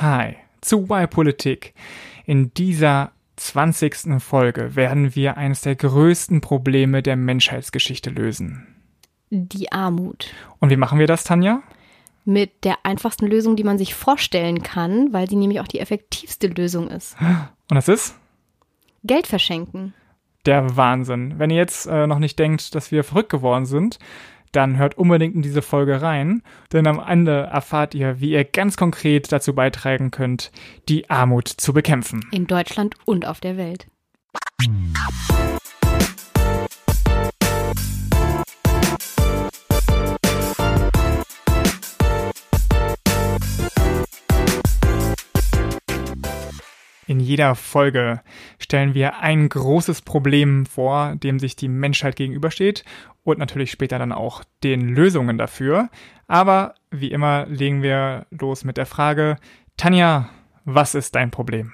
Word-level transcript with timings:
Hi 0.00 0.36
zu 0.62 0.84
Y-Politik. 0.90 1.74
In 2.24 2.54
dieser 2.54 3.12
20. 3.36 4.18
Folge 4.22 4.74
werden 4.74 5.14
wir 5.14 5.36
eines 5.36 5.60
der 5.60 5.76
größten 5.76 6.40
Probleme 6.40 7.02
der 7.02 7.16
Menschheitsgeschichte 7.16 8.08
lösen. 8.08 8.66
Die 9.28 9.70
Armut. 9.72 10.32
Und 10.58 10.70
wie 10.70 10.78
machen 10.78 10.98
wir 10.98 11.06
das, 11.06 11.24
Tanja? 11.24 11.62
Mit 12.24 12.64
der 12.64 12.78
einfachsten 12.82 13.26
Lösung, 13.26 13.56
die 13.56 13.64
man 13.64 13.76
sich 13.76 13.94
vorstellen 13.94 14.62
kann, 14.62 15.12
weil 15.12 15.28
sie 15.28 15.36
nämlich 15.36 15.60
auch 15.60 15.68
die 15.68 15.80
effektivste 15.80 16.46
Lösung 16.46 16.88
ist. 16.88 17.14
Und 17.20 17.74
das 17.74 17.88
ist? 17.88 18.18
Geld 19.04 19.26
verschenken. 19.26 19.92
Der 20.46 20.78
Wahnsinn. 20.78 21.38
Wenn 21.38 21.50
ihr 21.50 21.58
jetzt 21.58 21.84
äh, 21.86 22.06
noch 22.06 22.20
nicht 22.20 22.38
denkt, 22.38 22.74
dass 22.74 22.90
wir 22.90 23.04
verrückt 23.04 23.28
geworden 23.30 23.66
sind, 23.66 23.98
dann 24.52 24.78
hört 24.78 24.98
unbedingt 24.98 25.34
in 25.34 25.42
diese 25.42 25.62
Folge 25.62 26.02
rein, 26.02 26.42
denn 26.72 26.86
am 26.86 27.00
Ende 27.06 27.48
erfahrt 27.52 27.94
ihr, 27.94 28.20
wie 28.20 28.32
ihr 28.32 28.44
ganz 28.44 28.76
konkret 28.76 29.30
dazu 29.30 29.54
beitragen 29.54 30.10
könnt, 30.10 30.50
die 30.88 31.08
Armut 31.08 31.48
zu 31.48 31.72
bekämpfen. 31.72 32.24
In 32.32 32.46
Deutschland 32.46 32.94
und 33.04 33.26
auf 33.26 33.40
der 33.40 33.56
Welt. 33.56 33.86
In 47.10 47.18
jeder 47.18 47.56
Folge 47.56 48.20
stellen 48.60 48.94
wir 48.94 49.18
ein 49.18 49.48
großes 49.48 50.02
Problem 50.02 50.64
vor, 50.64 51.16
dem 51.16 51.40
sich 51.40 51.56
die 51.56 51.66
Menschheit 51.66 52.14
gegenübersteht 52.14 52.84
und 53.24 53.38
natürlich 53.38 53.70
später 53.70 53.98
dann 53.98 54.12
auch 54.12 54.44
den 54.62 54.88
Lösungen 54.88 55.38
dafür. 55.38 55.88
Aber 56.26 56.74
wie 56.90 57.10
immer 57.10 57.46
legen 57.46 57.82
wir 57.82 58.26
los 58.30 58.64
mit 58.64 58.76
der 58.76 58.86
Frage, 58.86 59.36
Tanja, 59.76 60.28
was 60.64 60.94
ist 60.94 61.14
dein 61.14 61.30
Problem? 61.30 61.72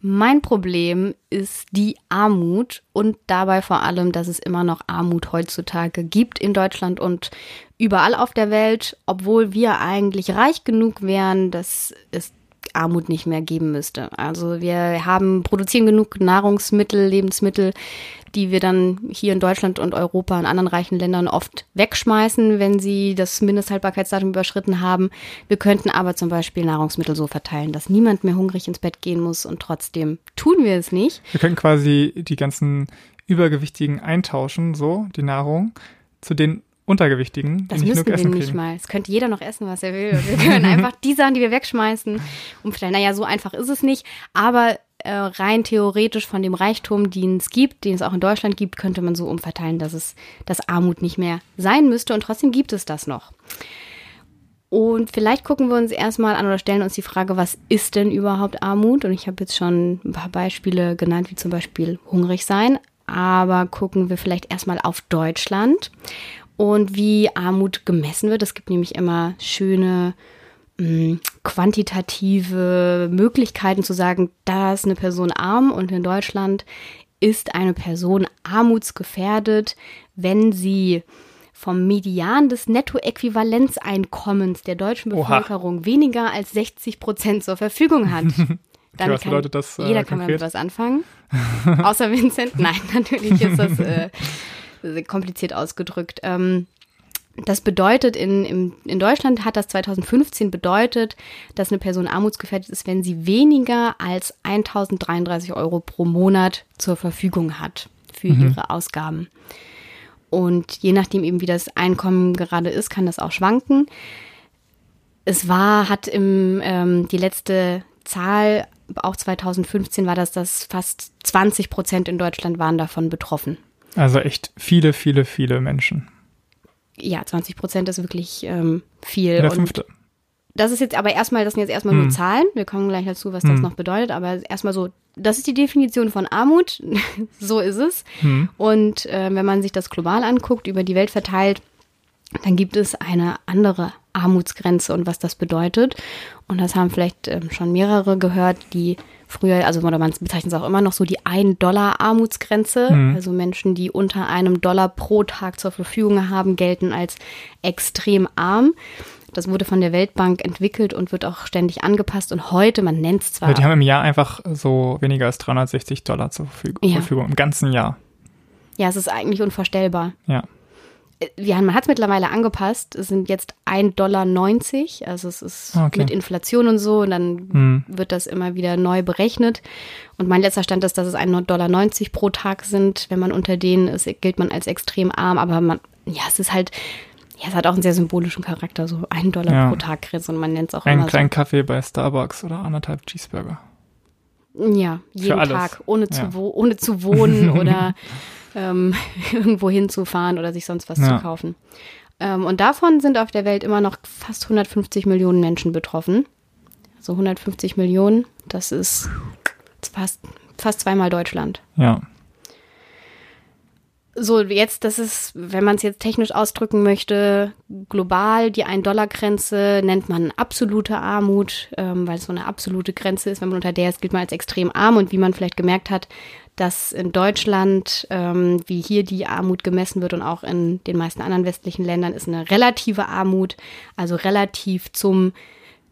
Mein 0.00 0.40
Problem 0.40 1.14
ist 1.30 1.66
die 1.72 1.96
Armut 2.08 2.84
und 2.92 3.16
dabei 3.26 3.60
vor 3.60 3.82
allem, 3.82 4.12
dass 4.12 4.28
es 4.28 4.38
immer 4.38 4.62
noch 4.62 4.82
Armut 4.86 5.32
heutzutage 5.32 6.04
gibt 6.04 6.38
in 6.38 6.52
Deutschland 6.52 7.00
und 7.00 7.30
überall 7.76 8.14
auf 8.14 8.32
der 8.32 8.50
Welt, 8.50 8.96
obwohl 9.06 9.52
wir 9.52 9.80
eigentlich 9.80 10.30
reich 10.30 10.64
genug 10.64 11.02
wären, 11.02 11.50
dass 11.50 11.92
es 12.12 12.32
Armut 12.74 13.08
nicht 13.08 13.26
mehr 13.26 13.42
geben 13.42 13.72
müsste. 13.72 14.10
Also 14.18 14.60
wir 14.60 15.04
haben, 15.04 15.42
produzieren 15.42 15.86
genug 15.86 16.20
Nahrungsmittel, 16.20 17.06
Lebensmittel, 17.06 17.72
die 18.34 18.50
wir 18.50 18.60
dann 18.60 18.98
hier 19.10 19.32
in 19.32 19.40
Deutschland 19.40 19.78
und 19.78 19.94
Europa 19.94 20.38
und 20.38 20.46
anderen 20.46 20.68
reichen 20.68 20.98
Ländern 20.98 21.26
oft 21.26 21.64
wegschmeißen, 21.74 22.58
wenn 22.58 22.78
sie 22.78 23.14
das 23.14 23.40
Mindesthaltbarkeitsdatum 23.40 24.28
überschritten 24.30 24.80
haben. 24.80 25.10
Wir 25.48 25.56
könnten 25.56 25.90
aber 25.90 26.16
zum 26.16 26.28
Beispiel 26.28 26.64
Nahrungsmittel 26.64 27.16
so 27.16 27.26
verteilen, 27.26 27.72
dass 27.72 27.88
niemand 27.88 28.24
mehr 28.24 28.36
hungrig 28.36 28.68
ins 28.68 28.78
Bett 28.78 29.00
gehen 29.00 29.20
muss 29.20 29.46
und 29.46 29.60
trotzdem 29.60 30.18
tun 30.36 30.56
wir 30.60 30.76
es 30.76 30.92
nicht. 30.92 31.22
Wir 31.32 31.40
können 31.40 31.56
quasi 31.56 32.12
die 32.16 32.36
ganzen 32.36 32.86
Übergewichtigen 33.26 34.00
eintauschen, 34.00 34.74
so, 34.74 35.06
die 35.16 35.22
Nahrung, 35.22 35.72
zu 36.20 36.34
den 36.34 36.62
Untergewichtigen, 36.86 37.66
das 37.68 37.80
die 37.80 37.84
nicht 37.84 37.96
müssen 37.96 38.04
genug 38.04 38.06
wir 38.06 38.14
Essen 38.14 38.30
nicht 38.30 38.44
kriegen. 38.46 38.56
mal. 38.56 38.76
Es 38.76 38.88
könnte 38.88 39.12
jeder 39.12 39.28
noch 39.28 39.40
essen, 39.40 39.66
was 39.66 39.82
er 39.82 39.92
will. 39.92 40.12
Und 40.12 40.28
wir 40.28 40.36
können 40.36 40.64
einfach 40.64 40.92
die 41.02 41.14
Sachen, 41.14 41.34
die 41.34 41.40
wir 41.40 41.50
wegschmeißen, 41.50 42.20
umverteilen. 42.62 42.92
Naja, 42.92 43.12
so 43.12 43.24
einfach 43.24 43.52
ist 43.54 43.68
es 43.68 43.82
nicht. 43.82 44.06
Aber 44.32 44.78
äh, 44.98 45.12
rein 45.12 45.64
theoretisch 45.64 46.26
von 46.26 46.42
dem 46.42 46.54
Reichtum, 46.54 47.10
den 47.10 47.36
es 47.38 47.50
gibt, 47.50 47.84
den 47.84 47.94
es 47.94 48.02
auch 48.02 48.12
in 48.12 48.20
Deutschland 48.20 48.56
gibt, 48.56 48.76
könnte 48.76 49.02
man 49.02 49.14
so 49.14 49.26
umverteilen, 49.28 49.78
dass 49.78 49.92
es, 49.92 50.14
dass 50.46 50.68
Armut 50.68 51.02
nicht 51.02 51.18
mehr 51.18 51.40
sein 51.56 51.88
müsste. 51.88 52.14
Und 52.14 52.22
trotzdem 52.22 52.52
gibt 52.52 52.72
es 52.72 52.84
das 52.84 53.06
noch. 53.06 53.32
Und 54.68 55.10
vielleicht 55.12 55.44
gucken 55.44 55.68
wir 55.68 55.76
uns 55.76 55.92
erstmal 55.92 56.34
an 56.34 56.46
oder 56.46 56.58
stellen 56.58 56.82
uns 56.82 56.94
die 56.94 57.02
Frage, 57.02 57.36
was 57.36 57.58
ist 57.68 57.94
denn 57.94 58.10
überhaupt 58.10 58.62
Armut? 58.62 59.04
Und 59.04 59.12
ich 59.12 59.26
habe 59.26 59.36
jetzt 59.40 59.56
schon 59.56 60.00
ein 60.04 60.12
paar 60.12 60.28
Beispiele 60.28 60.96
genannt, 60.96 61.30
wie 61.30 61.36
zum 61.36 61.50
Beispiel 61.50 61.98
hungrig 62.10 62.44
sein. 62.44 62.78
Aber 63.06 63.66
gucken 63.66 64.10
wir 64.10 64.18
vielleicht 64.18 64.52
erstmal 64.52 64.80
auf 64.82 65.00
Deutschland 65.02 65.92
und 66.56 66.96
wie 66.96 67.34
Armut 67.34 67.86
gemessen 67.86 68.30
wird. 68.30 68.42
Es 68.42 68.54
gibt 68.54 68.70
nämlich 68.70 68.94
immer 68.94 69.34
schöne 69.38 70.14
mh, 70.78 71.18
quantitative 71.42 73.08
Möglichkeiten 73.10 73.82
zu 73.82 73.92
sagen, 73.92 74.30
da 74.44 74.72
ist 74.72 74.84
eine 74.84 74.94
Person 74.94 75.32
arm 75.32 75.70
und 75.70 75.92
in 75.92 76.02
Deutschland 76.02 76.64
ist 77.20 77.54
eine 77.54 77.72
Person 77.72 78.26
armutsgefährdet, 78.42 79.76
wenn 80.14 80.52
sie 80.52 81.02
vom 81.52 81.86
Median 81.86 82.50
des 82.50 82.68
Nettoäquivalenzeinkommens 82.68 84.62
der 84.62 84.74
deutschen 84.74 85.12
Oha. 85.12 85.38
Bevölkerung 85.38 85.86
weniger 85.86 86.30
als 86.30 86.52
60 86.52 87.00
Prozent 87.00 87.44
zur 87.44 87.56
Verfügung 87.56 88.12
hat. 88.12 88.26
Dann 88.96 89.10
was 89.10 89.22
kann 89.22 89.30
bedeutet 89.30 89.54
das, 89.54 89.78
äh, 89.78 89.84
jeder 89.84 90.04
kann 90.04 90.18
damit 90.18 90.38
konkret? 90.38 90.40
was 90.40 90.54
anfangen. 90.54 91.04
Außer 91.82 92.10
Vincent. 92.10 92.58
Nein, 92.58 92.80
natürlich 92.94 93.42
ist 93.42 93.58
das 93.58 93.78
äh, 93.78 94.08
kompliziert 95.06 95.52
ausgedrückt. 95.52 96.20
Ähm, 96.22 96.66
das 97.44 97.60
bedeutet, 97.60 98.16
in, 98.16 98.44
im, 98.44 98.72
in 98.84 98.98
Deutschland 98.98 99.44
hat 99.44 99.56
das 99.56 99.68
2015 99.68 100.50
bedeutet, 100.50 101.16
dass 101.54 101.70
eine 101.70 101.78
Person 101.78 102.06
armutsgefährdet 102.06 102.70
ist, 102.70 102.86
wenn 102.86 103.02
sie 103.02 103.26
weniger 103.26 103.96
als 103.98 104.34
1033 104.44 105.52
Euro 105.52 105.80
pro 105.80 106.04
Monat 106.06 106.64
zur 106.78 106.96
Verfügung 106.96 107.60
hat 107.60 107.90
für 108.14 108.28
ihre 108.28 108.70
Ausgaben. 108.70 109.28
Und 110.30 110.78
je 110.78 110.92
nachdem 110.92 111.24
eben, 111.24 111.40
wie 111.40 111.46
das 111.46 111.74
Einkommen 111.76 112.34
gerade 112.34 112.70
ist, 112.70 112.88
kann 112.88 113.06
das 113.06 113.18
auch 113.18 113.32
schwanken. 113.32 113.86
Es 115.24 115.48
war, 115.48 115.88
hat 115.88 116.08
im, 116.08 116.60
ähm, 116.62 117.08
die 117.08 117.18
letzte 117.18 117.84
Zahl, 118.04 118.66
auch 118.96 119.16
2015 119.16 120.06
war 120.06 120.14
das, 120.14 120.32
dass 120.32 120.64
fast 120.64 121.12
20 121.24 121.70
Prozent 121.70 122.08
in 122.08 122.18
Deutschland 122.18 122.58
waren 122.58 122.78
davon 122.78 123.10
betroffen. 123.10 123.58
Also 123.96 124.18
echt 124.20 124.52
viele, 124.56 124.92
viele, 124.92 125.24
viele 125.24 125.60
Menschen. 125.60 126.08
Ja, 126.98 127.24
20 127.24 127.56
Prozent 127.56 127.88
ist 127.88 128.00
wirklich 128.02 128.44
ähm, 128.44 128.82
viel. 129.02 129.36
Der 129.40 129.50
Und 129.50 129.56
fünfte. 129.56 129.84
das 130.54 130.70
ist 130.72 130.80
jetzt 130.80 130.94
aber 130.96 131.12
erstmal, 131.12 131.44
das 131.44 131.54
sind 131.54 131.60
jetzt 131.62 131.70
erstmal 131.70 131.94
Hm. 131.94 132.02
nur 132.02 132.10
Zahlen. 132.10 132.46
Wir 132.54 132.64
kommen 132.64 132.88
gleich 132.88 133.04
dazu, 133.06 133.32
was 133.32 133.42
das 133.42 133.52
Hm. 133.52 133.62
noch 133.62 133.74
bedeutet. 133.74 134.10
Aber 134.10 134.40
erstmal 134.48 134.72
so, 134.72 134.88
das 135.16 135.38
ist 135.38 135.46
die 135.46 135.54
Definition 135.54 136.10
von 136.10 136.26
Armut. 136.26 136.82
so 137.40 137.60
ist 137.60 137.76
es. 137.76 138.04
Hm. 138.20 138.48
Und 138.56 139.06
äh, 139.06 139.28
wenn 139.34 139.44
man 139.46 139.62
sich 139.62 139.72
das 139.72 139.90
global 139.90 140.22
anguckt, 140.24 140.66
über 140.66 140.84
die 140.84 140.94
Welt 140.94 141.10
verteilt, 141.10 141.60
dann 142.44 142.56
gibt 142.56 142.76
es 142.76 142.94
eine 142.94 143.36
andere 143.46 143.92
Armutsgrenze 144.12 144.92
und 144.94 145.06
was 145.06 145.18
das 145.18 145.34
bedeutet. 145.34 145.94
Und 146.48 146.58
das 146.60 146.74
haben 146.74 146.90
vielleicht 146.90 147.28
ähm, 147.28 147.50
schon 147.50 147.72
mehrere 147.72 148.16
gehört, 148.18 148.58
die 148.72 148.96
früher, 149.26 149.66
also 149.66 149.80
oder 149.80 149.98
man 149.98 150.12
bezeichnet 150.20 150.52
es 150.52 150.54
auch 150.54 150.66
immer 150.66 150.80
noch 150.80 150.92
so 150.92 151.04
die 151.04 151.20
1-Dollar-Armutsgrenze. 151.20 152.92
Mhm. 152.92 153.14
Also 153.14 153.32
Menschen, 153.32 153.74
die 153.74 153.90
unter 153.90 154.26
einem 154.28 154.60
Dollar 154.60 154.88
pro 154.88 155.24
Tag 155.24 155.60
zur 155.60 155.70
Verfügung 155.70 156.28
haben, 156.30 156.56
gelten 156.56 156.92
als 156.92 157.16
extrem 157.62 158.28
arm. 158.36 158.74
Das 159.32 159.48
wurde 159.48 159.64
von 159.66 159.80
der 159.82 159.92
Weltbank 159.92 160.44
entwickelt 160.44 160.94
und 160.94 161.12
wird 161.12 161.24
auch 161.24 161.46
ständig 161.46 161.84
angepasst. 161.84 162.32
Und 162.32 162.52
heute, 162.52 162.82
man 162.82 163.00
nennt 163.00 163.22
es 163.22 163.34
zwar 163.34 163.48
Also 163.48 163.60
die 163.60 163.64
haben 163.64 163.72
im 163.72 163.82
Jahr 163.82 164.02
einfach 164.02 164.40
so 164.50 164.96
weniger 165.00 165.26
als 165.26 165.38
360 165.38 166.04
Dollar 166.04 166.30
zur 166.30 166.46
Verfügung, 166.46 166.88
Ja. 166.88 166.96
Verfügung 166.96 167.26
im 167.26 167.36
ganzen 167.36 167.72
Jahr. 167.72 167.98
Ja, 168.78 168.88
es 168.88 168.96
ist 168.96 169.10
eigentlich 169.10 169.42
unvorstellbar. 169.42 170.12
Ja. 170.26 170.44
Ja, 171.38 171.62
man 171.62 171.74
hat 171.74 171.84
es 171.84 171.88
mittlerweile 171.88 172.28
angepasst. 172.30 172.94
Es 172.94 173.08
sind 173.08 173.30
jetzt 173.30 173.54
1,90 173.64 173.94
Dollar. 173.94 175.10
Also 175.10 175.28
es 175.28 175.40
ist 175.40 175.74
Ah, 175.74 175.86
okay. 175.86 176.00
mit 176.00 176.10
Inflation 176.10 176.68
und 176.68 176.78
so. 176.78 177.00
Und 177.00 177.10
dann 177.10 177.48
Hm. 177.50 177.84
wird 177.88 178.12
das 178.12 178.26
immer 178.26 178.54
wieder 178.54 178.76
neu 178.76 179.02
berechnet. 179.02 179.62
Und 180.18 180.28
mein 180.28 180.42
letzter 180.42 180.62
Stand 180.62 180.84
ist, 180.84 180.98
dass 180.98 181.06
es 181.06 181.14
1,90 181.14 181.46
Dollar 181.46 181.70
pro 182.12 182.28
Tag 182.28 182.64
sind. 182.64 183.06
Wenn 183.08 183.18
man 183.18 183.32
unter 183.32 183.56
denen 183.56 183.88
ist, 183.88 184.06
gilt 184.20 184.38
man 184.38 184.50
als 184.50 184.66
extrem 184.66 185.10
arm. 185.10 185.38
Aber 185.38 185.62
man, 185.62 185.80
ja, 186.04 186.22
es 186.28 186.38
ist 186.38 186.52
halt, 186.52 186.70
ja, 187.38 187.48
es 187.48 187.54
hat 187.54 187.66
auch 187.66 187.72
einen 187.72 187.82
sehr 187.82 187.94
symbolischen 187.94 188.44
Charakter. 188.44 188.86
So 188.86 189.04
1 189.08 189.32
Dollar 189.32 189.52
Ja. 189.54 189.68
pro 189.70 189.76
Tag 189.76 190.02
Grenze. 190.02 190.32
Und 190.32 190.38
man 190.38 190.52
nennt 190.52 190.68
es 190.68 190.74
auch 190.74 190.84
Einen 190.84 191.00
immer 191.00 191.08
kleinen 191.08 191.30
Kaffee 191.30 191.62
bei 191.62 191.80
Starbucks 191.80 192.44
oder 192.44 192.58
anderthalb 192.58 193.06
Cheeseburger. 193.06 193.58
so. 194.52 194.66
Ja, 194.74 195.00
jeden. 195.14 195.38
Tag, 195.48 195.80
ohne 195.86 196.08
zu, 196.10 196.20
Ja. 196.22 196.30
ohne 196.34 196.76
zu 196.76 197.02
wohnen 197.02 197.50
oder 197.58 197.94
ähm, 198.56 198.94
irgendwo 199.32 199.70
hinzufahren 199.70 200.38
oder 200.40 200.52
sich 200.52 200.66
sonst 200.66 200.88
was 200.88 200.98
Ja. 200.98 201.16
zu 201.18 201.22
kaufen. 201.22 201.54
Ähm, 202.18 202.44
und 202.44 202.58
davon 202.60 202.98
sind 203.00 203.18
auf 203.18 203.30
der 203.30 203.44
Welt 203.44 203.62
immer 203.62 203.80
noch 203.80 203.98
fast 204.02 204.44
150 204.44 205.06
Millionen 205.06 205.38
Menschen 205.40 205.70
betroffen. 205.70 206.26
So 206.98 207.12
150 207.12 207.76
Millionen, 207.76 208.26
das 208.48 208.72
ist 208.72 209.08
fast, 209.92 210.20
fast 210.58 210.80
zweimal 210.80 211.10
Deutschland. 211.10 211.60
Ja. 211.76 212.00
So, 214.18 214.40
jetzt, 214.40 214.84
das 214.84 214.98
ist, 214.98 215.32
wenn 215.34 215.62
man 215.62 215.76
es 215.76 215.82
jetzt 215.82 216.00
technisch 216.00 216.32
ausdrücken 216.32 216.82
möchte, 216.82 217.52
global 217.90 218.50
die 218.50 218.64
1-Dollar-Grenze 218.64 219.82
nennt 219.84 220.08
man 220.08 220.32
absolute 220.36 220.96
Armut, 220.96 221.68
ähm, 221.76 222.08
weil 222.08 222.16
es 222.16 222.24
so 222.24 222.32
eine 222.32 222.46
absolute 222.46 222.94
Grenze 222.94 223.28
ist. 223.28 223.42
Wenn 223.42 223.50
man 223.50 223.56
unter 223.56 223.72
der 223.72 223.90
ist, 223.90 224.00
gilt 224.00 224.14
man 224.14 224.22
als 224.22 224.32
extrem 224.32 224.70
arm. 224.74 224.96
Und 224.96 225.12
wie 225.12 225.18
man 225.18 225.34
vielleicht 225.34 225.58
gemerkt 225.58 225.90
hat, 225.90 226.08
dass 226.56 226.92
in 226.92 227.12
Deutschland, 227.12 228.06
ähm, 228.08 228.62
wie 228.66 228.80
hier 228.80 229.04
die 229.04 229.26
Armut 229.26 229.62
gemessen 229.62 230.00
wird 230.00 230.14
und 230.14 230.22
auch 230.22 230.42
in 230.42 230.82
den 230.84 230.96
meisten 230.96 231.20
anderen 231.20 231.44
westlichen 231.44 231.84
Ländern, 231.84 232.14
ist 232.14 232.26
eine 232.26 232.50
relative 232.50 233.08
Armut, 233.08 233.56
also 233.96 234.16
relativ 234.16 234.90
zum 234.92 235.34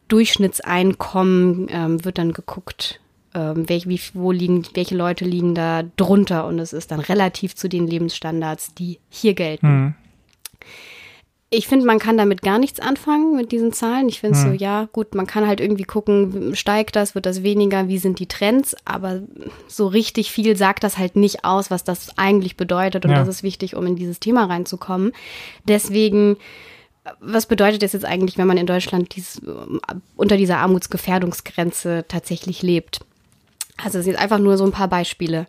Durchschnittseinkommen 0.08 1.66
ähm, 1.70 2.04
wird 2.04 2.16
dann 2.16 2.32
geguckt, 2.32 3.00
ähm, 3.34 3.68
welche, 3.68 3.88
wie, 3.88 4.00
wo 4.14 4.32
liegen, 4.32 4.64
welche 4.74 4.96
Leute 4.96 5.24
liegen 5.24 5.54
da 5.54 5.82
drunter 5.96 6.46
und 6.46 6.58
es 6.58 6.72
ist 6.72 6.90
dann 6.90 7.00
relativ 7.00 7.54
zu 7.54 7.68
den 7.68 7.86
Lebensstandards, 7.86 8.74
die 8.74 8.98
hier 9.10 9.34
gelten. 9.34 9.66
Mhm. 9.66 9.94
Ich 11.50 11.68
finde, 11.68 11.86
man 11.86 12.00
kann 12.00 12.16
damit 12.16 12.42
gar 12.42 12.58
nichts 12.58 12.80
anfangen 12.80 13.36
mit 13.36 13.52
diesen 13.52 13.72
Zahlen. 13.72 14.08
Ich 14.08 14.20
finde 14.20 14.38
mhm. 14.38 14.42
so, 14.42 14.48
ja, 14.52 14.88
gut, 14.92 15.14
man 15.14 15.28
kann 15.28 15.46
halt 15.46 15.60
irgendwie 15.60 15.84
gucken, 15.84 16.56
steigt 16.56 16.96
das, 16.96 17.14
wird 17.14 17.26
das 17.26 17.44
weniger, 17.44 17.86
wie 17.86 17.98
sind 17.98 18.18
die 18.18 18.26
Trends, 18.26 18.76
aber 18.84 19.22
so 19.68 19.86
richtig 19.86 20.32
viel 20.32 20.56
sagt 20.56 20.82
das 20.82 20.98
halt 20.98 21.14
nicht 21.14 21.44
aus, 21.44 21.70
was 21.70 21.84
das 21.84 22.18
eigentlich 22.18 22.56
bedeutet 22.56 23.04
und 23.04 23.12
ja. 23.12 23.18
das 23.18 23.28
ist 23.28 23.42
wichtig, 23.44 23.76
um 23.76 23.86
in 23.86 23.94
dieses 23.94 24.18
Thema 24.18 24.46
reinzukommen. 24.46 25.12
Deswegen 25.68 26.38
was 27.20 27.44
bedeutet 27.44 27.82
das 27.82 27.92
jetzt 27.92 28.06
eigentlich, 28.06 28.38
wenn 28.38 28.46
man 28.46 28.56
in 28.56 28.66
Deutschland 28.66 29.14
dies, 29.14 29.40
unter 30.16 30.38
dieser 30.38 30.58
Armutsgefährdungsgrenze 30.58 32.06
tatsächlich 32.08 32.62
lebt? 32.62 33.00
Also 33.82 33.98
es 33.98 34.04
sind 34.04 34.16
einfach 34.16 34.38
nur 34.38 34.56
so 34.56 34.64
ein 34.64 34.72
paar 34.72 34.88
Beispiele, 34.88 35.46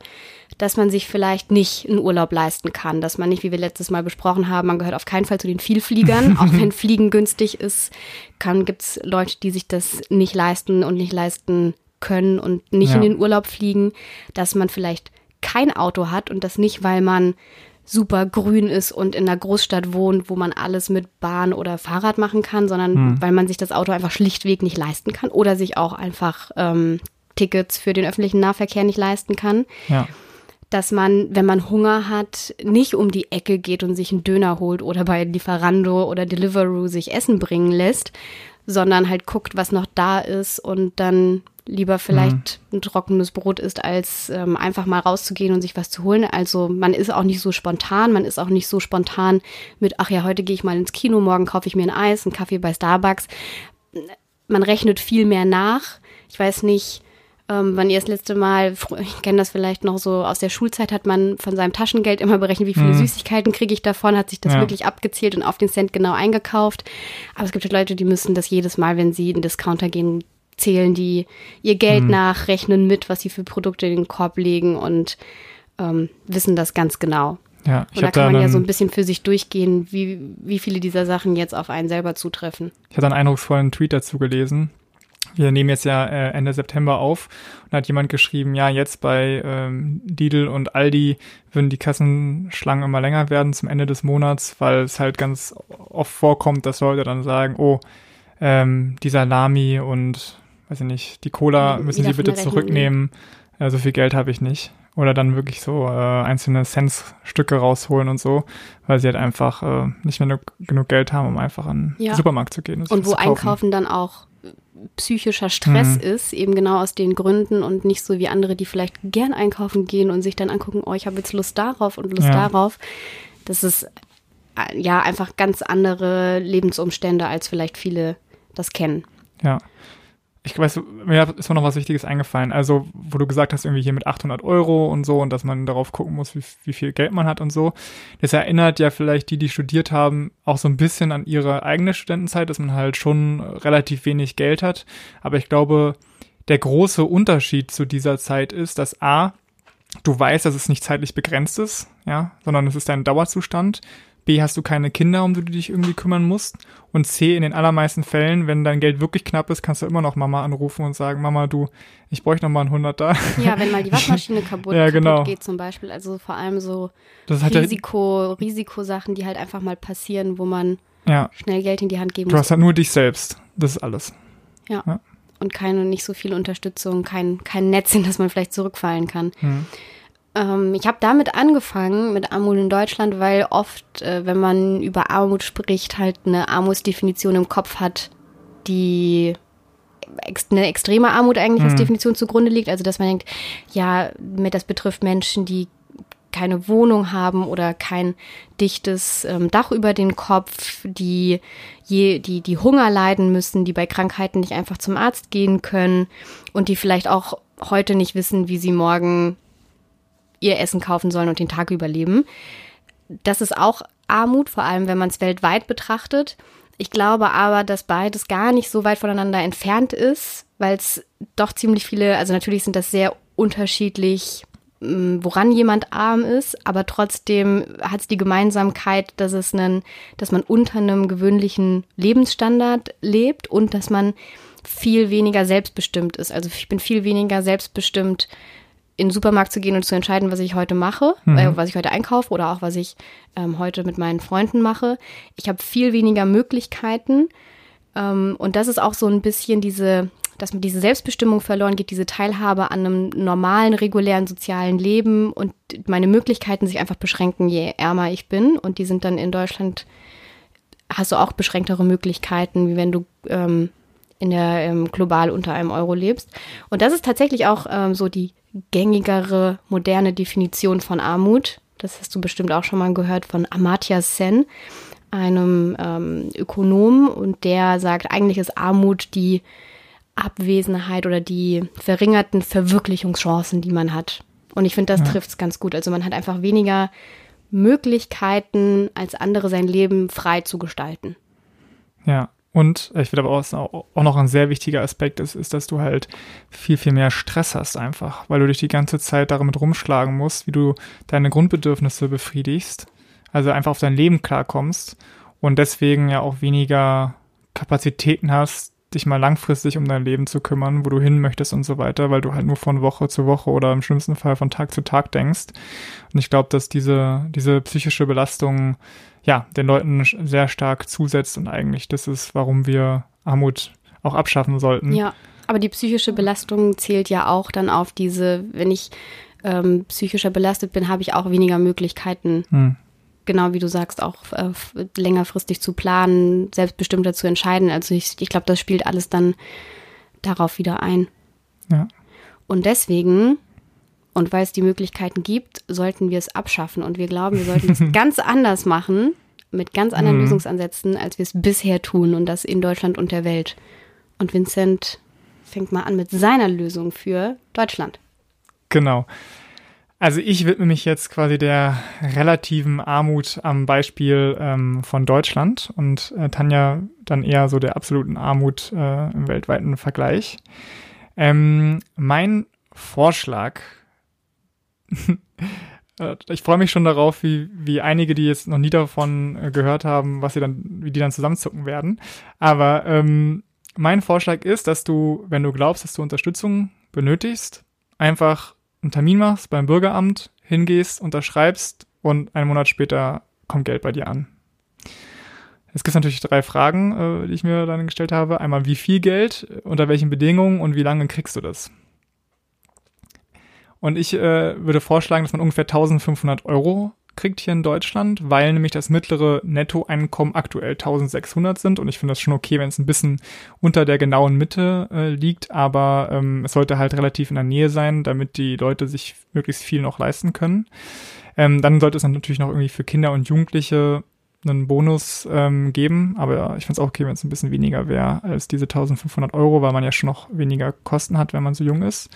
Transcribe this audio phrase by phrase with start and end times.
[0.57, 3.91] dass man sich vielleicht nicht einen Urlaub leisten kann, dass man nicht, wie wir letztes
[3.91, 7.59] Mal besprochen haben, man gehört auf keinen Fall zu den Vielfliegern, auch wenn Fliegen günstig
[7.59, 7.91] ist,
[8.39, 12.95] gibt es Leute, die sich das nicht leisten und nicht leisten können und nicht ja.
[12.95, 13.91] in den Urlaub fliegen,
[14.33, 15.11] dass man vielleicht
[15.41, 17.35] kein Auto hat und das nicht, weil man
[17.83, 22.17] super grün ist und in einer Großstadt wohnt, wo man alles mit Bahn oder Fahrrad
[22.17, 23.21] machen kann, sondern hm.
[23.21, 26.99] weil man sich das Auto einfach schlichtweg nicht leisten kann oder sich auch einfach ähm,
[27.35, 29.65] Tickets für den öffentlichen Nahverkehr nicht leisten kann.
[29.87, 30.07] Ja.
[30.69, 34.59] Dass man, wenn man Hunger hat, nicht um die Ecke geht und sich einen Döner
[34.59, 38.11] holt oder bei Lieferando oder Deliveroo sich Essen bringen lässt,
[38.65, 42.77] sondern halt guckt, was noch da ist und dann lieber vielleicht mhm.
[42.77, 46.23] ein trockenes Brot isst, als ähm, einfach mal rauszugehen und sich was zu holen.
[46.25, 49.41] Also man ist auch nicht so spontan, man ist auch nicht so spontan
[49.79, 52.25] mit, ach ja, heute gehe ich mal ins Kino, morgen kaufe ich mir ein Eis,
[52.25, 53.27] einen Kaffee bei Starbucks.
[54.47, 55.99] Man rechnet viel mehr nach.
[56.29, 57.01] Ich weiß nicht,
[57.47, 60.91] ähm, wann ihr das letzte Mal, ich kenne das vielleicht noch so aus der Schulzeit,
[60.91, 62.97] hat man von seinem Taschengeld immer berechnet, wie viele mhm.
[62.97, 64.59] Süßigkeiten kriege ich davon, hat sich das ja.
[64.59, 66.83] wirklich abgezählt und auf den Cent genau eingekauft.
[67.35, 69.89] Aber es gibt halt Leute, die müssen das jedes Mal, wenn sie in den Discounter
[69.89, 70.23] gehen,
[70.57, 71.27] zählen die
[71.61, 72.09] ihr Geld mhm.
[72.11, 75.17] nach, rechnen mit, was sie für Produkte in den Korb legen und
[75.77, 77.37] ähm, wissen das ganz genau.
[77.67, 80.59] Ja, ich und da kann man ja so ein bisschen für sich durchgehen, wie, wie
[80.59, 82.71] viele dieser Sachen jetzt auf einen selber zutreffen.
[82.89, 84.71] Ich hatte einen eindrucksvollen Tweet dazu gelesen
[85.35, 87.29] wir nehmen jetzt ja äh, Ende September auf
[87.65, 91.17] und hat jemand geschrieben, ja, jetzt bei ähm, Lidl und Aldi
[91.51, 95.55] würden die Kassenschlangen immer länger werden zum Ende des Monats, weil es halt ganz
[95.89, 97.79] oft vorkommt, dass Leute dann sagen, oh,
[98.41, 100.37] ähm, die Salami und
[100.69, 103.11] weiß ich nicht, die Cola müssen Sie bitte zurücknehmen,
[103.59, 104.71] äh, so viel Geld habe ich nicht.
[104.95, 108.45] Oder dann wirklich so äh, einzelne Cents-Stücke rausholen und so,
[108.87, 112.13] weil sie halt einfach äh, nicht mehr genug Geld haben, um einfach an ja.
[112.13, 112.81] den Supermarkt zu gehen.
[112.81, 114.25] Und, und wo Einkaufen dann auch
[114.95, 116.01] psychischer Stress mhm.
[116.01, 119.85] ist, eben genau aus den Gründen und nicht so wie andere, die vielleicht gern einkaufen
[119.85, 122.49] gehen und sich dann angucken, oh, ich habe jetzt Lust darauf und Lust ja.
[122.49, 122.77] darauf.
[123.45, 123.83] Das ist
[124.55, 128.17] äh, ja einfach ganz andere Lebensumstände, als vielleicht viele
[128.53, 129.05] das kennen.
[129.41, 129.59] Ja
[130.45, 132.51] ich weiß, mir ist noch was Wichtiges eingefallen.
[132.51, 135.65] Also, wo du gesagt hast, irgendwie hier mit 800 Euro und so und dass man
[135.65, 137.73] darauf gucken muss, wie, wie viel Geld man hat und so.
[138.21, 141.95] Das erinnert ja vielleicht die, die studiert haben, auch so ein bisschen an ihre eigene
[141.95, 144.85] Studentenzeit, dass man halt schon relativ wenig Geld hat.
[145.21, 145.95] Aber ich glaube,
[146.47, 149.33] der große Unterschied zu dieser Zeit ist, dass A,
[150.03, 153.81] du weißt, dass es nicht zeitlich begrenzt ist, ja, sondern es ist ein Dauerzustand.
[154.25, 156.57] B, hast du keine Kinder, um die du dich irgendwie kümmern musst.
[156.91, 160.01] Und C, in den allermeisten Fällen, wenn dein Geld wirklich knapp ist, kannst du immer
[160.01, 161.67] noch Mama anrufen und sagen, Mama, du,
[162.09, 163.15] ich bräuchte noch mal ein Hunderter.
[163.37, 165.17] Ja, wenn mal die Waschmaschine kaputt, ja, genau.
[165.17, 165.91] kaputt geht zum Beispiel.
[165.91, 166.89] Also vor allem so
[167.29, 171.29] Risiko, ja, Risikosachen, die halt einfach mal passieren, wo man ja.
[171.33, 172.33] schnell Geld in die Hand geben muss.
[172.33, 173.37] Du hast halt nur dich selbst.
[173.55, 174.13] Das ist alles.
[174.67, 174.83] Ja.
[174.87, 174.99] ja.
[175.39, 179.31] Und keine, nicht so viel Unterstützung, kein, kein Netz, in das man vielleicht zurückfallen kann.
[179.39, 179.65] Hm.
[180.35, 185.09] Ähm, ich habe damit angefangen, mit Armut in Deutschland, weil oft, äh, wenn man über
[185.09, 188.11] Armut spricht, halt eine Armutsdefinition im Kopf hat,
[188.67, 189.33] die
[190.51, 191.69] eine extreme Armut eigentlich mhm.
[191.69, 192.69] als Definition zugrunde liegt.
[192.69, 193.29] Also, dass man denkt,
[193.71, 195.67] ja, das betrifft Menschen, die
[196.31, 198.13] keine Wohnung haben oder kein
[198.59, 201.39] dichtes ähm, Dach über den Kopf, die,
[201.85, 206.07] je, die, die Hunger leiden müssen, die bei Krankheiten nicht einfach zum Arzt gehen können
[206.51, 209.37] und die vielleicht auch heute nicht wissen, wie sie morgen
[210.39, 212.25] ihr Essen kaufen sollen und den Tag überleben.
[213.23, 216.37] Das ist auch Armut, vor allem wenn man es weltweit betrachtet.
[216.77, 221.53] Ich glaube aber, dass beides gar nicht so weit voneinander entfernt ist, weil es doch
[221.53, 224.43] ziemlich viele, also natürlich sind das sehr unterschiedlich,
[224.81, 229.83] mm, woran jemand arm ist, aber trotzdem hat es die Gemeinsamkeit, dass es einen,
[230.17, 234.13] dass man unter einem gewöhnlichen Lebensstandard lebt und dass man
[234.63, 236.31] viel weniger selbstbestimmt ist.
[236.31, 238.27] Also ich bin viel weniger selbstbestimmt
[238.97, 241.37] in den Supermarkt zu gehen und zu entscheiden, was ich heute mache, mhm.
[241.37, 242.95] äh, was ich heute einkaufe oder auch was ich
[243.35, 244.97] ähm, heute mit meinen Freunden mache.
[245.35, 247.29] Ich habe viel weniger Möglichkeiten.
[247.95, 251.91] Ähm, und das ist auch so ein bisschen diese, dass mir diese Selbstbestimmung verloren geht,
[251.91, 255.53] diese Teilhabe an einem normalen, regulären sozialen Leben und
[255.87, 258.57] meine Möglichkeiten sich einfach beschränken, je ärmer ich bin.
[258.57, 259.85] Und die sind dann in Deutschland,
[260.89, 263.69] hast du auch beschränktere Möglichkeiten, wie wenn du ähm,
[264.19, 266.29] in der ähm, global unter einem Euro lebst.
[266.69, 268.33] Und das ist tatsächlich auch ähm, so die
[268.71, 271.59] gängigere, moderne Definition von Armut.
[271.77, 274.45] Das hast du bestimmt auch schon mal gehört von Amartya Sen,
[275.11, 277.09] einem ähm, Ökonom.
[277.09, 279.41] Und der sagt, eigentlich ist Armut die
[280.15, 284.23] Abwesenheit oder die verringerten Verwirklichungschancen, die man hat.
[284.53, 285.11] Und ich finde, das ja.
[285.11, 285.75] trifft es ganz gut.
[285.75, 286.89] Also man hat einfach weniger
[287.51, 291.17] Möglichkeiten, als andere sein Leben frei zu gestalten.
[292.05, 295.67] Ja, und ich finde aber auch, auch noch ein sehr wichtiger Aspekt ist, ist, dass
[295.67, 296.07] du halt
[296.49, 300.47] viel, viel mehr Stress hast einfach, weil du dich die ganze Zeit damit rumschlagen musst,
[300.47, 300.73] wie du
[301.05, 302.87] deine Grundbedürfnisse befriedigst,
[303.33, 304.95] also einfach auf dein Leben klarkommst
[305.41, 307.15] und deswegen ja auch weniger
[307.53, 311.63] Kapazitäten hast, dich mal langfristig um dein Leben zu kümmern, wo du hin möchtest und
[311.63, 314.49] so weiter, weil du halt nur von Woche zu Woche oder im schlimmsten Fall von
[314.49, 315.47] Tag zu Tag denkst.
[316.13, 318.77] Und ich glaube, dass diese, diese psychische Belastung
[319.23, 323.71] ja, den Leuten sehr stark zusetzt und eigentlich das ist, warum wir Armut
[324.03, 324.93] auch abschaffen sollten.
[324.93, 325.13] Ja,
[325.47, 328.91] aber die psychische Belastung zählt ja auch dann auf diese, wenn ich
[329.43, 332.75] ähm, psychischer belastet bin, habe ich auch weniger Möglichkeiten, hm.
[333.25, 334.51] Genau wie du sagst, auch äh,
[334.97, 337.69] längerfristig zu planen, selbstbestimmter zu entscheiden.
[337.69, 339.35] Also ich, ich glaube, das spielt alles dann
[340.21, 341.07] darauf wieder ein.
[341.71, 341.87] Ja.
[342.47, 343.37] Und deswegen
[344.15, 346.83] und weil es die Möglichkeiten gibt, sollten wir es abschaffen.
[346.83, 349.13] Und wir glauben, wir sollten es ganz anders machen,
[349.51, 350.23] mit ganz anderen mhm.
[350.23, 352.15] Lösungsansätzen, als wir es bisher tun.
[352.15, 353.57] Und das in Deutschland und der Welt.
[354.17, 354.99] Und Vincent
[355.43, 357.99] fängt mal an mit seiner Lösung für Deutschland.
[358.69, 359.05] Genau.
[359.97, 366.13] Also ich widme mich jetzt quasi der relativen Armut am Beispiel ähm, von Deutschland und
[366.17, 370.37] äh, Tanja dann eher so der absoluten Armut äh, im weltweiten Vergleich.
[371.15, 373.61] Ähm, mein Vorschlag
[375.99, 379.51] Äh, ich freue mich schon darauf, wie, wie einige, die jetzt noch nie davon äh,
[379.51, 382.01] gehört haben, was sie dann, wie die dann zusammenzucken werden.
[382.39, 383.43] Aber ähm,
[383.77, 387.63] mein Vorschlag ist, dass du, wenn du glaubst, dass du Unterstützung benötigst,
[387.97, 388.54] einfach
[388.85, 394.07] einen Termin machst beim Bürgeramt, hingehst, unterschreibst und einen Monat später kommt Geld bei dir
[394.07, 394.27] an.
[395.73, 398.39] Es gibt natürlich drei Fragen, äh, die ich mir dann gestellt habe.
[398.39, 401.71] Einmal, wie viel Geld, unter welchen Bedingungen und wie lange kriegst du das?
[403.79, 408.53] Und ich äh, würde vorschlagen, dass man ungefähr 1500 Euro kriegt hier in Deutschland, weil
[408.53, 412.79] nämlich das mittlere Nettoeinkommen aktuell 1600 sind und ich finde das schon okay, wenn es
[412.79, 413.21] ein bisschen
[413.61, 417.69] unter der genauen Mitte äh, liegt, aber ähm, es sollte halt relativ in der Nähe
[417.69, 420.65] sein, damit die Leute sich möglichst viel noch leisten können.
[421.37, 424.03] Ähm, dann sollte es natürlich noch irgendwie für Kinder und Jugendliche
[424.45, 427.87] einen Bonus ähm, geben, aber ich finde es auch okay, wenn es ein bisschen weniger
[427.87, 431.53] wäre als diese 1500 Euro, weil man ja schon noch weniger Kosten hat, wenn man
[431.53, 432.09] so jung ist.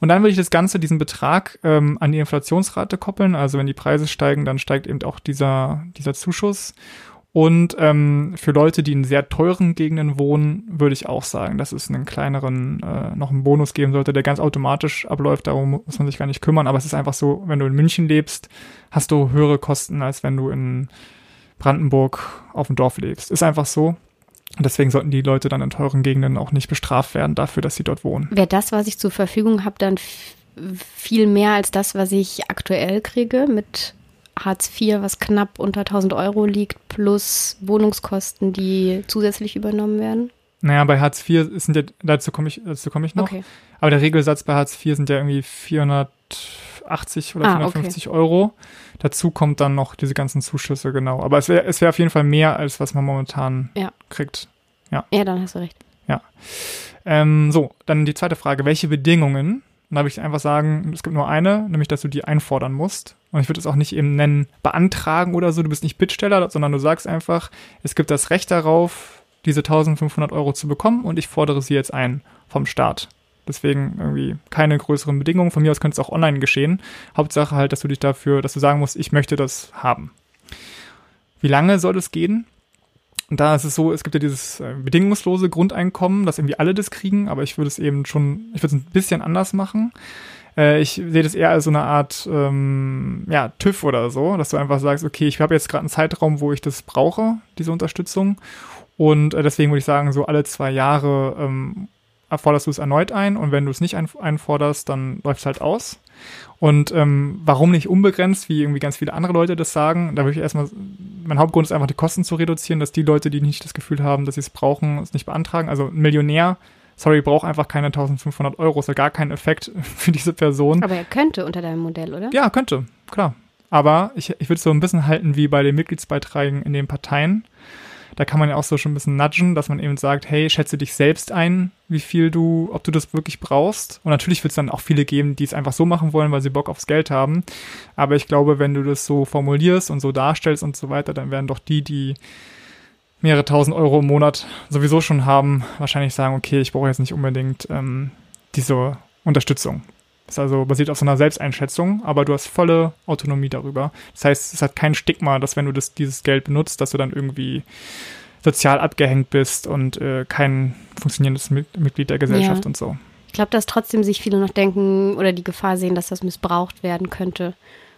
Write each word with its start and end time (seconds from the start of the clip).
Und 0.00 0.08
dann 0.08 0.22
würde 0.22 0.30
ich 0.30 0.36
das 0.36 0.50
Ganze, 0.50 0.78
diesen 0.78 0.98
Betrag 0.98 1.58
ähm, 1.62 1.98
an 2.00 2.12
die 2.12 2.18
Inflationsrate 2.18 2.98
koppeln. 2.98 3.34
Also 3.34 3.58
wenn 3.58 3.66
die 3.66 3.74
Preise 3.74 4.06
steigen, 4.06 4.44
dann 4.44 4.58
steigt 4.58 4.86
eben 4.86 5.02
auch 5.02 5.20
dieser, 5.20 5.84
dieser 5.96 6.14
Zuschuss. 6.14 6.74
Und 7.32 7.76
ähm, 7.78 8.34
für 8.36 8.52
Leute, 8.52 8.82
die 8.82 8.92
in 8.92 9.04
sehr 9.04 9.28
teuren 9.28 9.74
Gegenden 9.74 10.18
wohnen, 10.18 10.64
würde 10.68 10.94
ich 10.94 11.08
auch 11.08 11.22
sagen, 11.22 11.58
dass 11.58 11.72
es 11.72 11.88
einen 11.88 12.06
kleineren, 12.06 12.80
äh, 12.82 13.14
noch 13.14 13.30
einen 13.30 13.44
Bonus 13.44 13.74
geben 13.74 13.92
sollte, 13.92 14.12
der 14.12 14.22
ganz 14.22 14.40
automatisch 14.40 15.06
abläuft. 15.06 15.46
Darum 15.46 15.82
muss 15.84 15.98
man 15.98 16.06
sich 16.06 16.18
gar 16.18 16.26
nicht 16.26 16.40
kümmern. 16.40 16.66
Aber 16.66 16.78
es 16.78 16.86
ist 16.86 16.94
einfach 16.94 17.12
so, 17.12 17.44
wenn 17.46 17.58
du 17.58 17.66
in 17.66 17.74
München 17.74 18.08
lebst, 18.08 18.48
hast 18.90 19.10
du 19.10 19.30
höhere 19.30 19.58
Kosten, 19.58 20.00
als 20.02 20.22
wenn 20.22 20.36
du 20.36 20.48
in 20.48 20.88
Brandenburg 21.58 22.20
auf 22.52 22.68
dem 22.68 22.76
Dorf 22.76 22.98
lebst. 22.98 23.30
Ist 23.30 23.42
einfach 23.42 23.66
so. 23.66 23.96
Und 24.56 24.64
deswegen 24.64 24.90
sollten 24.90 25.10
die 25.10 25.22
Leute 25.22 25.48
dann 25.48 25.62
in 25.62 25.70
teuren 25.70 26.02
Gegenden 26.02 26.36
auch 26.36 26.52
nicht 26.52 26.68
bestraft 26.68 27.14
werden 27.14 27.34
dafür, 27.34 27.60
dass 27.60 27.76
sie 27.76 27.84
dort 27.84 28.02
wohnen. 28.04 28.28
Wäre 28.30 28.46
das, 28.46 28.72
was 28.72 28.86
ich 28.86 28.98
zur 28.98 29.10
Verfügung 29.10 29.64
habe, 29.64 29.76
dann 29.78 29.96
viel 30.96 31.26
mehr 31.26 31.52
als 31.52 31.70
das, 31.70 31.94
was 31.94 32.12
ich 32.12 32.50
aktuell 32.50 33.00
kriege 33.00 33.46
mit 33.46 33.94
Hartz 34.38 34.70
IV, 34.80 35.00
was 35.00 35.18
knapp 35.18 35.58
unter 35.58 35.80
1000 35.80 36.12
Euro 36.12 36.46
liegt, 36.46 36.88
plus 36.88 37.56
Wohnungskosten, 37.60 38.52
die 38.52 39.04
zusätzlich 39.06 39.56
übernommen 39.56 40.00
werden? 40.00 40.30
Naja, 40.60 40.84
bei 40.84 40.98
Hartz 40.98 41.28
IV 41.28 41.50
sind 41.54 41.76
ja, 41.76 41.82
dazu 42.02 42.32
komme 42.32 42.48
ich, 42.48 42.60
dazu 42.64 42.90
komme 42.90 43.06
ich 43.06 43.14
noch. 43.14 43.24
Okay. 43.24 43.44
Aber 43.80 43.90
der 43.90 44.00
Regelsatz 44.00 44.42
bei 44.42 44.54
Hartz 44.54 44.74
IV 44.84 44.96
sind 44.96 45.08
ja 45.08 45.16
irgendwie 45.16 45.42
400 45.42 46.10
80 46.90 47.36
oder 47.36 47.46
ah, 47.46 47.56
450 47.56 48.08
okay. 48.08 48.16
Euro. 48.16 48.52
Dazu 48.98 49.30
kommt 49.30 49.60
dann 49.60 49.74
noch 49.74 49.94
diese 49.94 50.14
ganzen 50.14 50.42
Zuschüsse, 50.42 50.92
genau. 50.92 51.22
Aber 51.22 51.38
es 51.38 51.48
wäre 51.48 51.64
es 51.64 51.80
wär 51.80 51.88
auf 51.88 51.98
jeden 51.98 52.10
Fall 52.10 52.24
mehr, 52.24 52.58
als 52.58 52.80
was 52.80 52.94
man 52.94 53.04
momentan 53.04 53.70
ja. 53.76 53.92
kriegt. 54.08 54.48
Ja. 54.90 55.04
ja, 55.10 55.24
dann 55.24 55.42
hast 55.42 55.54
du 55.54 55.60
recht. 55.60 55.76
Ja. 56.06 56.22
Ähm, 57.04 57.52
so, 57.52 57.70
dann 57.86 58.04
die 58.04 58.14
zweite 58.14 58.36
Frage. 58.36 58.64
Welche 58.64 58.88
Bedingungen? 58.88 59.62
Dann 59.90 59.98
habe 59.98 60.08
ich 60.08 60.20
einfach 60.20 60.40
sagen, 60.40 60.90
es 60.92 61.02
gibt 61.02 61.14
nur 61.14 61.28
eine, 61.28 61.66
nämlich, 61.68 61.88
dass 61.88 62.02
du 62.02 62.08
die 62.08 62.24
einfordern 62.24 62.72
musst. 62.72 63.16
Und 63.32 63.40
ich 63.40 63.48
würde 63.48 63.60
es 63.60 63.66
auch 63.66 63.74
nicht 63.74 63.94
eben 63.94 64.16
nennen, 64.16 64.46
beantragen 64.62 65.34
oder 65.34 65.52
so. 65.52 65.62
Du 65.62 65.68
bist 65.68 65.82
nicht 65.82 65.96
Bittsteller, 65.96 66.50
sondern 66.50 66.72
du 66.72 66.78
sagst 66.78 67.06
einfach, 67.06 67.50
es 67.82 67.94
gibt 67.94 68.10
das 68.10 68.30
Recht 68.30 68.50
darauf, 68.50 69.22
diese 69.44 69.60
1500 69.60 70.32
Euro 70.32 70.52
zu 70.52 70.68
bekommen 70.68 71.04
und 71.04 71.18
ich 71.18 71.28
fordere 71.28 71.62
sie 71.62 71.74
jetzt 71.74 71.94
ein 71.94 72.22
vom 72.48 72.66
Staat. 72.66 73.08
Deswegen 73.48 73.96
irgendwie 73.98 74.36
keine 74.50 74.78
größeren 74.78 75.18
Bedingungen. 75.18 75.50
Von 75.50 75.62
mir 75.62 75.70
aus 75.70 75.80
könnte 75.80 76.00
es 76.00 76.06
auch 76.06 76.12
online 76.12 76.38
geschehen. 76.38 76.80
Hauptsache 77.16 77.56
halt, 77.56 77.72
dass 77.72 77.80
du 77.80 77.88
dich 77.88 77.98
dafür, 77.98 78.42
dass 78.42 78.52
du 78.52 78.60
sagen 78.60 78.80
musst, 78.80 78.96
ich 78.96 79.12
möchte 79.12 79.36
das 79.36 79.70
haben. 79.72 80.12
Wie 81.40 81.48
lange 81.48 81.78
soll 81.78 81.96
es 81.96 82.10
gehen? 82.10 82.46
Und 83.30 83.40
da 83.40 83.54
ist 83.54 83.64
es 83.64 83.74
so, 83.74 83.92
es 83.92 84.04
gibt 84.04 84.14
ja 84.14 84.20
dieses 84.20 84.60
äh, 84.60 84.74
bedingungslose 84.82 85.50
Grundeinkommen, 85.50 86.24
dass 86.24 86.38
irgendwie 86.38 86.58
alle 86.58 86.72
das 86.72 86.90
kriegen, 86.90 87.28
aber 87.28 87.42
ich 87.42 87.58
würde 87.58 87.68
es 87.68 87.78
eben 87.78 88.06
schon, 88.06 88.46
ich 88.54 88.62
würde 88.62 88.76
es 88.76 88.82
ein 88.82 88.86
bisschen 88.92 89.20
anders 89.20 89.52
machen. 89.52 89.92
Äh, 90.56 90.80
ich 90.80 90.92
sehe 90.92 91.22
das 91.22 91.34
eher 91.34 91.50
als 91.50 91.64
so 91.64 91.70
eine 91.70 91.82
Art 91.82 92.28
ähm, 92.30 93.26
ja, 93.28 93.52
TÜV 93.58 93.84
oder 93.84 94.10
so, 94.10 94.36
dass 94.38 94.48
du 94.48 94.56
einfach 94.56 94.80
sagst, 94.80 95.04
okay, 95.04 95.28
ich 95.28 95.40
habe 95.40 95.54
jetzt 95.54 95.68
gerade 95.68 95.80
einen 95.80 95.90
Zeitraum, 95.90 96.40
wo 96.40 96.52
ich 96.52 96.62
das 96.62 96.82
brauche, 96.82 97.36
diese 97.58 97.70
Unterstützung. 97.70 98.40
Und 98.96 99.34
äh, 99.34 99.42
deswegen 99.42 99.70
würde 99.70 99.78
ich 99.78 99.84
sagen, 99.84 100.12
so 100.12 100.26
alle 100.26 100.44
zwei 100.44 100.70
Jahre 100.70 101.36
ähm, 101.38 101.88
forderst 102.36 102.66
du 102.66 102.70
es 102.70 102.78
erneut 102.78 103.12
ein 103.12 103.36
und 103.36 103.52
wenn 103.52 103.64
du 103.64 103.70
es 103.70 103.80
nicht 103.80 103.96
ein, 103.96 104.08
einforderst, 104.20 104.88
dann 104.88 105.20
läuft 105.24 105.40
es 105.40 105.46
halt 105.46 105.60
aus. 105.60 105.98
Und 106.58 106.92
ähm, 106.92 107.40
warum 107.44 107.70
nicht 107.70 107.88
unbegrenzt, 107.88 108.48
wie 108.48 108.62
irgendwie 108.62 108.80
ganz 108.80 108.96
viele 108.96 109.12
andere 109.12 109.32
Leute 109.32 109.56
das 109.56 109.72
sagen? 109.72 110.14
Da 110.14 110.24
würde 110.24 110.32
ich 110.32 110.42
erstmal, 110.42 110.68
mein 111.24 111.38
Hauptgrund 111.38 111.66
ist 111.66 111.72
einfach 111.72 111.86
die 111.86 111.94
Kosten 111.94 112.24
zu 112.24 112.34
reduzieren, 112.34 112.80
dass 112.80 112.92
die 112.92 113.02
Leute, 113.02 113.30
die 113.30 113.40
nicht 113.40 113.64
das 113.64 113.74
Gefühl 113.74 114.02
haben, 114.02 114.24
dass 114.24 114.34
sie 114.34 114.40
es 114.40 114.50
brauchen, 114.50 114.98
es 114.98 115.12
nicht 115.12 115.26
beantragen. 115.26 115.68
Also 115.68 115.86
ein 115.86 115.94
Millionär, 115.94 116.56
sorry, 116.96 117.22
braucht 117.22 117.46
einfach 117.46 117.68
keine 117.68 117.86
1500 117.86 118.58
Euro, 118.58 118.80
ist 118.80 118.88
ja 118.88 118.94
gar 118.94 119.10
kein 119.10 119.30
Effekt 119.30 119.70
für 119.82 120.12
diese 120.12 120.32
Person. 120.32 120.82
Aber 120.82 120.96
er 120.96 121.04
könnte 121.04 121.46
unter 121.46 121.62
deinem 121.62 121.80
Modell, 121.80 122.12
oder? 122.12 122.30
Ja, 122.32 122.50
könnte, 122.50 122.84
klar. 123.10 123.34
Aber 123.70 124.12
ich, 124.14 124.30
ich 124.30 124.48
würde 124.48 124.54
es 124.54 124.62
so 124.62 124.70
ein 124.70 124.80
bisschen 124.80 125.06
halten 125.06 125.36
wie 125.36 125.46
bei 125.46 125.62
den 125.62 125.74
Mitgliedsbeiträgen 125.74 126.62
in 126.62 126.72
den 126.72 126.86
Parteien 126.86 127.44
Da 128.18 128.24
kann 128.24 128.40
man 128.40 128.48
ja 128.48 128.56
auch 128.56 128.64
so 128.64 128.76
schon 128.76 128.90
ein 128.90 128.94
bisschen 128.94 129.14
nudgen, 129.14 129.54
dass 129.54 129.68
man 129.68 129.78
eben 129.78 129.96
sagt, 129.96 130.28
hey, 130.28 130.50
schätze 130.50 130.76
dich 130.76 130.92
selbst 130.92 131.30
ein, 131.30 131.70
wie 131.86 132.00
viel 132.00 132.32
du, 132.32 132.68
ob 132.72 132.82
du 132.82 132.90
das 132.90 133.14
wirklich 133.14 133.38
brauchst. 133.38 134.00
Und 134.02 134.10
natürlich 134.10 134.42
wird 134.42 134.50
es 134.50 134.56
dann 134.56 134.70
auch 134.70 134.80
viele 134.80 135.04
geben, 135.04 135.36
die 135.36 135.44
es 135.44 135.54
einfach 135.54 135.72
so 135.72 135.86
machen 135.86 136.12
wollen, 136.12 136.32
weil 136.32 136.40
sie 136.40 136.50
Bock 136.50 136.68
aufs 136.68 136.88
Geld 136.88 137.12
haben. 137.12 137.44
Aber 137.94 138.16
ich 138.16 138.26
glaube, 138.26 138.58
wenn 138.58 138.74
du 138.74 138.82
das 138.82 139.06
so 139.06 139.24
formulierst 139.24 139.92
und 139.92 140.00
so 140.00 140.10
darstellst 140.10 140.64
und 140.64 140.76
so 140.76 140.88
weiter, 140.90 141.14
dann 141.14 141.30
werden 141.30 141.46
doch 141.46 141.60
die, 141.60 141.82
die 141.82 142.14
mehrere 143.20 143.44
tausend 143.44 143.76
Euro 143.76 144.00
im 144.00 144.08
Monat 144.08 144.48
sowieso 144.68 145.00
schon 145.00 145.24
haben, 145.24 145.62
wahrscheinlich 145.78 146.12
sagen, 146.12 146.34
okay, 146.34 146.60
ich 146.60 146.72
brauche 146.72 146.88
jetzt 146.88 146.98
nicht 146.98 147.14
unbedingt 147.14 147.68
ähm, 147.70 148.10
diese 148.56 148.96
Unterstützung. 149.22 149.82
Das 150.28 150.34
ist 150.34 150.40
also 150.40 150.66
basiert 150.66 150.90
auf 150.90 150.98
so 150.98 151.06
einer 151.06 151.16
Selbsteinschätzung, 151.16 152.02
aber 152.04 152.26
du 152.26 152.34
hast 152.34 152.48
volle 152.48 152.92
Autonomie 153.06 153.48
darüber. 153.48 153.92
Das 154.12 154.26
heißt, 154.26 154.54
es 154.54 154.60
hat 154.60 154.76
kein 154.76 154.94
Stigma, 154.94 155.38
dass 155.38 155.56
wenn 155.56 155.64
du 155.64 155.72
das, 155.72 155.94
dieses 155.94 156.22
Geld 156.22 156.44
benutzt, 156.44 156.82
dass 156.82 156.90
du 156.90 156.98
dann 156.98 157.12
irgendwie 157.12 157.62
sozial 158.44 158.78
abgehängt 158.78 159.30
bist 159.30 159.66
und 159.66 159.96
äh, 159.96 160.26
kein 160.28 160.74
funktionierendes 161.00 161.50
Mitglied 161.50 162.10
der 162.10 162.18
Gesellschaft 162.18 162.64
ja. 162.64 162.66
und 162.66 162.76
so. 162.76 162.96
Ich 163.28 163.32
glaube, 163.32 163.50
dass 163.50 163.64
trotzdem 163.64 164.04
sich 164.04 164.20
viele 164.20 164.38
noch 164.38 164.50
denken 164.50 165.16
oder 165.16 165.32
die 165.32 165.44
Gefahr 165.44 165.78
sehen, 165.78 165.94
dass 165.94 166.08
das 166.08 166.22
missbraucht 166.22 166.82
werden 166.82 167.08
könnte. 167.08 167.54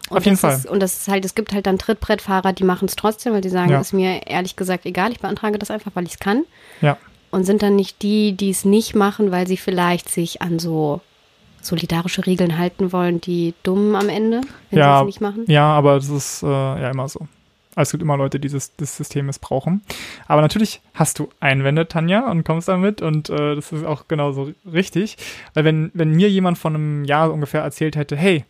Und 0.08 0.18
Auf 0.18 0.24
jeden 0.24 0.36
Fall. 0.36 0.54
Ist, 0.54 0.66
und 0.66 0.80
das 0.80 1.00
ist 1.00 1.08
halt, 1.08 1.24
es 1.24 1.34
gibt 1.34 1.52
halt 1.52 1.66
dann 1.66 1.78
Trittbrettfahrer, 1.78 2.52
die 2.52 2.64
machen 2.64 2.86
es 2.86 2.94
trotzdem, 2.94 3.32
weil 3.32 3.40
die 3.40 3.48
sagen, 3.48 3.72
ja. 3.72 3.80
ist 3.80 3.92
mir 3.92 4.26
ehrlich 4.28 4.54
gesagt 4.54 4.86
egal, 4.86 5.10
ich 5.10 5.18
beantrage 5.18 5.58
das 5.58 5.70
einfach, 5.70 5.90
weil 5.94 6.04
ich 6.04 6.12
es 6.12 6.18
kann. 6.20 6.44
Ja. 6.80 6.96
Und 7.32 7.44
sind 7.44 7.62
dann 7.62 7.74
nicht 7.74 8.02
die, 8.02 8.32
die 8.32 8.50
es 8.50 8.64
nicht 8.64 8.94
machen, 8.94 9.32
weil 9.32 9.48
sie 9.48 9.56
vielleicht 9.56 10.08
sich 10.08 10.42
an 10.42 10.60
so 10.60 11.00
solidarische 11.60 12.26
Regeln 12.26 12.58
halten 12.58 12.92
wollen, 12.92 13.20
die 13.20 13.54
dumm 13.62 13.94
am 13.94 14.08
Ende, 14.08 14.40
wenn 14.70 14.78
ja, 14.78 14.96
sie 14.96 15.00
es 15.00 15.06
nicht 15.06 15.20
machen. 15.20 15.44
Ja, 15.46 15.66
aber 15.66 15.94
das 15.94 16.08
ist 16.08 16.42
äh, 16.42 16.46
ja 16.46 16.90
immer 16.90 17.08
so. 17.08 17.26
Also 17.76 17.88
es 17.88 17.90
gibt 17.92 18.02
immer 18.02 18.16
Leute, 18.16 18.40
die 18.40 18.48
das, 18.48 18.74
das 18.76 18.96
System 18.96 19.26
missbrauchen. 19.26 19.82
Aber 20.26 20.42
natürlich 20.42 20.80
hast 20.94 21.18
du 21.18 21.28
Einwände, 21.38 21.86
Tanja, 21.86 22.28
und 22.30 22.44
kommst 22.44 22.68
damit. 22.68 23.00
Und 23.00 23.30
äh, 23.30 23.54
das 23.54 23.72
ist 23.72 23.84
auch 23.84 24.08
genauso 24.08 24.52
richtig. 24.70 25.16
Weil 25.54 25.64
wenn, 25.64 25.90
wenn 25.94 26.10
mir 26.10 26.28
jemand 26.28 26.58
von 26.58 26.74
einem 26.74 27.04
Jahr 27.04 27.32
ungefähr 27.32 27.62
erzählt 27.62 27.94
hätte, 27.94 28.16
hey, 28.16 28.44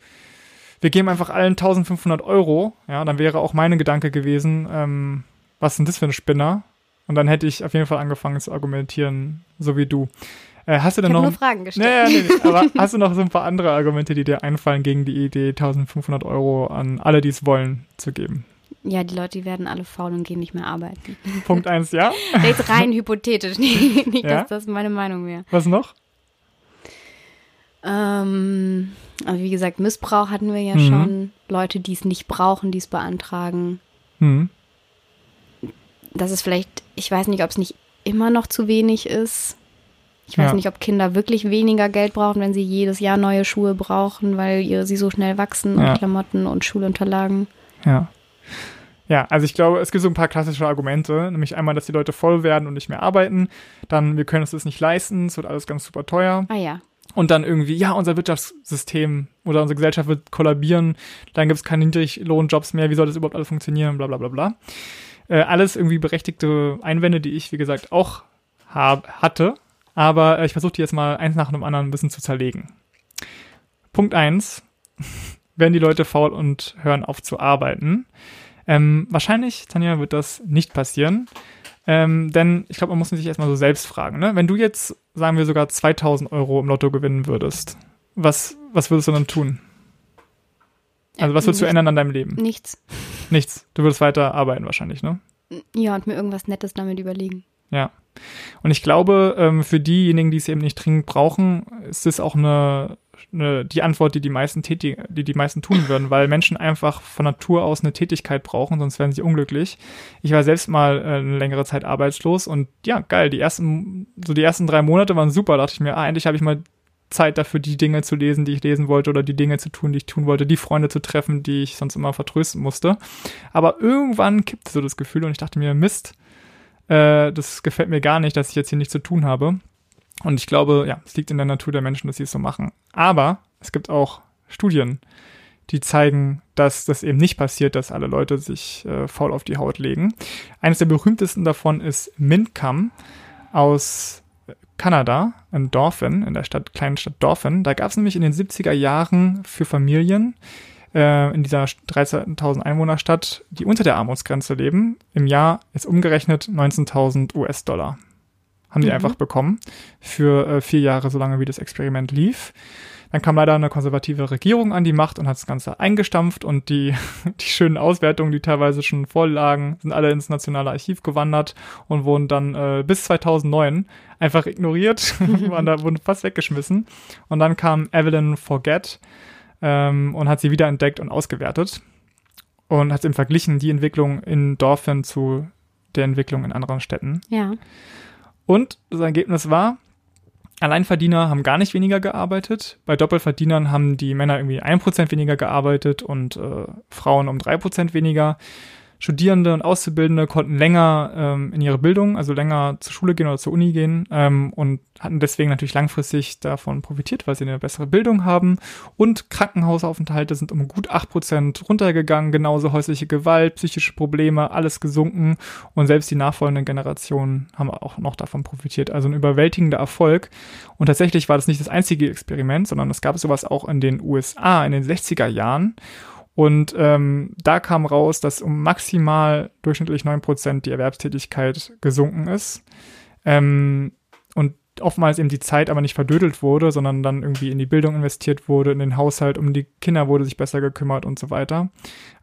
wir 0.81 0.91
geben 0.91 1.11
einfach 1.11 1.29
allen 1.29 1.53
1500 1.53 2.23
Euro, 2.23 2.75
ja, 2.89 3.05
dann 3.05 3.19
wäre 3.19 3.39
auch 3.39 3.53
meine 3.53 3.77
Gedanke 3.77 4.11
gewesen, 4.11 4.67
ähm, 4.73 5.25
was 5.59 5.77
sind 5.77 5.87
das 5.89 5.99
für 5.99 6.07
ein 6.07 6.13
Spinner? 6.13 6.63
Und 7.07 7.17
dann 7.17 7.29
hätte 7.29 7.47
ich 7.47 7.65
auf 7.65 7.75
jeden 7.75 7.87
Fall 7.87 7.99
angefangen 7.99 8.41
zu 8.41 8.53
argumentieren, 8.53 9.45
so 9.59 9.77
wie 9.77 9.87
du. 9.87 10.09
Äh, 10.67 10.81
hast 10.81 10.99
du 10.99 11.03
denn 11.03 11.11
ich 11.11 11.15
noch. 11.15 11.23
nur 11.23 11.33
Fragen 11.33 11.65
gestellt. 11.65 12.09
Nee, 12.09 12.23
nee, 12.23 12.29
nee, 12.29 12.49
aber 12.49 12.67
hast 12.79 12.95
du 12.95 12.99
noch 12.99 13.15
so 13.15 13.21
ein 13.21 13.29
paar 13.31 13.45
andere 13.45 13.71
Argumente, 13.73 14.15
die 14.15 14.25
dir 14.25 14.43
einfallen 14.43 14.83
gegen 14.83 15.05
die 15.05 15.25
Idee, 15.25 15.49
1500 15.51 16.25
Euro 16.25 16.67
an 16.67 17.01
alle, 17.01 17.21
die 17.21 17.29
es 17.31 17.45
wollen, 17.47 17.87
zu 17.97 18.13
geben? 18.13 18.45
Ja, 18.83 19.05
die 19.05 19.15
Leute, 19.15 19.39
die 19.39 19.45
werden 19.45 19.67
alle 19.67 19.85
faul 19.85 20.13
und 20.13 20.25
gehen 20.25 20.41
nicht 20.41 20.55
mehr 20.55 20.67
arbeiten. 20.67 21.17
Punkt 21.47 21.67
eins, 21.67 21.93
ja? 21.93 22.13
Jetzt 22.43 22.69
rein 22.69 22.93
hypothetisch, 22.93 23.59
nicht, 23.59 24.07
nicht 24.07 24.25
Ja? 24.25 24.41
dass 24.43 24.49
das 24.49 24.67
meine 24.67 24.91
Meinung 24.91 25.27
wäre. 25.27 25.45
Was 25.51 25.67
noch? 25.67 25.95
Ähm, 27.83 28.93
aber 29.25 29.39
wie 29.39 29.51
gesagt, 29.51 29.81
Missbrauch 29.81 30.29
hatten 30.31 30.53
wir 30.53 30.61
ja 30.61 30.75
Mhm. 30.77 30.89
schon. 30.89 31.33
Leute, 31.49 31.81
die 31.81 31.93
es 31.95 32.05
nicht 32.05 32.29
brauchen, 32.29 32.71
die 32.71 32.79
es 32.79 32.87
beantragen. 32.87 33.81
Hm. 34.19 34.51
Das 36.13 36.31
ist 36.31 36.43
vielleicht, 36.43 36.83
ich 36.95 37.11
weiß 37.11 37.29
nicht, 37.29 37.43
ob 37.43 37.51
es 37.51 37.59
nicht 37.59 37.75
immer 38.05 38.31
noch 38.31 38.47
zu 38.47 38.67
wenig 38.69 39.09
ist. 39.09 39.57
Ich 40.31 40.39
weiß 40.39 40.47
Ja. 40.51 40.55
nicht, 40.55 40.69
ob 40.69 40.81
Kinder 40.81 41.15
wirklich 41.15 41.51
weniger 41.51 41.89
Geld 41.89 42.15
brauchen, 42.15 42.41
wenn 42.41 42.55
sie 42.55 42.63
jedes 42.63 43.01
Jahr 43.01 43.17
neue 43.17 43.45
Schuhe 43.45 43.75
brauchen, 43.75 44.37
weil 44.37 44.63
ihr, 44.63 44.87
sie 44.87 44.97
so 44.97 45.11
schnell 45.11 45.37
wachsen 45.39 45.79
Ja. 45.79 45.91
und 45.93 45.99
Klamotten 45.99 46.47
und 46.47 46.65
Schulunterlagen. 46.65 47.47
Ja. 47.85 48.09
Ja, 49.09 49.27
also 49.29 49.45
ich 49.45 49.55
glaube, 49.55 49.81
es 49.81 49.91
gibt 49.91 50.03
so 50.03 50.09
ein 50.09 50.15
paar 50.15 50.29
klassische 50.29 50.65
Argumente, 50.69 51.31
nämlich 51.33 51.57
einmal, 51.57 51.75
dass 51.75 51.87
die 51.87 51.93
Leute 51.93 52.13
voll 52.13 52.45
werden 52.45 52.69
und 52.69 52.75
nicht 52.75 52.89
mehr 52.89 53.03
arbeiten, 53.03 53.49
dann 53.89 54.17
wir 54.17 54.25
können 54.25 54.43
uns 54.45 54.53
das 54.53 54.65
nicht 54.65 54.79
leisten, 54.79 55.27
es 55.27 55.37
wird 55.37 55.47
alles 55.49 55.67
ganz 55.67 55.85
super 55.85 56.07
teuer 56.07 56.47
Ah 56.49 56.55
ja. 56.55 56.81
und 57.17 57.33
dann 57.33 57.43
irgendwie, 57.43 57.75
ja, 57.75 57.91
unser 57.91 58.17
Wirtschaftssystem 58.17 59.27
oder 59.45 59.63
unsere 59.63 59.75
Gesellschaft 59.75 60.09
wird 60.09 60.31
kollabieren, 60.31 60.97
dann 61.35 61.49
gibt 61.49 61.59
es 61.59 61.65
keine 61.65 61.87
Niedriglohnjobs 61.87 62.73
mehr, 62.73 62.89
wie 62.91 62.95
soll 62.95 63.07
das 63.07 63.17
überhaupt 63.17 63.35
alles 63.35 63.49
funktionieren, 63.49 63.99
bla 63.99 64.07
bla 64.07 64.17
bla 64.17 64.29
bla. 64.29 64.55
Äh, 65.27 65.41
alles 65.43 65.75
irgendwie 65.75 65.99
berechtigte 65.99 66.79
Einwände, 66.83 67.21
die 67.21 67.31
ich, 67.33 67.51
wie 67.51 67.57
gesagt, 67.59 67.91
auch 67.91 68.23
hab, 68.73 69.09
hatte, 69.23 69.55
aber 69.95 70.39
äh, 70.39 70.47
ich 70.47 70.53
versuche 70.53 70.73
die 70.73 70.81
jetzt 70.81 70.93
mal 70.93 71.17
eins 71.17 71.37
nach 71.37 71.51
dem 71.51 71.65
anderen 71.65 71.87
ein 71.87 71.91
bisschen 71.91 72.11
zu 72.11 72.21
zerlegen. 72.21 72.73
Punkt 73.93 74.15
eins: 74.15 74.63
werden 75.57 75.73
die 75.73 75.79
Leute 75.79 76.05
faul 76.05 76.33
und 76.33 76.75
hören 76.83 77.05
auf 77.05 77.23
zu 77.23 77.39
arbeiten. 77.39 78.07
Ähm, 78.67 79.07
wahrscheinlich, 79.11 79.67
Tanja, 79.67 79.99
wird 79.99 80.13
das 80.13 80.43
nicht 80.47 80.73
passieren. 80.73 81.27
Ähm, 81.87 82.31
denn 82.31 82.67
ich 82.69 82.77
glaube, 82.77 82.93
man 82.93 82.99
muss 82.99 83.09
sich 83.09 83.27
erstmal 83.27 83.49
so 83.49 83.57
selbst 83.57 83.87
fragen. 83.87 84.19
Ne? 84.19 84.37
Wenn 84.37 84.47
du 84.47 84.55
jetzt, 84.55 84.95
sagen 85.15 85.37
wir, 85.37 85.47
sogar 85.47 85.69
2000 85.69 86.31
Euro 86.31 86.61
im 86.61 86.67
Lotto 86.67 86.91
gewinnen 86.91 87.27
würdest, 87.27 87.77
was, 88.15 88.57
was 88.73 88.91
würdest 88.91 89.09
du 89.09 89.13
dann 89.13 89.27
tun? 89.27 89.61
Also, 91.19 91.35
was 91.35 91.47
würdest 91.47 91.63
du 91.63 91.67
ändern 91.67 91.89
an 91.89 91.97
deinem 91.97 92.13
Leben? 92.13 92.37
Nichts. 92.37 92.81
Nichts. 93.31 93.67
Du 93.75 93.83
würdest 93.83 94.01
weiter 94.01 94.35
arbeiten, 94.35 94.65
wahrscheinlich, 94.65 95.03
ne? 95.03 95.19
Ja, 95.75 95.95
und 95.95 96.07
mir 96.07 96.15
irgendwas 96.15 96.47
Nettes 96.47 96.75
damit 96.75 97.01
überlegen. 97.01 97.45
Ja. 97.71 97.91
Und 98.63 98.71
ich 98.71 98.83
glaube, 98.83 99.35
ähm, 99.39 99.63
für 99.63 99.81
diejenigen, 99.81 100.31
die 100.31 100.37
es 100.37 100.49
eben 100.49 100.61
nicht 100.61 100.75
dringend 100.75 101.07
brauchen, 101.07 101.65
ist 101.89 102.07
es 102.07 102.21
auch 102.21 102.35
eine, 102.35 102.99
eine, 103.33 103.65
die 103.65 103.83
Antwort, 103.83 104.15
die 104.15 104.21
die 104.21 104.31
meisten 104.31 104.63
tätig, 104.63 104.99
die 105.09 105.25
die 105.25 105.35
meisten 105.35 105.63
tun 105.63 105.89
würden, 105.89 106.11
weil 106.11 106.29
Menschen 106.29 106.57
einfach 106.57 107.01
von 107.01 107.25
Natur 107.25 107.65
aus 107.65 107.81
eine 107.81 107.93
Tätigkeit 107.93 108.43
brauchen, 108.43 108.79
sonst 108.79 108.99
werden 108.99 109.13
sie 109.13 109.23
unglücklich. 109.23 109.79
Ich 110.23 110.33
war 110.33 110.43
selbst 110.43 110.69
mal 110.69 110.99
äh, 110.99 111.19
eine 111.19 111.39
längere 111.39 111.65
Zeit 111.65 111.85
arbeitslos 111.85 112.47
und 112.47 112.69
ja, 112.85 113.01
geil, 113.01 113.31
die 113.31 113.41
ersten, 113.41 114.09
so 114.25 114.35
die 114.35 114.43
ersten 114.43 114.67
drei 114.67 114.83
Monate 114.83 115.17
waren 115.17 115.31
super, 115.31 115.57
dachte 115.57 115.75
ich 115.75 115.81
mir, 115.81 115.97
ah, 115.97 116.07
endlich 116.07 116.27
habe 116.27 116.37
ich 116.37 116.43
mal 116.43 116.63
Zeit 117.11 117.39
dafür, 117.39 117.59
die 117.59 117.77
Dinge 117.77 118.03
zu 118.03 118.15
lesen, 118.15 118.45
die 118.45 118.53
ich 118.53 118.63
lesen 118.63 118.87
wollte 118.87 119.11
oder 119.11 119.25
die 119.25 119.35
Dinge 119.35 119.59
zu 119.59 119.69
tun, 119.69 119.93
die 119.93 119.99
ich 119.99 120.07
tun 120.07 120.27
wollte, 120.27 120.47
die 120.47 120.57
Freunde 120.57 120.89
zu 120.89 121.01
treffen, 121.01 121.43
die 121.43 121.63
ich 121.63 121.77
sonst 121.77 121.97
immer 121.97 122.13
vertrösten 122.13 122.61
musste. 122.61 122.99
Aber 123.53 123.81
irgendwann 123.81 124.45
kippte 124.45 124.71
so 124.71 124.81
das 124.81 124.97
Gefühl 124.97 125.25
und 125.25 125.33
ich 125.33 125.39
dachte 125.39 125.59
mir, 125.59 125.75
Mist, 125.75 126.15
äh, 126.91 127.33
das 127.33 127.63
gefällt 127.63 127.89
mir 127.89 128.01
gar 128.01 128.21
nicht, 128.21 128.37
dass 128.37 128.51
ich 128.51 128.57
jetzt 128.57 128.69
hier 128.69 128.79
nichts 128.79 128.93
zu 128.93 128.99
tun 128.99 129.25
habe. 129.25 129.61
Und 130.25 130.39
ich 130.39 130.47
glaube, 130.47 130.85
ja, 130.87 131.01
es 131.07 131.17
liegt 131.17 131.31
in 131.31 131.39
der 131.39 131.47
Natur 131.47 131.73
der 131.73 131.83
Menschen, 131.83 132.09
dass 132.09 132.17
sie 132.17 132.25
es 132.25 132.33
so 132.33 132.39
machen. 132.39 132.73
Aber 132.93 133.39
es 133.61 133.73
gibt 133.73 133.89
auch 133.89 134.21
Studien, 134.49 135.01
die 135.71 135.81
zeigen, 135.81 136.43
dass 136.57 136.85
das 136.85 137.05
eben 137.05 137.17
nicht 137.17 137.37
passiert, 137.37 137.77
dass 137.77 137.93
alle 137.93 138.09
Leute 138.09 138.39
sich 138.39 138.85
äh, 138.85 139.07
faul 139.07 139.33
auf 139.33 139.45
die 139.45 139.57
Haut 139.57 139.79
legen. 139.79 140.13
Eines 140.61 140.79
der 140.79 140.87
berühmtesten 140.87 141.45
davon 141.45 141.81
ist 141.81 142.13
Mincam 142.19 142.91
aus 143.53 144.23
Kanada, 144.77 145.35
in 145.53 145.71
Dauphin, 145.71 146.23
in 146.23 146.35
der 146.35 146.45
Stadt, 146.45 146.73
kleinen 146.75 146.97
Stadt 146.97 147.15
Dauphin. 147.21 147.63
Da 147.63 147.75
gab 147.75 147.91
es 147.91 147.97
nämlich 147.97 148.17
in 148.17 148.23
den 148.23 148.33
70er 148.33 148.73
Jahren 148.73 149.45
für 149.45 149.65
Familien 149.65 150.35
äh, 150.95 151.35
in 151.35 151.43
dieser 151.43 151.65
13.000 151.65 152.61
Einwohnerstadt, 152.61 153.45
die 153.51 153.65
unter 153.65 153.85
der 153.85 153.97
Armutsgrenze 153.97 154.55
leben, 154.55 154.99
im 155.15 155.27
Jahr 155.27 155.61
ist 155.73 155.87
umgerechnet 155.87 156.49
19.000 156.53 157.35
US-Dollar. 157.35 157.99
Haben 158.71 158.83
die 158.83 158.89
Mhm. 158.89 158.95
einfach 158.95 159.15
bekommen 159.17 159.61
für 160.01 160.47
äh, 160.47 160.61
vier 160.61 160.81
Jahre, 160.81 161.11
solange 161.11 161.41
wie 161.41 161.45
das 161.45 161.59
Experiment 161.59 162.13
lief. 162.13 162.53
Dann 163.13 163.23
kam 163.23 163.35
leider 163.35 163.57
eine 163.57 163.69
konservative 163.69 164.31
Regierung 164.31 164.73
an 164.73 164.85
die 164.85 164.93
Macht 164.93 165.19
und 165.19 165.27
hat 165.27 165.37
das 165.37 165.47
Ganze 165.47 165.81
eingestampft 165.81 166.45
und 166.45 166.69
die, 166.69 166.95
die 167.41 167.45
schönen 167.45 167.77
Auswertungen, 167.77 168.31
die 168.31 168.41
teilweise 168.41 168.83
schon 168.83 169.07
vorlagen, 169.07 169.79
sind 169.83 169.93
alle 169.93 170.11
ins 170.13 170.29
Nationale 170.29 170.71
Archiv 170.71 171.03
gewandert 171.03 171.57
und 171.89 172.05
wurden 172.05 172.29
dann 172.29 172.55
äh, 172.55 172.85
bis 172.87 173.05
2009 173.05 173.87
einfach 174.21 174.47
ignoriert, 174.47 175.15
waren 175.49 175.67
da, 175.67 175.83
wurden 175.83 175.97
fast 175.97 176.23
weggeschmissen. 176.23 176.87
Und 177.29 177.41
dann 177.41 177.57
kam 177.57 177.89
Evelyn 177.93 178.37
Forget 178.37 179.01
ähm, 179.63 180.15
und 180.15 180.29
hat 180.29 180.41
sie 180.41 180.51
wiederentdeckt 180.51 181.01
und 181.01 181.11
ausgewertet 181.11 181.83
und 182.69 182.93
hat 182.93 183.05
eben 183.05 183.15
verglichen 183.15 183.59
die 183.59 183.71
Entwicklung 183.71 184.23
in 184.23 184.57
Dorfen 184.59 185.05
zu 185.05 185.49
der 185.95 186.05
Entwicklung 186.05 186.45
in 186.45 186.53
anderen 186.53 186.81
Städten. 186.81 187.21
Ja. 187.29 187.53
Und 188.47 188.79
das 188.91 189.01
Ergebnis 189.01 189.51
war, 189.51 189.79
Alleinverdiener 190.61 191.31
haben 191.31 191.43
gar 191.43 191.57
nicht 191.57 191.73
weniger 191.73 192.01
gearbeitet. 192.01 192.79
Bei 192.85 192.95
Doppelverdienern 192.95 193.71
haben 193.71 193.97
die 193.97 194.15
Männer 194.15 194.37
irgendwie 194.37 194.63
1% 194.63 195.11
weniger 195.11 195.37
gearbeitet 195.37 196.03
und 196.03 196.37
äh, 196.37 196.67
Frauen 196.91 197.29
um 197.29 197.39
3% 197.39 197.95
weniger. 197.95 198.37
Studierende 199.03 199.55
und 199.55 199.63
Auszubildende 199.63 200.27
konnten 200.27 200.59
länger 200.59 201.13
ähm, 201.17 201.55
in 201.55 201.63
ihre 201.63 201.79
Bildung, 201.79 202.19
also 202.19 202.35
länger 202.35 202.77
zur 202.81 202.93
Schule 202.93 203.15
gehen 203.15 203.27
oder 203.27 203.39
zur 203.39 203.55
Uni 203.55 203.73
gehen 203.73 204.07
ähm, 204.11 204.53
und 204.53 204.81
hatten 205.01 205.21
deswegen 205.21 205.49
natürlich 205.49 205.73
langfristig 205.73 206.39
davon 206.41 206.83
profitiert, 206.83 207.27
weil 207.27 207.35
sie 207.35 207.45
eine 207.45 207.59
bessere 207.59 207.87
Bildung 207.87 208.27
haben. 208.27 208.59
Und 208.99 209.31
Krankenhausaufenthalte 209.31 210.35
sind 210.35 210.53
um 210.53 210.69
gut 210.69 210.91
8% 210.91 211.65
runtergegangen, 211.65 212.31
genauso 212.31 212.73
häusliche 212.73 213.07
Gewalt, 213.07 213.55
psychische 213.55 213.95
Probleme, 213.95 214.51
alles 214.51 214.81
gesunken. 214.81 215.39
Und 215.75 215.87
selbst 215.87 216.11
die 216.11 216.17
nachfolgenden 216.17 216.67
Generationen 216.67 217.49
haben 217.57 217.71
auch 217.71 217.97
noch 217.97 218.17
davon 218.17 218.43
profitiert. 218.43 218.91
Also 218.91 219.09
ein 219.09 219.15
überwältigender 219.15 219.79
Erfolg. 219.79 220.29
Und 220.77 220.87
tatsächlich 220.89 221.31
war 221.31 221.39
das 221.39 221.47
nicht 221.47 221.61
das 221.61 221.69
einzige 221.69 222.11
Experiment, 222.11 222.69
sondern 222.69 222.91
es 222.91 223.01
gab 223.01 223.19
sowas 223.19 223.47
auch 223.47 223.67
in 223.67 223.81
den 223.81 224.03
USA 224.03 224.67
in 224.67 224.73
den 224.73 224.85
60er 224.85 225.27
Jahren. 225.27 225.75
Und 226.41 226.75
ähm, 226.75 227.35
da 227.37 227.61
kam 227.61 227.85
raus, 227.85 228.21
dass 228.21 228.41
um 228.41 228.63
maximal 228.63 229.51
durchschnittlich 229.61 230.05
9% 230.05 230.63
die 230.63 230.71
Erwerbstätigkeit 230.71 231.75
gesunken 231.83 232.29
ist. 232.29 232.65
Ähm, 233.27 233.93
und 234.35 234.55
oftmals 234.81 235.19
eben 235.19 235.29
die 235.29 235.39
Zeit 235.39 235.69
aber 235.69 235.83
nicht 235.83 235.93
verdödelt 235.93 236.43
wurde, 236.43 236.73
sondern 236.73 237.03
dann 237.03 237.23
irgendwie 237.23 237.51
in 237.51 237.59
die 237.59 237.67
Bildung 237.67 237.95
investiert 237.95 238.49
wurde, 238.49 238.73
in 238.73 238.79
den 238.79 238.97
Haushalt, 238.97 239.37
um 239.37 239.53
die 239.53 239.67
Kinder 239.83 240.09
wurde 240.09 240.25
sich 240.25 240.39
besser 240.39 240.63
gekümmert 240.63 241.05
und 241.05 241.19
so 241.19 241.29
weiter. 241.29 241.69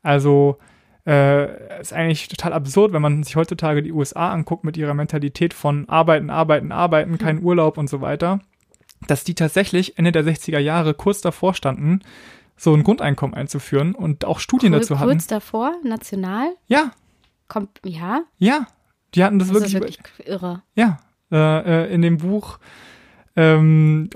Also 0.02 0.58
äh, 1.06 1.80
ist 1.80 1.94
eigentlich 1.94 2.28
total 2.28 2.54
absurd, 2.54 2.94
wenn 2.94 3.04
man 3.04 3.22
sich 3.22 3.36
heutzutage 3.36 3.84
die 3.84 3.92
USA 3.92 4.32
anguckt 4.32 4.64
mit 4.64 4.78
ihrer 4.78 4.96
Mentalität 4.96 5.54
von 5.54 5.88
Arbeiten, 5.90 6.32
Arbeiten, 6.32 6.72
Arbeiten, 6.72 7.20
kein 7.20 7.44
Urlaub 7.44 7.78
und 7.78 7.88
so 7.88 8.02
weiter, 8.02 8.40
dass 9.06 9.24
die 9.24 9.36
tatsächlich 9.36 10.00
Ende 10.00 10.12
der 10.12 10.24
60er 10.24 10.58
Jahre 10.58 10.96
kurz 10.96 11.22
davor 11.22 11.54
standen, 11.54 12.00
so 12.58 12.74
ein 12.74 12.84
Grundeinkommen 12.84 13.36
einzuführen 13.36 13.96
und 13.96 14.26
auch 14.26 14.40
Studien 14.40 14.74
Kurz 14.74 14.88
dazu 14.88 15.00
hatten. 15.00 15.12
Kurz 15.12 15.28
davor, 15.28 15.76
national? 15.84 16.56
Ja, 16.68 16.92
Kommt, 17.48 17.80
ja? 17.86 18.24
ja. 18.38 18.68
Die 19.16 19.24
hatten 19.24 19.40
das, 19.40 19.48
Das 19.48 19.56
wirklich, 19.74 20.00
ist 20.00 20.20
wirklich 20.20 20.28
irre. 20.28 20.64
Ja, 20.76 21.00
äh, 21.32 21.86
äh, 21.86 21.94
in 21.94 22.02
dem 22.02 22.18
Buch 22.18 22.60
ähm, 23.38 24.10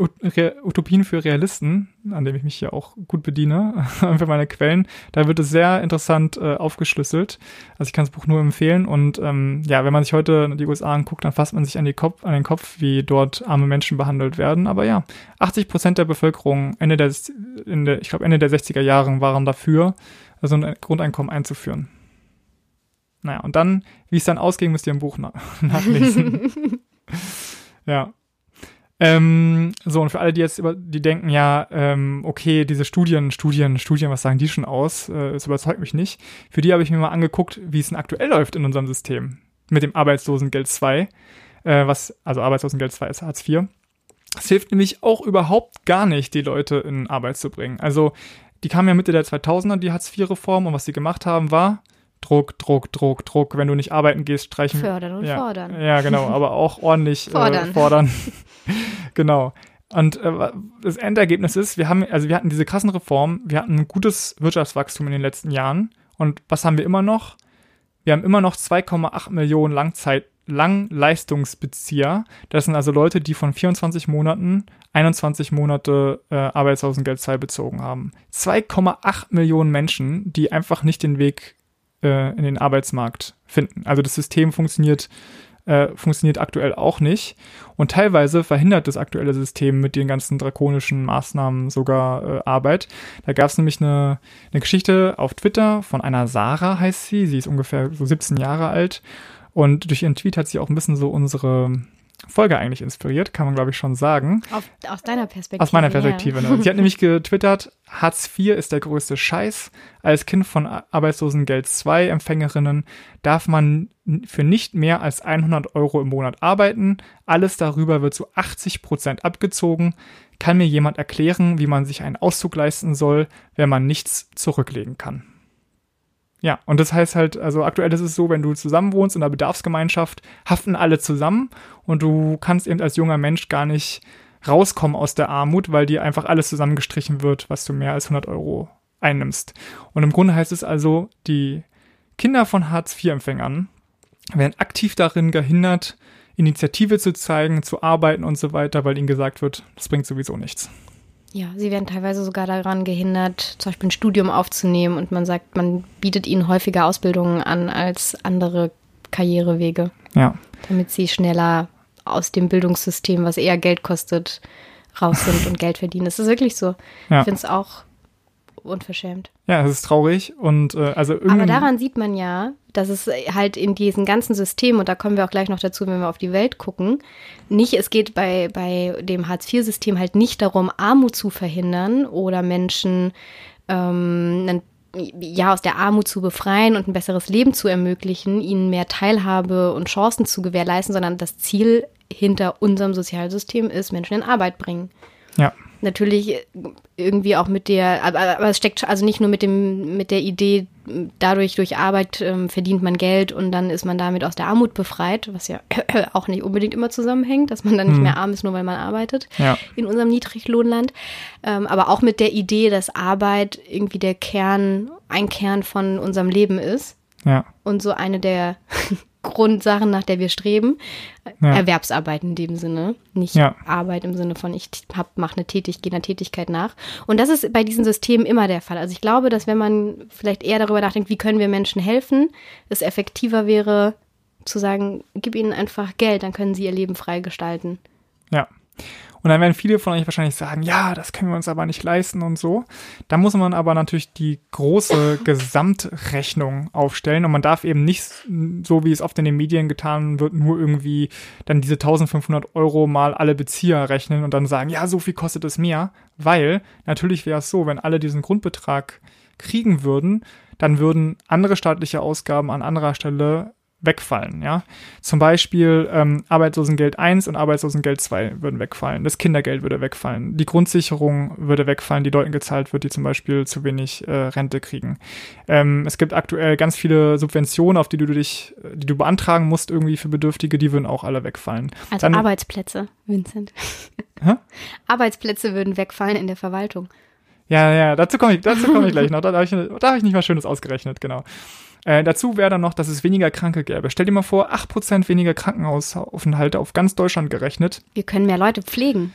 Utopien 0.63 1.03
für 1.03 1.23
Realisten, 1.23 1.89
an 2.12 2.25
dem 2.25 2.36
ich 2.36 2.43
mich 2.43 2.55
hier 2.55 2.73
auch 2.73 2.97
gut 3.07 3.21
bediene, 3.21 3.86
für 4.17 4.25
meine 4.25 4.47
Quellen, 4.47 4.88
da 5.12 5.27
wird 5.27 5.38
es 5.38 5.51
sehr 5.51 5.84
interessant 5.84 6.38
äh, 6.38 6.55
aufgeschlüsselt. 6.55 7.38
Also 7.77 7.89
ich 7.89 7.93
kann 7.93 8.03
das 8.03 8.10
Buch 8.10 8.25
nur 8.25 8.39
empfehlen 8.39 8.88
und 8.88 9.19
ähm, 9.19 9.62
ja, 9.67 9.86
wenn 9.86 9.93
man 9.93 10.03
sich 10.03 10.13
heute 10.13 10.49
die 10.55 10.65
USA 10.65 10.95
anguckt, 10.95 11.23
dann 11.23 11.34
fasst 11.34 11.53
man 11.53 11.63
sich 11.65 11.77
an, 11.77 11.86
die 11.86 11.93
Kopf, 11.93 12.25
an 12.25 12.34
den 12.34 12.41
Kopf, 12.41 12.77
wie 12.79 13.03
dort 13.03 13.47
arme 13.47 13.67
Menschen 13.67 13.95
behandelt 13.95 14.39
werden. 14.39 14.65
Aber 14.65 14.86
ja, 14.86 15.03
80 15.38 15.67
Prozent 15.67 15.97
der 15.99 16.05
Bevölkerung 16.05 16.75
Ende 16.79 16.97
der, 16.97 17.13
in 17.67 17.86
der 17.86 18.01
ich 18.01 18.10
glaube 18.10 18.25
Ende 18.25 18.39
der 18.39 18.49
60er 18.49 18.81
Jahren 18.81 19.21
waren 19.21 19.45
dafür, 19.45 19.93
also 20.41 20.55
ein 20.55 20.73
Grundeinkommen 20.81 21.29
einzuführen. 21.29 21.89
Naja, 23.21 23.41
und 23.41 23.55
dann, 23.55 23.86
wie 24.10 24.17
es 24.17 24.23
dann 24.23 24.39
ausging, 24.39 24.71
müsst 24.71 24.88
ihr 24.88 24.93
im 24.93 24.99
Buch 24.99 25.19
na 25.19 25.31
nachlesen. 25.62 26.79
ja. 27.86 28.12
Ähm, 29.03 29.73
so, 29.83 29.99
und 29.99 30.11
für 30.11 30.19
alle, 30.19 30.31
die 30.31 30.41
jetzt 30.41 30.59
über, 30.59 30.75
die 30.75 31.01
denken, 31.01 31.27
ja, 31.27 31.65
ähm, 31.71 32.21
okay, 32.23 32.65
diese 32.65 32.85
Studien, 32.85 33.31
Studien, 33.31 33.79
Studien, 33.79 34.11
was 34.11 34.21
sagen 34.21 34.37
die 34.37 34.47
schon 34.47 34.63
aus? 34.63 35.09
Äh, 35.09 35.31
es 35.31 35.47
überzeugt 35.47 35.79
mich 35.79 35.95
nicht. 35.95 36.21
Für 36.51 36.61
die 36.61 36.71
habe 36.71 36.83
ich 36.83 36.91
mir 36.91 36.97
mal 36.97 37.09
angeguckt, 37.09 37.59
wie 37.65 37.79
es 37.79 37.89
denn 37.89 37.97
aktuell 37.97 38.29
läuft 38.29 38.55
in 38.55 38.63
unserem 38.63 38.85
System. 38.85 39.39
Mit 39.71 39.81
dem 39.81 39.95
Arbeitslosengeld 39.95 40.67
2, 40.67 41.09
äh, 41.63 41.87
was, 41.87 42.15
also 42.23 42.43
Arbeitslosengeld 42.43 42.91
2 42.91 43.07
ist 43.07 43.23
Hartz 43.23 43.49
IV. 43.49 43.63
Es 44.37 44.49
hilft 44.49 44.69
nämlich 44.69 45.01
auch 45.01 45.21
überhaupt 45.21 45.83
gar 45.87 46.05
nicht, 46.05 46.35
die 46.35 46.43
Leute 46.43 46.75
in 46.75 47.07
Arbeit 47.07 47.37
zu 47.37 47.49
bringen. 47.49 47.79
Also, 47.79 48.13
die 48.63 48.69
kamen 48.69 48.87
ja 48.87 48.93
Mitte 48.93 49.11
der 49.11 49.25
2000er, 49.25 49.77
die 49.77 49.91
Hartz 49.91 50.15
IV-Reform, 50.15 50.67
und 50.67 50.73
was 50.73 50.85
sie 50.85 50.93
gemacht 50.93 51.25
haben, 51.25 51.49
war 51.49 51.81
Druck, 52.21 52.57
Druck, 52.60 52.91
Druck, 52.91 53.25
Druck. 53.25 53.57
Wenn 53.57 53.67
du 53.67 53.75
nicht 53.75 53.91
arbeiten 53.91 54.25
gehst, 54.25 54.45
streichen. 54.45 54.79
Fördern 54.79 55.15
und 55.15 55.25
ja, 55.25 55.38
fordern. 55.38 55.81
Ja, 55.81 56.01
genau, 56.01 56.27
aber 56.27 56.51
auch 56.51 56.81
ordentlich 56.81 57.29
Fordern. 57.31 57.69
Äh, 57.69 57.73
fordern. 57.73 58.12
genau. 59.13 59.53
Und 59.93 60.17
äh, 60.17 60.51
das 60.81 60.97
Endergebnis 60.97 61.55
ist, 61.55 61.77
wir 61.77 61.89
haben, 61.89 62.05
also 62.10 62.29
wir 62.29 62.36
hatten 62.36 62.49
diese 62.49 62.65
krassen 62.65 62.89
Reformen, 62.89 63.41
wir 63.45 63.60
hatten 63.60 63.77
ein 63.77 63.88
gutes 63.88 64.36
Wirtschaftswachstum 64.39 65.07
in 65.07 65.12
den 65.12 65.21
letzten 65.21 65.51
Jahren. 65.51 65.89
Und 66.17 66.41
was 66.47 66.63
haben 66.63 66.77
wir 66.77 66.86
immer 66.86 67.01
noch? 67.01 67.38
Wir 68.03 68.13
haben 68.13 68.23
immer 68.23 68.41
noch 68.41 68.55
2,8 68.55 69.31
Millionen 69.31 69.73
Langzeit, 69.73 70.25
Langleistungsbezieher. 70.47 72.25
Das 72.49 72.65
sind 72.65 72.75
also 72.75 72.91
Leute, 72.91 73.21
die 73.21 73.34
von 73.34 73.53
24 73.53 74.07
Monaten 74.07 74.65
21 74.93 75.51
Monate 75.51 76.21
äh, 76.29 76.36
Arbeitslosengeld 76.36 77.19
2 77.19 77.38
bezogen 77.38 77.81
haben. 77.81 78.12
2,8 78.34 79.27
Millionen 79.29 79.71
Menschen, 79.71 80.31
die 80.34 80.51
einfach 80.51 80.84
nicht 80.84 81.03
den 81.03 81.17
Weg 81.17 81.55
äh, 82.03 82.31
in 82.31 82.43
den 82.43 82.57
Arbeitsmarkt 82.57 83.35
finden. 83.45 83.83
Also 83.85 84.01
das 84.01 84.15
System 84.15 84.51
funktioniert 84.51 85.09
äh, 85.65 85.89
funktioniert 85.95 86.39
aktuell 86.39 86.73
auch 86.73 86.99
nicht. 86.99 87.35
Und 87.75 87.91
teilweise 87.91 88.43
verhindert 88.43 88.87
das 88.87 88.97
aktuelle 88.97 89.33
System 89.33 89.79
mit 89.79 89.95
den 89.95 90.07
ganzen 90.07 90.37
drakonischen 90.37 91.05
Maßnahmen 91.05 91.69
sogar 91.69 92.23
äh, 92.23 92.41
Arbeit. 92.45 92.87
Da 93.25 93.33
gab 93.33 93.45
es 93.45 93.57
nämlich 93.57 93.79
eine, 93.79 94.19
eine 94.51 94.61
Geschichte 94.61 95.15
auf 95.17 95.33
Twitter 95.33 95.83
von 95.83 96.01
einer 96.01 96.27
Sarah, 96.27 96.79
heißt 96.79 97.07
sie. 97.07 97.27
Sie 97.27 97.37
ist 97.37 97.47
ungefähr 97.47 97.91
so 97.93 98.05
17 98.05 98.37
Jahre 98.37 98.69
alt. 98.69 99.01
Und 99.53 99.89
durch 99.89 100.03
ihren 100.03 100.15
Tweet 100.15 100.37
hat 100.37 100.47
sie 100.47 100.59
auch 100.59 100.69
ein 100.69 100.75
bisschen 100.75 100.95
so 100.95 101.09
unsere 101.09 101.71
Folge 102.27 102.57
eigentlich 102.57 102.81
inspiriert, 102.81 103.34
kann 103.34 103.45
man 103.45 103.55
glaube 103.55 103.71
ich 103.71 103.77
schon 103.77 103.95
sagen. 103.95 104.41
Auf, 104.51 104.69
aus 104.88 105.01
deiner 105.01 105.25
Perspektive. 105.25 105.62
Aus 105.62 105.71
meiner 105.71 105.89
Perspektive. 105.89 106.41
Ne? 106.41 106.62
Sie 106.62 106.69
hat 106.69 106.75
nämlich 106.77 106.97
getwittert, 106.97 107.71
Hartz 107.88 108.29
IV 108.38 108.55
ist 108.55 108.71
der 108.71 108.79
größte 108.79 109.17
Scheiß. 109.17 109.71
Als 110.01 110.25
Kind 110.25 110.45
von 110.45 110.65
Arbeitslosengeld 110.65 111.67
II 111.86 112.10
Empfängerinnen 112.10 112.86
darf 113.21 113.47
man 113.47 113.89
für 114.25 114.43
nicht 114.43 114.73
mehr 114.73 115.01
als 115.01 115.21
100 115.21 115.75
Euro 115.75 116.01
im 116.01 116.10
Monat 116.10 116.41
arbeiten. 116.41 116.97
Alles 117.25 117.57
darüber 117.57 118.01
wird 118.01 118.13
zu 118.13 118.27
80 118.34 118.81
Prozent 118.81 119.25
abgezogen. 119.25 119.95
Kann 120.39 120.57
mir 120.57 120.67
jemand 120.67 120.97
erklären, 120.97 121.60
wie 121.60 121.67
man 121.67 121.86
sich 121.86 122.01
einen 122.01 122.15
Auszug 122.15 122.55
leisten 122.55 122.95
soll, 122.95 123.27
wenn 123.55 123.69
man 123.69 123.86
nichts 123.86 124.29
zurücklegen 124.36 124.97
kann? 124.97 125.30
Ja, 126.41 126.60
und 126.65 126.80
das 126.80 126.91
heißt 126.91 127.15
halt, 127.15 127.38
also 127.38 127.63
aktuell 127.63 127.93
ist 127.93 128.01
es 128.01 128.15
so, 128.15 128.30
wenn 128.30 128.41
du 128.41 128.54
zusammen 128.56 128.93
wohnst 128.93 129.15
in 129.15 129.21
einer 129.21 129.30
Bedarfsgemeinschaft, 129.30 130.23
haften 130.45 130.75
alle 130.75 130.97
zusammen 130.97 131.51
und 131.84 132.01
du 132.01 132.38
kannst 132.38 132.67
eben 132.67 132.82
als 132.82 132.95
junger 132.95 133.19
Mensch 133.19 133.47
gar 133.47 133.67
nicht 133.67 134.01
rauskommen 134.47 134.95
aus 134.95 135.13
der 135.13 135.30
Armut, 135.30 135.71
weil 135.71 135.86
dir 135.86 136.01
einfach 136.01 136.25
alles 136.25 136.49
zusammengestrichen 136.49 137.21
wird, 137.21 137.47
was 137.49 137.63
du 137.63 137.73
mehr 137.73 137.93
als 137.93 138.06
100 138.06 138.27
Euro 138.27 138.69
einnimmst. 138.99 139.54
Und 139.93 140.01
im 140.01 140.12
Grunde 140.12 140.34
heißt 140.34 140.51
es 140.51 140.63
also, 140.63 141.10
die 141.27 141.63
Kinder 142.17 142.47
von 142.47 142.71
Hartz-IV-Empfängern 142.71 143.69
werden 144.34 144.54
aktiv 144.58 144.95
darin 144.95 145.30
gehindert, 145.30 145.97
Initiative 146.36 146.97
zu 146.97 147.13
zeigen, 147.13 147.62
zu 147.62 147.84
arbeiten 147.84 148.23
und 148.23 148.38
so 148.38 148.51
weiter, 148.51 148.84
weil 148.84 148.97
ihnen 148.97 149.08
gesagt 149.08 149.43
wird, 149.43 149.63
das 149.75 149.89
bringt 149.89 150.08
sowieso 150.08 150.38
nichts. 150.38 150.71
Ja, 151.33 151.47
sie 151.55 151.71
werden 151.71 151.87
teilweise 151.87 152.25
sogar 152.25 152.45
daran 152.45 152.83
gehindert, 152.83 153.55
zum 153.57 153.71
Beispiel 153.71 153.87
ein 153.87 153.91
Studium 153.91 154.29
aufzunehmen 154.29 154.97
und 154.97 155.11
man 155.11 155.25
sagt, 155.25 155.55
man 155.55 155.83
bietet 156.01 156.27
ihnen 156.27 156.47
häufiger 156.47 156.85
Ausbildungen 156.85 157.41
an 157.41 157.69
als 157.69 158.17
andere 158.23 158.71
Karrierewege, 159.11 159.91
Ja. 160.13 160.35
damit 160.67 160.91
sie 160.91 161.07
schneller 161.07 161.67
aus 162.03 162.31
dem 162.31 162.49
Bildungssystem, 162.49 163.23
was 163.23 163.37
eher 163.37 163.57
Geld 163.57 163.81
kostet, 163.83 164.41
raus 165.01 165.23
sind 165.23 165.45
und 165.47 165.57
Geld 165.59 165.77
verdienen. 165.77 166.05
Das 166.05 166.19
ist 166.19 166.27
wirklich 166.27 166.55
so. 166.57 166.75
Ja. 167.09 167.19
Ich 167.19 167.23
finde 167.25 167.37
es 167.37 167.45
auch 167.45 167.83
unverschämt. 168.63 169.32
Ja, 169.47 169.63
es 169.65 169.71
ist 169.71 169.86
traurig 169.86 170.34
und 170.38 170.76
äh, 170.76 170.93
also 170.93 171.13
irgendwie. 171.13 171.32
Aber 171.32 171.45
daran 171.45 171.78
sieht 171.78 171.97
man 171.97 172.15
ja, 172.15 172.54
dass 172.74 172.89
es 172.89 173.08
halt 173.34 173.58
in 173.58 173.76
diesem 173.76 174.06
ganzen 174.06 174.34
System, 174.34 174.80
und 174.80 174.88
da 174.89 174.95
kommen 174.95 175.17
wir 175.17 175.26
auch 175.26 175.30
gleich 175.30 175.50
noch 175.50 175.60
dazu, 175.60 175.86
wenn 175.88 176.00
wir 176.00 176.10
auf 176.10 176.17
die 176.17 176.32
Welt 176.32 176.58
gucken, 176.58 177.00
nicht, 177.50 177.74
es 177.74 177.89
geht 177.89 178.13
bei, 178.13 178.50
bei 178.54 178.95
dem 179.02 179.28
Hartz-IV-System 179.28 180.00
halt 180.00 180.15
nicht 180.15 180.41
darum, 180.41 180.71
Armut 180.78 181.15
zu 181.15 181.30
verhindern 181.30 182.06
oder 182.06 182.41
Menschen 182.41 183.12
ähm, 183.67 184.45
einen 184.47 184.62
ja, 185.19 185.54
aus 185.54 185.62
der 185.62 185.78
Armut 185.78 186.08
zu 186.08 186.21
befreien 186.21 186.76
und 186.76 186.88
ein 186.88 186.93
besseres 186.93 187.30
Leben 187.30 187.54
zu 187.54 187.67
ermöglichen, 187.67 188.41
ihnen 188.41 188.69
mehr 188.69 188.88
Teilhabe 188.88 189.74
und 189.74 189.88
Chancen 189.88 190.26
zu 190.26 190.41
gewährleisten, 190.41 190.91
sondern 190.91 191.17
das 191.17 191.38
Ziel 191.38 191.88
hinter 192.12 192.62
unserem 192.62 192.93
Sozialsystem 192.93 193.69
ist, 193.69 193.93
Menschen 193.93 194.15
in 194.15 194.24
Arbeit 194.24 194.58
bringen. 194.58 194.91
Ja. 195.38 195.54
Natürlich 195.81 196.35
irgendwie 196.95 197.35
auch 197.35 197.47
mit 197.47 197.67
der, 197.67 198.03
aber, 198.03 198.19
aber 198.19 198.49
es 198.49 198.57
steckt 198.57 198.87
also 198.87 199.03
nicht 199.03 199.19
nur 199.19 199.29
mit 199.29 199.41
dem, 199.41 199.97
mit 199.97 200.11
der 200.11 200.21
Idee, 200.21 200.67
dadurch 201.19 201.55
durch 201.55 201.77
Arbeit 201.77 202.21
ähm, 202.21 202.49
verdient 202.49 202.83
man 202.83 202.97
Geld 202.97 203.31
und 203.31 203.51
dann 203.51 203.69
ist 203.69 203.85
man 203.85 203.97
damit 203.97 204.23
aus 204.23 204.35
der 204.35 204.47
Armut 204.47 204.73
befreit, 204.73 205.29
was 205.33 205.47
ja 205.47 205.59
auch 206.13 206.27
nicht 206.27 206.43
unbedingt 206.43 206.73
immer 206.73 206.89
zusammenhängt, 206.89 207.49
dass 207.51 207.63
man 207.63 207.77
dann 207.77 207.87
nicht 207.87 207.95
Hm. 207.97 208.03
mehr 208.03 208.17
arm 208.17 208.31
ist, 208.31 208.43
nur 208.43 208.53
weil 208.53 208.63
man 208.63 208.75
arbeitet 208.77 209.27
Ja. 209.37 209.57
in 209.75 209.85
unserem 209.85 210.09
Niedriglohnland. 210.09 210.93
Ähm, 211.43 211.65
aber 211.67 211.89
auch 211.89 212.01
mit 212.01 212.19
der 212.19 212.31
Idee, 212.33 212.69
dass 212.69 212.93
Arbeit 212.95 213.59
irgendwie 213.69 213.99
der 213.99 214.13
Kern, 214.15 214.91
ein 215.09 215.29
Kern 215.29 215.63
von 215.63 215.97
unserem 215.99 216.29
Leben 216.29 216.57
ist 216.59 216.95
Ja. 217.25 217.45
und 217.63 217.81
so 217.81 217.91
eine 217.91 218.19
der 218.19 218.57
Grundsachen, 219.23 219.91
nach 219.91 220.03
der 220.03 220.19
wir 220.19 220.29
streben. 220.29 220.77
Ja. 221.41 221.55
Erwerbsarbeit 221.55 222.23
in 222.23 222.34
dem 222.34 222.55
Sinne, 222.55 222.95
nicht 223.13 223.36
Ja. 223.36 223.55
Arbeit 223.65 224.03
im 224.03 224.15
Sinne 224.15 224.36
von 224.36 224.53
ich 224.53 224.69
hab, 224.95 225.12
mach 225.17 225.38
eine 225.38 225.45
Tätigkeit, 225.45 225.84
gehe 225.84 225.91
einer 225.91 226.01
Tätigkeit 226.01 226.49
nach. 226.49 226.75
Und 227.05 227.19
das 227.19 227.29
ist 227.29 227.53
bei 227.53 227.63
diesen 227.63 227.84
Systemen 227.84 228.25
immer 228.25 228.47
der 228.47 228.62
Fall. 228.62 228.77
Also 228.77 228.91
ich 228.91 229.01
glaube, 229.01 229.29
dass 229.29 229.45
wenn 229.45 229.57
man 229.57 230.05
vielleicht 230.10 230.43
eher 230.43 230.60
darüber 230.60 230.81
nachdenkt, 230.81 231.10
wie 231.10 231.17
können 231.17 231.39
wir 231.39 231.47
Menschen 231.47 231.81
helfen, 231.81 232.31
es 232.69 232.81
effektiver 232.81 233.45
wäre 233.45 233.93
zu 234.45 234.57
sagen, 234.57 235.03
gib 235.13 235.36
ihnen 235.36 235.53
einfach 235.53 235.95
Geld, 235.97 236.23
dann 236.23 236.34
können 236.34 236.55
sie 236.55 236.65
ihr 236.65 236.71
Leben 236.71 236.95
frei 236.95 237.19
gestalten. 237.19 237.77
Ja. 238.31 238.47
Und 239.23 239.29
dann 239.29 239.41
werden 239.41 239.53
viele 239.53 239.79
von 239.79 239.93
euch 239.93 240.07
wahrscheinlich 240.07 240.36
sagen, 240.36 240.63
ja, 240.63 240.93
das 240.93 241.12
können 241.12 241.31
wir 241.31 241.36
uns 241.36 241.47
aber 241.47 241.65
nicht 241.65 241.84
leisten 241.84 242.21
und 242.21 242.39
so. 242.39 242.65
Da 243.07 243.17
muss 243.17 243.34
man 243.34 243.53
aber 243.53 243.73
natürlich 243.73 244.13
die 244.13 244.39
große 244.51 245.19
Gesamtrechnung 245.23 246.69
aufstellen 246.73 247.25
und 247.25 247.31
man 247.31 247.41
darf 247.41 247.63
eben 247.63 247.84
nicht, 247.84 248.03
so 248.63 248.84
wie 248.84 248.91
es 248.91 249.01
oft 249.01 249.17
in 249.19 249.25
den 249.25 249.38
Medien 249.38 249.69
getan 249.69 250.19
wird, 250.19 250.34
nur 250.34 250.60
irgendwie 250.60 251.10
dann 251.45 251.62
diese 251.62 251.75
1500 251.75 252.55
Euro 252.55 252.88
mal 252.88 253.13
alle 253.13 253.36
Bezieher 253.36 253.89
rechnen 253.89 254.23
und 254.23 254.34
dann 254.34 254.47
sagen, 254.47 254.69
ja, 254.69 254.88
so 254.88 254.99
viel 254.99 255.13
kostet 255.13 255.45
es 255.45 255.57
mehr, 255.57 255.93
weil 256.17 256.62
natürlich 256.86 257.25
wäre 257.25 257.39
es 257.39 257.49
so, 257.49 257.65
wenn 257.67 257.79
alle 257.79 257.99
diesen 257.99 258.21
Grundbetrag 258.21 259.01
kriegen 259.38 259.84
würden, 259.84 260.23
dann 260.57 260.77
würden 260.77 261.17
andere 261.27 261.55
staatliche 261.55 262.01
Ausgaben 262.01 262.51
an 262.51 262.62
anderer 262.62 262.93
Stelle 262.93 263.53
wegfallen, 263.81 264.41
ja. 264.41 264.63
Zum 265.01 265.19
Beispiel 265.19 265.89
ähm, 265.91 266.23
Arbeitslosengeld 266.29 266.99
1 266.99 267.27
und 267.27 267.35
Arbeitslosengeld 267.35 267.99
2 267.99 268.41
würden 268.41 268.59
wegfallen. 268.59 269.03
Das 269.03 269.17
Kindergeld 269.17 269.63
würde 269.63 269.81
wegfallen. 269.81 270.37
Die 270.37 270.45
Grundsicherung 270.45 271.33
würde 271.37 271.65
wegfallen, 271.65 272.03
die 272.03 272.11
Leuten 272.11 272.31
gezahlt 272.31 272.73
wird, 272.73 272.83
die 272.83 272.89
zum 272.89 273.03
Beispiel 273.03 273.47
zu 273.47 273.63
wenig 273.63 274.07
äh, 274.07 274.11
Rente 274.11 274.59
kriegen. 274.59 274.99
Ähm, 275.47 275.85
es 275.87 275.97
gibt 275.97 276.13
aktuell 276.13 276.57
ganz 276.57 276.75
viele 276.75 277.17
Subventionen, 277.17 277.77
auf 277.77 277.89
die 277.89 277.97
du 277.97 278.05
dich, 278.05 278.53
die 278.73 278.85
du 278.85 278.95
beantragen 278.95 279.45
musst 279.45 279.71
irgendwie 279.71 279.97
für 279.97 280.09
Bedürftige, 280.09 280.57
die 280.57 280.71
würden 280.71 280.85
auch 280.85 281.03
alle 281.03 281.23
wegfallen. 281.23 281.71
Also 281.89 282.05
Dann, 282.05 282.15
Arbeitsplätze, 282.15 282.87
Vincent. 283.07 283.51
Hä? 284.21 284.35
Arbeitsplätze 284.87 285.53
würden 285.53 285.77
wegfallen 285.77 286.15
in 286.15 286.27
der 286.27 286.35
Verwaltung. 286.35 286.87
Ja, 287.47 287.73
ja, 287.73 287.95
dazu 287.97 288.17
komme 288.17 288.35
ich, 288.35 288.41
dazu 288.41 288.71
komme 288.71 288.87
ich 288.87 288.93
gleich 288.93 289.09
noch. 289.09 289.19
Da 289.19 289.33
habe 289.33 289.43
ich, 289.43 289.49
da 289.49 289.89
hab 289.89 289.97
ich 289.97 290.03
nicht 290.03 290.13
mal 290.13 290.21
Schönes 290.21 290.45
ausgerechnet, 290.45 291.01
genau. 291.01 291.25
Äh, 291.85 292.03
dazu 292.03 292.37
wäre 292.37 292.49
dann 292.49 292.61
noch, 292.61 292.73
dass 292.73 292.87
es 292.87 293.03
weniger 293.03 293.31
Kranke 293.31 293.63
gäbe. 293.63 293.89
Stell 293.89 294.05
dir 294.05 294.11
mal 294.11 294.21
vor, 294.21 294.53
8% 294.53 295.07
weniger 295.09 295.33
Krankenhausaufenthalte 295.33 296.59
auf 296.59 296.73
ganz 296.73 296.95
Deutschland 296.95 297.29
gerechnet. 297.29 297.81
Wir 297.93 298.03
können 298.03 298.25
mehr 298.25 298.37
Leute 298.37 298.61
pflegen. 298.61 299.13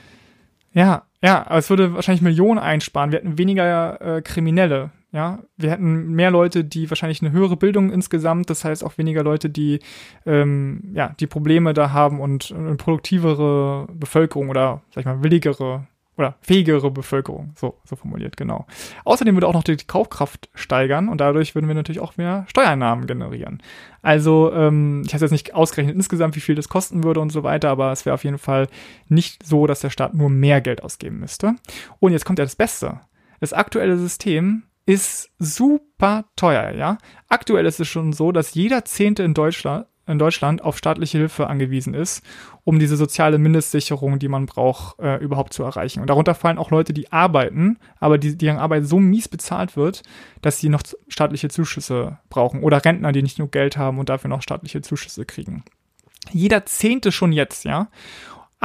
Ja, 0.72 1.04
ja, 1.22 1.46
aber 1.46 1.58
es 1.58 1.70
würde 1.70 1.94
wahrscheinlich 1.94 2.22
Millionen 2.22 2.58
einsparen. 2.58 3.10
Wir 3.10 3.20
hätten 3.20 3.38
weniger 3.38 4.00
äh, 4.00 4.22
Kriminelle. 4.22 4.90
Ja, 5.12 5.38
wir 5.56 5.70
hätten 5.70 6.12
mehr 6.12 6.30
Leute, 6.30 6.64
die 6.64 6.90
wahrscheinlich 6.90 7.22
eine 7.22 7.32
höhere 7.32 7.56
Bildung 7.56 7.90
insgesamt, 7.90 8.50
das 8.50 8.64
heißt 8.64 8.84
auch 8.84 8.98
weniger 8.98 9.22
Leute, 9.22 9.48
die 9.48 9.78
ähm, 10.26 10.90
ja 10.92 11.14
die 11.18 11.26
Probleme 11.26 11.72
da 11.72 11.92
haben 11.92 12.20
und 12.20 12.52
eine 12.54 12.74
produktivere 12.74 13.86
Bevölkerung 13.94 14.50
oder 14.50 14.82
sag 14.90 15.00
ich 15.00 15.06
mal 15.06 15.22
willigere 15.22 15.86
oder 16.16 16.36
fähigere 16.40 16.90
Bevölkerung, 16.90 17.52
so, 17.56 17.78
so 17.84 17.96
formuliert, 17.96 18.36
genau. 18.36 18.66
Außerdem 19.04 19.34
würde 19.34 19.46
auch 19.46 19.52
noch 19.52 19.64
die 19.64 19.76
Kaufkraft 19.76 20.48
steigern 20.54 21.08
und 21.08 21.20
dadurch 21.20 21.54
würden 21.54 21.68
wir 21.68 21.74
natürlich 21.74 22.00
auch 22.00 22.16
mehr 22.16 22.46
Steuereinnahmen 22.48 23.06
generieren. 23.06 23.62
Also, 24.02 24.52
ähm, 24.52 25.02
ich 25.06 25.12
habe 25.14 25.24
jetzt 25.24 25.32
nicht 25.32 25.54
ausgerechnet 25.54 25.96
insgesamt, 25.96 26.36
wie 26.36 26.40
viel 26.40 26.54
das 26.54 26.68
kosten 26.68 27.04
würde 27.04 27.20
und 27.20 27.30
so 27.30 27.42
weiter, 27.42 27.70
aber 27.70 27.92
es 27.92 28.06
wäre 28.06 28.14
auf 28.14 28.24
jeden 28.24 28.38
Fall 28.38 28.68
nicht 29.08 29.44
so, 29.44 29.66
dass 29.66 29.80
der 29.80 29.90
Staat 29.90 30.14
nur 30.14 30.30
mehr 30.30 30.60
Geld 30.60 30.82
ausgeben 30.82 31.18
müsste. 31.18 31.54
Und 31.98 32.12
jetzt 32.12 32.24
kommt 32.24 32.38
ja 32.38 32.44
das 32.44 32.56
Beste. 32.56 33.00
Das 33.40 33.52
aktuelle 33.52 33.98
System 33.98 34.62
ist 34.86 35.30
super 35.38 36.24
teuer, 36.36 36.70
ja. 36.70 36.98
Aktuell 37.28 37.66
ist 37.66 37.80
es 37.80 37.88
schon 37.88 38.12
so, 38.12 38.32
dass 38.32 38.54
jeder 38.54 38.84
Zehnte 38.84 39.22
in 39.24 39.34
Deutschland 39.34 39.86
in 40.06 40.18
Deutschland 40.18 40.62
auf 40.62 40.78
staatliche 40.78 41.18
Hilfe 41.18 41.48
angewiesen 41.48 41.94
ist, 41.94 42.24
um 42.64 42.78
diese 42.78 42.96
soziale 42.96 43.38
Mindestsicherung, 43.38 44.18
die 44.18 44.28
man 44.28 44.46
braucht, 44.46 44.98
äh, 44.98 45.16
überhaupt 45.16 45.52
zu 45.52 45.62
erreichen. 45.62 46.00
Und 46.00 46.08
darunter 46.08 46.34
fallen 46.34 46.58
auch 46.58 46.70
Leute, 46.70 46.92
die 46.92 47.12
arbeiten, 47.12 47.78
aber 47.98 48.18
die, 48.18 48.36
deren 48.36 48.58
Arbeit 48.58 48.86
so 48.86 48.98
mies 48.98 49.28
bezahlt 49.28 49.76
wird, 49.76 50.02
dass 50.42 50.60
sie 50.60 50.68
noch 50.68 50.82
staatliche 51.08 51.48
Zuschüsse 51.48 52.18
brauchen. 52.30 52.62
Oder 52.62 52.84
Rentner, 52.84 53.12
die 53.12 53.22
nicht 53.22 53.38
nur 53.38 53.50
Geld 53.50 53.76
haben 53.76 53.98
und 53.98 54.08
dafür 54.08 54.28
noch 54.28 54.42
staatliche 54.42 54.82
Zuschüsse 54.82 55.24
kriegen. 55.24 55.64
Jeder 56.30 56.66
Zehnte 56.66 57.12
schon 57.12 57.32
jetzt, 57.32 57.64
ja. 57.64 57.88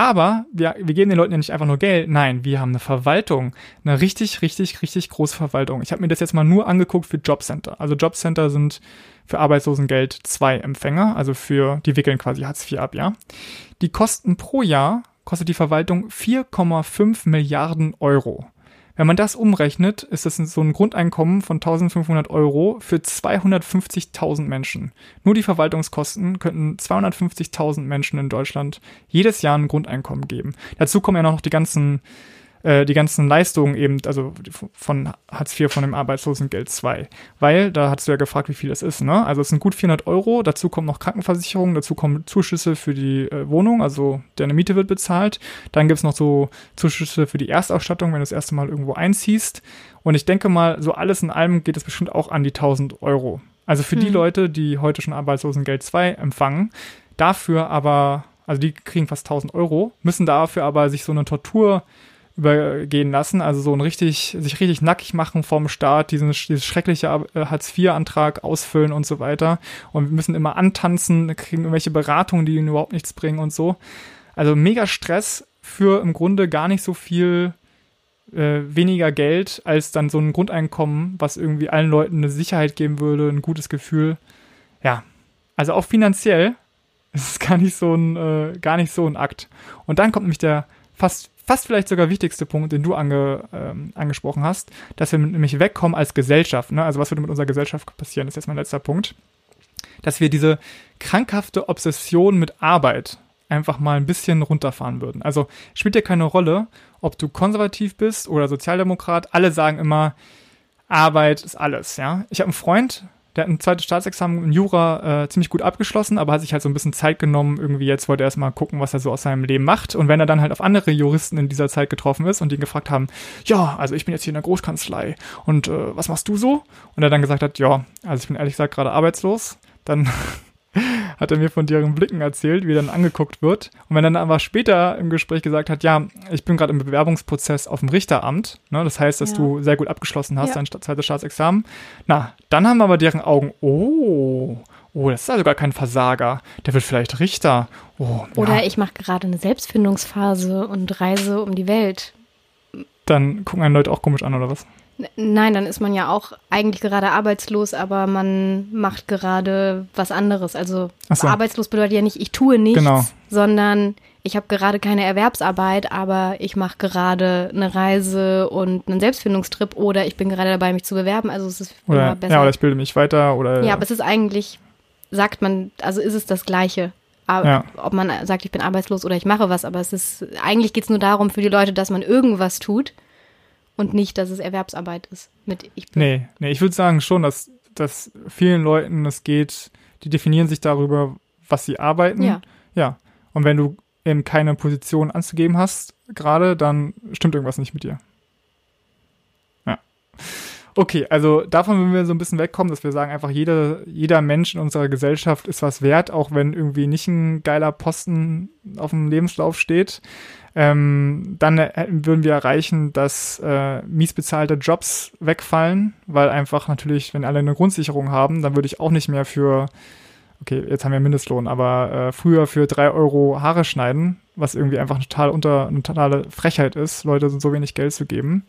Aber 0.01 0.47
wir, 0.51 0.73
wir 0.79 0.95
geben 0.95 1.11
den 1.11 1.17
Leuten 1.17 1.31
ja 1.31 1.37
nicht 1.37 1.53
einfach 1.53 1.67
nur 1.67 1.77
Geld. 1.77 2.09
Nein, 2.09 2.43
wir 2.43 2.59
haben 2.59 2.71
eine 2.71 2.79
Verwaltung. 2.79 3.53
Eine 3.85 4.01
richtig, 4.01 4.41
richtig, 4.41 4.81
richtig 4.81 5.09
große 5.09 5.37
Verwaltung. 5.37 5.83
Ich 5.83 5.91
habe 5.91 6.01
mir 6.01 6.07
das 6.07 6.19
jetzt 6.19 6.33
mal 6.33 6.43
nur 6.43 6.67
angeguckt 6.67 7.05
für 7.05 7.17
Jobcenter. 7.17 7.79
Also 7.79 7.93
Jobcenter 7.93 8.49
sind 8.49 8.81
für 9.27 9.37
Arbeitslosengeld 9.37 10.17
2 10.23 10.57
Empfänger, 10.57 11.15
also 11.15 11.35
für, 11.35 11.81
die 11.85 11.95
wickeln 11.97 12.17
quasi 12.17 12.41
Hartz 12.41 12.71
IV 12.71 12.79
ab, 12.79 12.95
ja. 12.95 13.13
Die 13.83 13.89
Kosten 13.89 14.37
pro 14.37 14.63
Jahr 14.63 15.03
kostet 15.23 15.49
die 15.49 15.53
Verwaltung 15.53 16.07
4,5 16.07 17.29
Milliarden 17.29 17.93
Euro. 17.99 18.47
Wenn 19.01 19.07
man 19.07 19.15
das 19.15 19.35
umrechnet, 19.35 20.03
ist 20.03 20.27
das 20.27 20.35
so 20.35 20.61
ein 20.61 20.73
Grundeinkommen 20.73 21.41
von 21.41 21.55
1500 21.55 22.29
Euro 22.29 22.77
für 22.81 22.97
250.000 22.97 24.43
Menschen. 24.43 24.91
Nur 25.23 25.33
die 25.33 25.41
Verwaltungskosten 25.41 26.37
könnten 26.37 26.75
250.000 26.75 27.81
Menschen 27.81 28.19
in 28.19 28.29
Deutschland 28.29 28.79
jedes 29.07 29.41
Jahr 29.41 29.57
ein 29.57 29.67
Grundeinkommen 29.67 30.27
geben. 30.27 30.53
Dazu 30.77 31.01
kommen 31.01 31.15
ja 31.15 31.23
noch 31.23 31.41
die 31.41 31.49
ganzen 31.49 32.01
äh, 32.63 32.85
die 32.85 32.93
ganzen 32.93 33.27
Leistungen 33.27 33.75
eben, 33.75 33.97
also 34.05 34.33
von 34.73 35.09
Hartz 35.31 35.59
IV, 35.59 35.71
von 35.71 35.83
dem 35.83 35.93
Arbeitslosengeld 35.93 36.69
2. 36.69 37.07
Weil, 37.39 37.71
da 37.71 37.89
hast 37.89 38.07
du 38.07 38.11
ja 38.11 38.17
gefragt, 38.17 38.49
wie 38.49 38.53
viel 38.53 38.69
das 38.69 38.81
ist, 38.81 39.01
ne? 39.01 39.25
Also 39.25 39.41
es 39.41 39.49
sind 39.49 39.59
gut 39.59 39.75
400 39.75 40.07
Euro, 40.07 40.43
dazu 40.43 40.69
kommt 40.69 40.87
noch 40.87 40.99
Krankenversicherung, 40.99 41.73
dazu 41.73 41.95
kommen 41.95 42.25
Zuschüsse 42.27 42.75
für 42.75 42.93
die 42.93 43.23
äh, 43.31 43.47
Wohnung, 43.49 43.81
also 43.81 44.21
deine 44.35 44.53
Miete 44.53 44.75
wird 44.75 44.87
bezahlt. 44.87 45.39
Dann 45.71 45.87
gibt's 45.87 46.03
noch 46.03 46.15
so 46.15 46.49
Zuschüsse 46.75 47.27
für 47.27 47.37
die 47.37 47.49
Erstausstattung, 47.49 48.11
wenn 48.11 48.19
du 48.19 48.23
das 48.23 48.31
erste 48.31 48.55
Mal 48.55 48.69
irgendwo 48.69 48.93
einziehst. 48.93 49.61
Und 50.03 50.15
ich 50.15 50.25
denke 50.25 50.49
mal, 50.49 50.81
so 50.81 50.93
alles 50.93 51.23
in 51.23 51.29
allem 51.29 51.63
geht 51.63 51.77
es 51.77 51.83
bestimmt 51.83 52.11
auch 52.13 52.29
an 52.31 52.43
die 52.43 52.49
1000 52.49 53.01
Euro. 53.01 53.41
Also 53.65 53.83
für 53.83 53.95
hm. 53.95 54.01
die 54.01 54.09
Leute, 54.09 54.49
die 54.49 54.79
heute 54.79 55.01
schon 55.01 55.13
Arbeitslosengeld 55.13 55.83
2 55.83 56.11
empfangen, 56.13 56.71
dafür 57.17 57.69
aber, 57.69 58.25
also 58.47 58.59
die 58.59 58.73
kriegen 58.73 59.07
fast 59.07 59.25
1000 59.25 59.53
Euro, 59.53 59.91
müssen 60.01 60.25
dafür 60.25 60.63
aber 60.63 60.89
sich 60.89 61.03
so 61.03 61.11
eine 61.11 61.25
Tortur 61.25 61.83
übergehen 62.41 63.11
lassen, 63.11 63.39
also 63.39 63.61
so 63.61 63.71
ein 63.71 63.81
richtig, 63.81 64.35
sich 64.39 64.59
richtig 64.59 64.81
nackig 64.81 65.13
machen 65.13 65.43
vom 65.43 65.69
Staat, 65.69 66.09
diesen, 66.09 66.31
dieses 66.31 66.65
schreckliche 66.65 67.07
äh, 67.35 67.45
Hartz-IV-Antrag 67.45 68.43
ausfüllen 68.43 68.91
und 68.91 69.05
so 69.05 69.19
weiter. 69.19 69.59
Und 69.91 70.05
wir 70.09 70.15
müssen 70.15 70.33
immer 70.33 70.55
antanzen, 70.55 71.35
kriegen 71.35 71.61
irgendwelche 71.61 71.91
Beratungen, 71.91 72.47
die 72.47 72.55
ihnen 72.55 72.69
überhaupt 72.69 72.93
nichts 72.93 73.13
bringen 73.13 73.37
und 73.37 73.53
so. 73.53 73.75
Also 74.35 74.55
mega 74.55 74.87
Stress 74.87 75.47
für 75.61 76.01
im 76.01 76.13
Grunde 76.13 76.49
gar 76.49 76.67
nicht 76.67 76.81
so 76.81 76.95
viel 76.95 77.53
äh, 78.33 78.61
weniger 78.63 79.11
Geld 79.11 79.61
als 79.65 79.91
dann 79.91 80.09
so 80.09 80.17
ein 80.17 80.33
Grundeinkommen, 80.33 81.15
was 81.19 81.37
irgendwie 81.37 81.69
allen 81.69 81.91
Leuten 81.91 82.17
eine 82.17 82.29
Sicherheit 82.29 82.75
geben 82.75 82.99
würde, 82.99 83.29
ein 83.29 83.43
gutes 83.43 83.69
Gefühl. 83.69 84.17
Ja, 84.83 85.03
also 85.55 85.73
auch 85.73 85.85
finanziell 85.85 86.55
ist 87.13 87.29
es 87.29 87.39
gar 87.39 87.59
nicht 87.59 87.75
so 87.75 87.93
ein, 87.93 88.15
äh, 88.15 88.57
gar 88.59 88.77
nicht 88.77 88.91
so 88.91 89.05
ein 89.05 89.15
Akt. 89.15 89.47
Und 89.85 89.99
dann 89.99 90.11
kommt 90.11 90.23
nämlich 90.23 90.39
der 90.39 90.65
fast 91.01 91.30
fast 91.45 91.67
vielleicht 91.67 91.87
sogar 91.87 92.09
wichtigste 92.09 92.45
Punkt, 92.45 92.71
den 92.71 92.83
du 92.83 92.93
ange, 92.93 93.43
ähm, 93.53 93.91
angesprochen 93.95 94.43
hast, 94.43 94.71
dass 94.95 95.11
wir 95.11 95.19
nämlich 95.19 95.59
wegkommen 95.59 95.95
als 95.95 96.13
Gesellschaft. 96.13 96.71
Ne? 96.71 96.83
Also 96.83 96.99
was 96.99 97.11
würde 97.11 97.21
mit 97.21 97.29
unserer 97.29 97.45
Gesellschaft 97.45 97.95
passieren, 97.97 98.27
das 98.27 98.33
ist 98.33 98.35
jetzt 98.37 98.47
mein 98.47 98.57
letzter 98.57 98.79
Punkt. 98.79 99.15
Dass 100.01 100.19
wir 100.19 100.29
diese 100.29 100.59
krankhafte 100.99 101.69
Obsession 101.69 102.37
mit 102.37 102.61
Arbeit 102.61 103.17
einfach 103.49 103.79
mal 103.79 103.97
ein 103.97 104.05
bisschen 104.05 104.41
runterfahren 104.41 105.01
würden. 105.01 105.21
Also 105.21 105.47
spielt 105.73 105.95
ja 105.95 106.01
keine 106.01 106.23
Rolle, 106.23 106.67
ob 107.01 107.17
du 107.17 107.27
konservativ 107.27 107.95
bist 107.95 108.27
oder 108.29 108.47
Sozialdemokrat. 108.47 109.33
Alle 109.33 109.51
sagen 109.51 109.77
immer, 109.77 110.15
Arbeit 110.87 111.43
ist 111.43 111.55
alles. 111.55 111.97
Ja, 111.97 112.25
ich 112.29 112.39
habe 112.39 112.47
einen 112.47 112.53
Freund, 112.53 113.05
der 113.35 113.43
hat 113.43 113.49
ein 113.49 113.59
zweites 113.59 113.85
Staatsexamen 113.85 114.43
in 114.43 114.51
Jura 114.51 115.23
äh, 115.23 115.29
ziemlich 115.29 115.49
gut 115.49 115.61
abgeschlossen, 115.61 116.17
aber 116.17 116.33
hat 116.33 116.41
sich 116.41 116.53
halt 116.53 116.61
so 116.61 116.69
ein 116.69 116.73
bisschen 116.73 116.93
Zeit 116.93 117.19
genommen. 117.19 117.57
Irgendwie 117.57 117.85
jetzt 117.85 118.09
wollte 118.09 118.23
er 118.23 118.27
erstmal 118.27 118.51
gucken, 118.51 118.79
was 118.79 118.93
er 118.93 118.99
so 118.99 119.11
aus 119.11 119.21
seinem 119.21 119.43
Leben 119.43 119.63
macht. 119.63 119.95
Und 119.95 120.07
wenn 120.07 120.19
er 120.19 120.25
dann 120.25 120.41
halt 120.41 120.51
auf 120.51 120.61
andere 120.61 120.91
Juristen 120.91 121.37
in 121.37 121.47
dieser 121.47 121.69
Zeit 121.69 121.89
getroffen 121.89 122.25
ist 122.25 122.41
und 122.41 122.51
die 122.51 122.57
gefragt 122.57 122.89
haben, 122.89 123.07
ja, 123.45 123.75
also 123.77 123.95
ich 123.95 124.05
bin 124.05 124.13
jetzt 124.13 124.23
hier 124.23 124.31
in 124.31 124.35
der 124.35 124.43
Großkanzlei 124.43 125.15
und 125.45 125.67
äh, 125.67 125.95
was 125.95 126.09
machst 126.09 126.27
du 126.27 126.35
so? 126.35 126.63
Und 126.95 127.03
er 127.03 127.09
dann 127.09 127.21
gesagt 127.21 127.41
hat, 127.41 127.57
ja, 127.59 127.85
also 128.03 128.21
ich 128.21 128.27
bin 128.27 128.35
ehrlich 128.35 128.53
gesagt 128.53 128.73
gerade 128.73 128.91
arbeitslos, 128.91 129.57
dann 129.85 130.09
hat 131.21 131.31
er 131.31 131.37
mir 131.37 131.51
von 131.51 131.67
deren 131.67 131.93
Blicken 131.93 132.19
erzählt, 132.19 132.65
wie 132.65 132.71
er 132.71 132.77
dann 132.77 132.89
angeguckt 132.89 133.43
wird. 133.43 133.69
Und 133.87 133.95
wenn 133.95 134.03
er 134.03 134.09
dann 134.09 134.15
aber 134.21 134.39
später 134.39 134.97
im 134.97 135.11
Gespräch 135.11 135.43
gesagt 135.43 135.69
hat, 135.69 135.83
ja, 135.83 136.07
ich 136.31 136.43
bin 136.43 136.57
gerade 136.57 136.73
im 136.73 136.79
Bewerbungsprozess 136.79 137.67
auf 137.67 137.81
dem 137.81 137.89
Richteramt, 137.89 138.59
ne, 138.71 138.83
das 138.83 138.99
heißt, 138.99 139.21
dass 139.21 139.31
ja. 139.31 139.37
du 139.37 139.61
sehr 139.61 139.77
gut 139.77 139.87
abgeschlossen 139.87 140.39
hast, 140.39 140.49
ja. 140.49 140.55
dein 140.55 140.65
zweites 140.65 141.05
Staatsexamen, 141.05 141.65
na, 142.07 142.33
dann 142.49 142.67
haben 142.67 142.81
aber 142.81 142.97
deren 142.97 143.21
Augen, 143.21 143.53
oh, 143.61 144.57
oh, 144.93 145.09
das 145.11 145.21
ist 145.21 145.29
also 145.29 145.43
gar 145.43 145.53
kein 145.53 145.73
Versager, 145.73 146.41
der 146.65 146.73
wird 146.73 146.83
vielleicht 146.83 147.19
Richter. 147.19 147.67
Oh, 147.99 148.25
Oder 148.35 148.57
ja. 148.57 148.63
ich 148.63 148.77
mache 148.77 148.93
gerade 148.93 149.27
eine 149.27 149.37
Selbstfindungsphase 149.37 150.67
und 150.67 150.99
reise 150.99 151.43
um 151.43 151.53
die 151.53 151.67
Welt. 151.67 152.13
Dann 153.05 153.45
gucken 153.45 153.63
einen 153.63 153.75
Leute 153.75 153.91
auch 153.91 154.01
komisch 154.01 154.23
an, 154.23 154.33
oder 154.33 154.49
was? 154.49 154.65
Nein, 155.15 155.53
dann 155.53 155.65
ist 155.65 155.79
man 155.79 155.93
ja 155.93 156.09
auch 156.11 156.33
eigentlich 156.49 156.81
gerade 156.81 157.09
arbeitslos, 157.09 157.73
aber 157.73 158.07
man 158.07 158.71
macht 158.73 159.07
gerade 159.07 159.87
was 159.95 160.11
anderes. 160.11 160.55
Also 160.55 160.89
so. 161.09 161.27
arbeitslos 161.27 161.67
bedeutet 161.67 161.93
ja 161.93 162.01
nicht, 162.01 162.19
ich 162.19 162.31
tue 162.31 162.57
nichts, 162.57 162.79
genau. 162.79 163.05
sondern 163.29 163.95
ich 164.23 164.35
habe 164.35 164.45
gerade 164.47 164.79
keine 164.79 165.03
Erwerbsarbeit, 165.03 165.91
aber 165.91 166.35
ich 166.39 166.55
mache 166.55 166.77
gerade 166.77 167.49
eine 167.53 167.73
Reise 167.73 168.49
und 168.49 168.87
einen 168.87 168.99
Selbstfindungstrip 168.99 169.75
oder 169.75 170.05
ich 170.05 170.15
bin 170.15 170.29
gerade 170.29 170.51
dabei, 170.51 170.73
mich 170.73 170.83
zu 170.83 170.95
bewerben. 170.95 171.29
Also 171.29 171.47
es 171.47 171.61
ist 171.61 171.75
oder, 171.87 172.07
immer 172.07 172.15
besser. 172.15 172.33
Ja, 172.33 172.41
oder 172.41 172.51
ich 172.51 172.59
bilde 172.59 172.75
mich 172.75 172.95
weiter 172.95 173.35
oder. 173.35 173.63
Ja, 173.63 173.73
aber 173.73 173.83
es 173.83 173.91
ist 173.91 174.01
eigentlich, 174.01 174.59
sagt 175.09 175.41
man, 175.41 175.71
also 175.81 176.01
ist 176.01 176.13
es 176.13 176.25
das 176.25 176.45
Gleiche. 176.45 176.91
Aber 177.25 177.47
ja. 177.47 177.63
Ob 177.77 177.93
man 177.93 178.11
sagt, 178.25 178.45
ich 178.45 178.51
bin 178.51 178.61
arbeitslos 178.61 179.05
oder 179.05 179.15
ich 179.15 179.25
mache 179.25 179.49
was, 179.49 179.65
aber 179.65 179.79
es 179.79 179.93
ist, 179.93 180.25
eigentlich 180.43 180.73
geht 180.73 180.83
es 180.83 180.89
nur 180.89 180.99
darum 180.99 181.29
für 181.29 181.41
die 181.41 181.49
Leute, 181.49 181.73
dass 181.73 181.89
man 181.89 182.01
irgendwas 182.01 182.59
tut 182.59 182.93
und 183.81 183.93
nicht, 183.93 184.17
dass 184.17 184.29
es 184.29 184.39
Erwerbsarbeit 184.39 185.07
ist. 185.07 185.29
Mit 185.45 185.69
ich 185.75 185.91
bin. 185.91 186.01
Nee, 186.01 186.27
nee, 186.39 186.51
ich 186.51 186.61
würde 186.61 186.73
sagen 186.73 187.01
schon, 187.01 187.23
dass, 187.23 187.51
dass 187.75 188.11
vielen 188.27 188.63
Leuten 188.63 189.05
es 189.05 189.23
geht, 189.23 189.71
die 190.03 190.09
definieren 190.09 190.47
sich 190.47 190.61
darüber, 190.61 191.15
was 191.49 191.65
sie 191.65 191.79
arbeiten. 191.79 192.23
Ja. 192.23 192.41
Ja. 192.75 192.97
Und 193.33 193.43
wenn 193.43 193.57
du 193.57 193.75
eben 194.05 194.23
keine 194.23 194.55
Position 194.55 195.11
anzugeben 195.11 195.57
hast, 195.57 195.93
gerade, 196.07 196.55
dann 196.55 196.93
stimmt 197.13 197.35
irgendwas 197.35 197.57
nicht 197.57 197.73
mit 197.73 197.83
dir. 197.83 197.99
Ja. 199.65 199.77
Okay, 200.73 201.05
also 201.09 201.41
davon 201.41 201.77
würden 201.77 201.93
wir 201.93 202.05
so 202.05 202.13
ein 202.13 202.17
bisschen 202.17 202.39
wegkommen, 202.39 202.69
dass 202.69 202.83
wir 202.83 202.93
sagen, 202.93 203.11
einfach 203.11 203.29
jeder, 203.29 203.85
jeder 203.87 204.21
Mensch 204.21 204.55
in 204.55 204.61
unserer 204.61 204.87
Gesellschaft 204.87 205.47
ist 205.47 205.61
was 205.61 205.81
wert, 205.81 206.11
auch 206.11 206.31
wenn 206.31 206.53
irgendwie 206.53 206.87
nicht 206.87 207.07
ein 207.07 207.43
geiler 207.43 207.73
Posten 207.73 208.49
auf 208.77 208.91
dem 208.91 209.09
Lebenslauf 209.09 209.59
steht. 209.59 210.01
Ähm, 210.55 211.35
dann 211.39 211.57
würden 211.57 212.23
wir 212.23 212.33
erreichen, 212.33 212.93
dass 212.93 213.39
äh, 213.43 213.81
mies 213.83 214.13
bezahlte 214.13 214.55
Jobs 214.55 215.11
wegfallen, 215.19 215.93
weil 216.07 216.29
einfach 216.29 216.67
natürlich, 216.67 217.13
wenn 217.13 217.25
alle 217.25 217.39
eine 217.39 217.53
Grundsicherung 217.53 218.09
haben, 218.09 218.41
dann 218.41 218.55
würde 218.55 218.65
ich 218.65 218.79
auch 218.79 218.91
nicht 218.91 219.07
mehr 219.09 219.25
für, 219.25 219.67
okay, 220.41 220.63
jetzt 220.69 220.83
haben 220.85 220.91
wir 220.91 220.99
Mindestlohn, 220.99 221.47
aber 221.47 221.91
äh, 221.91 222.11
früher 222.11 222.47
für 222.47 222.67
drei 222.67 222.91
Euro 222.91 223.41
Haare 223.41 223.63
schneiden, 223.63 224.19
was 224.35 224.55
irgendwie 224.55 224.79
einfach 224.79 224.99
total 224.99 225.29
unter 225.29 225.67
eine 225.67 225.83
totale 225.83 226.29
Frechheit 226.29 226.75
ist, 226.75 227.03
Leute 227.05 227.29
so 227.29 227.53
wenig 227.53 227.73
Geld 227.73 227.93
zu 227.93 228.05
geben. 228.05 228.43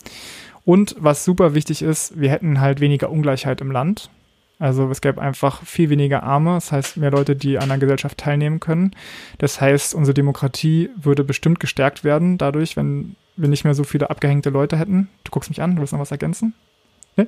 Und 0.64 0.94
was 0.98 1.24
super 1.24 1.54
wichtig 1.54 1.82
ist, 1.82 2.20
wir 2.20 2.30
hätten 2.30 2.60
halt 2.60 2.80
weniger 2.80 3.10
Ungleichheit 3.10 3.60
im 3.60 3.70
Land. 3.70 4.10
Also 4.58 4.88
es 4.90 5.00
gäbe 5.00 5.20
einfach 5.20 5.64
viel 5.64 5.90
weniger 5.90 6.22
Arme, 6.22 6.54
das 6.54 6.70
heißt 6.70 6.96
mehr 6.96 7.10
Leute, 7.10 7.34
die 7.34 7.58
an 7.58 7.68
der 7.68 7.78
Gesellschaft 7.78 8.18
teilnehmen 8.18 8.60
können. 8.60 8.92
Das 9.38 9.60
heißt, 9.60 9.92
unsere 9.92 10.14
Demokratie 10.14 10.88
würde 10.94 11.24
bestimmt 11.24 11.58
gestärkt 11.58 12.04
werden 12.04 12.38
dadurch, 12.38 12.76
wenn 12.76 13.16
wir 13.36 13.48
nicht 13.48 13.64
mehr 13.64 13.74
so 13.74 13.82
viele 13.82 14.08
abgehängte 14.08 14.50
Leute 14.50 14.78
hätten. 14.78 15.08
Du 15.24 15.32
guckst 15.32 15.50
mich 15.50 15.60
an, 15.60 15.74
du 15.74 15.80
willst 15.80 15.92
noch 15.92 15.98
was 15.98 16.12
ergänzen? 16.12 16.54
Nee? 17.16 17.26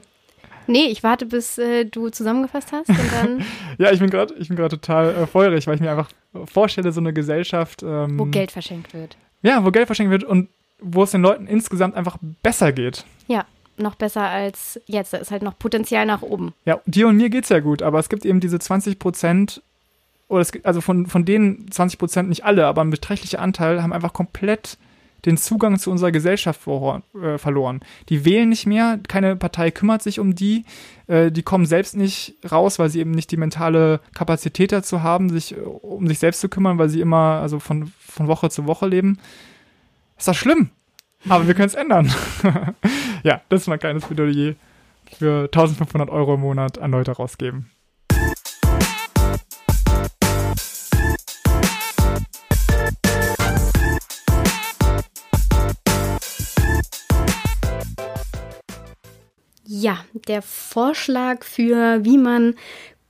Nee, 0.69 0.87
ich 0.87 1.03
warte, 1.03 1.27
bis 1.27 1.59
äh, 1.59 1.85
du 1.85 2.09
zusammengefasst 2.09 2.71
hast 2.71 2.89
und 2.89 3.13
dann. 3.13 3.45
ja, 3.79 3.91
ich 3.91 3.99
bin 3.99 4.11
gerade, 4.11 4.33
ich 4.35 4.47
bin 4.47 4.57
gerade 4.57 4.79
total 4.79 5.15
äh, 5.15 5.27
feurig, 5.27 5.67
weil 5.67 5.75
ich 5.75 5.81
mir 5.81 5.91
einfach 5.91 6.11
vorstelle, 6.45 6.93
so 6.93 7.01
eine 7.01 7.13
Gesellschaft. 7.13 7.83
Ähm, 7.83 8.17
wo 8.17 8.27
Geld 8.27 8.53
verschenkt 8.53 8.95
wird. 8.95 9.17
Ja, 9.43 9.65
wo 9.65 9.73
Geld 9.73 9.87
verschenkt 9.87 10.13
wird 10.13 10.23
und 10.25 10.49
wo 10.85 11.03
es 11.03 11.11
den 11.11 11.23
Leuten 11.23 11.47
insgesamt 11.47 11.95
einfach 11.95 12.19
besser 12.43 12.73
geht. 12.73 13.05
Ja, 13.27 13.45
noch 13.77 13.95
besser 13.95 14.23
als 14.23 14.81
jetzt. 14.87 15.13
Da 15.13 15.19
ist 15.19 15.31
halt 15.31 15.43
noch 15.43 15.59
Potenzial 15.59 16.07
nach 16.07 16.23
oben. 16.23 16.53
Ja, 16.65 16.81
dir 16.87 17.09
und 17.09 17.17
mir 17.17 17.31
geht 17.31 17.45
es 17.45 17.51
ja 17.51 17.61
gut, 17.61 17.83
aber 17.83 17.99
es 17.99 18.09
gibt 18.09 18.25
eben 18.25 18.41
diese 18.41 18.59
20 18.59 18.99
Prozent, 18.99 19.63
oder 20.29 20.41
es 20.41 20.53
gibt, 20.53 20.67
also 20.67 20.81
von, 20.81 21.07
von 21.07 21.25
denen 21.25 21.71
20 21.71 21.99
Prozent 21.99 22.29
nicht 22.29 22.45
alle, 22.45 22.67
aber 22.67 22.83
ein 22.83 22.91
beträchtlicher 22.91 23.41
Anteil 23.41 23.83
haben 23.83 23.93
einfach 23.93 24.13
komplett 24.13 24.79
den 25.25 25.37
Zugang 25.37 25.79
zu 25.79 25.91
unserer 25.91 26.13
Gesellschaft 26.13 26.61
vor, 26.61 27.03
äh, 27.21 27.39
verloren. 27.39 27.81
Die 28.09 28.25
wählen 28.25 28.49
nicht 28.49 28.67
mehr, 28.67 28.99
keine 29.09 29.37
Partei 29.37 29.71
kümmert 29.71 30.03
sich 30.03 30.21
um 30.21 30.35
die, 30.35 30.65
äh, 31.07 31.31
die 31.31 31.43
kommen 31.43 31.67
selbst 31.67 31.97
nicht 31.97 32.35
raus, 32.51 32.79
weil 32.79 32.91
sie 32.91 33.01
eben 33.01 33.13
nicht 33.13 33.31
die 33.31 33.37
mentale 33.37 34.01
Kapazität 34.15 34.73
dazu 34.73 35.03
haben, 35.03 35.31
sich 35.31 35.57
äh, 35.57 35.61
um 35.61 36.07
sich 36.07 36.19
selbst 36.19 36.41
zu 36.41 36.49
kümmern, 36.49 36.79
weil 36.79 36.91
sie 36.91 37.01
immer 37.01 37.41
also 37.41 37.59
von, 37.59 37.91
von 37.99 38.29
Woche 38.29 38.51
zu 38.51 38.67
Woche 38.67 38.87
leben. 38.87 39.19
Ist 40.17 40.29
das 40.29 40.37
schlimm? 40.37 40.71
Aber 41.29 41.47
wir 41.47 41.55
können 41.55 41.67
es 41.67 41.75
ändern. 41.75 42.13
ja, 43.23 43.41
das 43.49 43.63
ist 43.63 43.67
mein 43.69 43.79
kleines 43.79 44.05
Plädoyer 44.05 44.55
für 45.19 45.45
1500 45.45 46.11
Euro 46.11 46.35
im 46.35 46.41
Monat 46.41 46.79
an 46.79 46.91
Leute 46.91 47.13
rausgeben. 47.13 47.71
Ja, 59.67 60.05
der 60.29 60.43
Vorschlag 60.43 61.45
für, 61.45 62.05
wie 62.05 62.19
man 62.19 62.55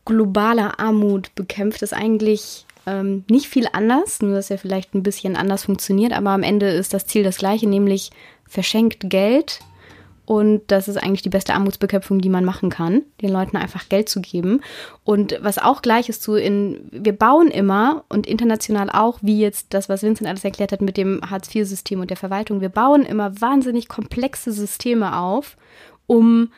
globale 0.04 0.78
Armut 0.78 1.34
bekämpft, 1.34 1.82
ist 1.82 1.92
eigentlich 1.92 2.66
ähm, 2.86 3.24
nicht 3.28 3.46
viel 3.46 3.66
anders, 3.72 4.20
nur 4.22 4.34
dass 4.34 4.50
er 4.50 4.58
vielleicht 4.58 4.94
ein 4.94 5.02
bisschen 5.02 5.36
anders 5.36 5.64
funktioniert, 5.64 6.12
aber 6.12 6.30
am 6.30 6.42
Ende 6.42 6.68
ist 6.68 6.94
das 6.94 7.06
Ziel 7.06 7.22
das 7.22 7.38
gleiche, 7.38 7.68
nämlich 7.68 8.10
verschenkt 8.46 9.10
Geld. 9.10 9.60
Und 10.26 10.62
das 10.68 10.88
ist 10.88 10.96
eigentlich 10.96 11.20
die 11.20 11.28
beste 11.28 11.52
Armutsbekämpfung, 11.52 12.18
die 12.18 12.30
man 12.30 12.46
machen 12.46 12.70
kann, 12.70 13.02
den 13.20 13.28
Leuten 13.28 13.58
einfach 13.58 13.90
Geld 13.90 14.08
zu 14.08 14.22
geben. 14.22 14.62
Und 15.04 15.38
was 15.42 15.58
auch 15.58 15.82
gleich 15.82 16.08
ist 16.08 16.22
zu 16.22 16.34
in, 16.34 16.88
wir 16.90 17.12
bauen 17.12 17.48
immer 17.48 18.04
und 18.08 18.26
international 18.26 18.88
auch, 18.88 19.18
wie 19.20 19.38
jetzt 19.38 19.74
das, 19.74 19.90
was 19.90 20.02
Vincent 20.02 20.26
alles 20.28 20.44
erklärt 20.44 20.72
hat 20.72 20.80
mit 20.80 20.96
dem 20.96 21.20
Hartz-IV-System 21.28 22.00
und 22.00 22.08
der 22.08 22.16
Verwaltung, 22.16 22.62
wir 22.62 22.70
bauen 22.70 23.02
immer 23.04 23.38
wahnsinnig 23.38 23.88
komplexe 23.88 24.52
Systeme 24.52 25.18
auf, 25.18 25.58
um 26.06 26.50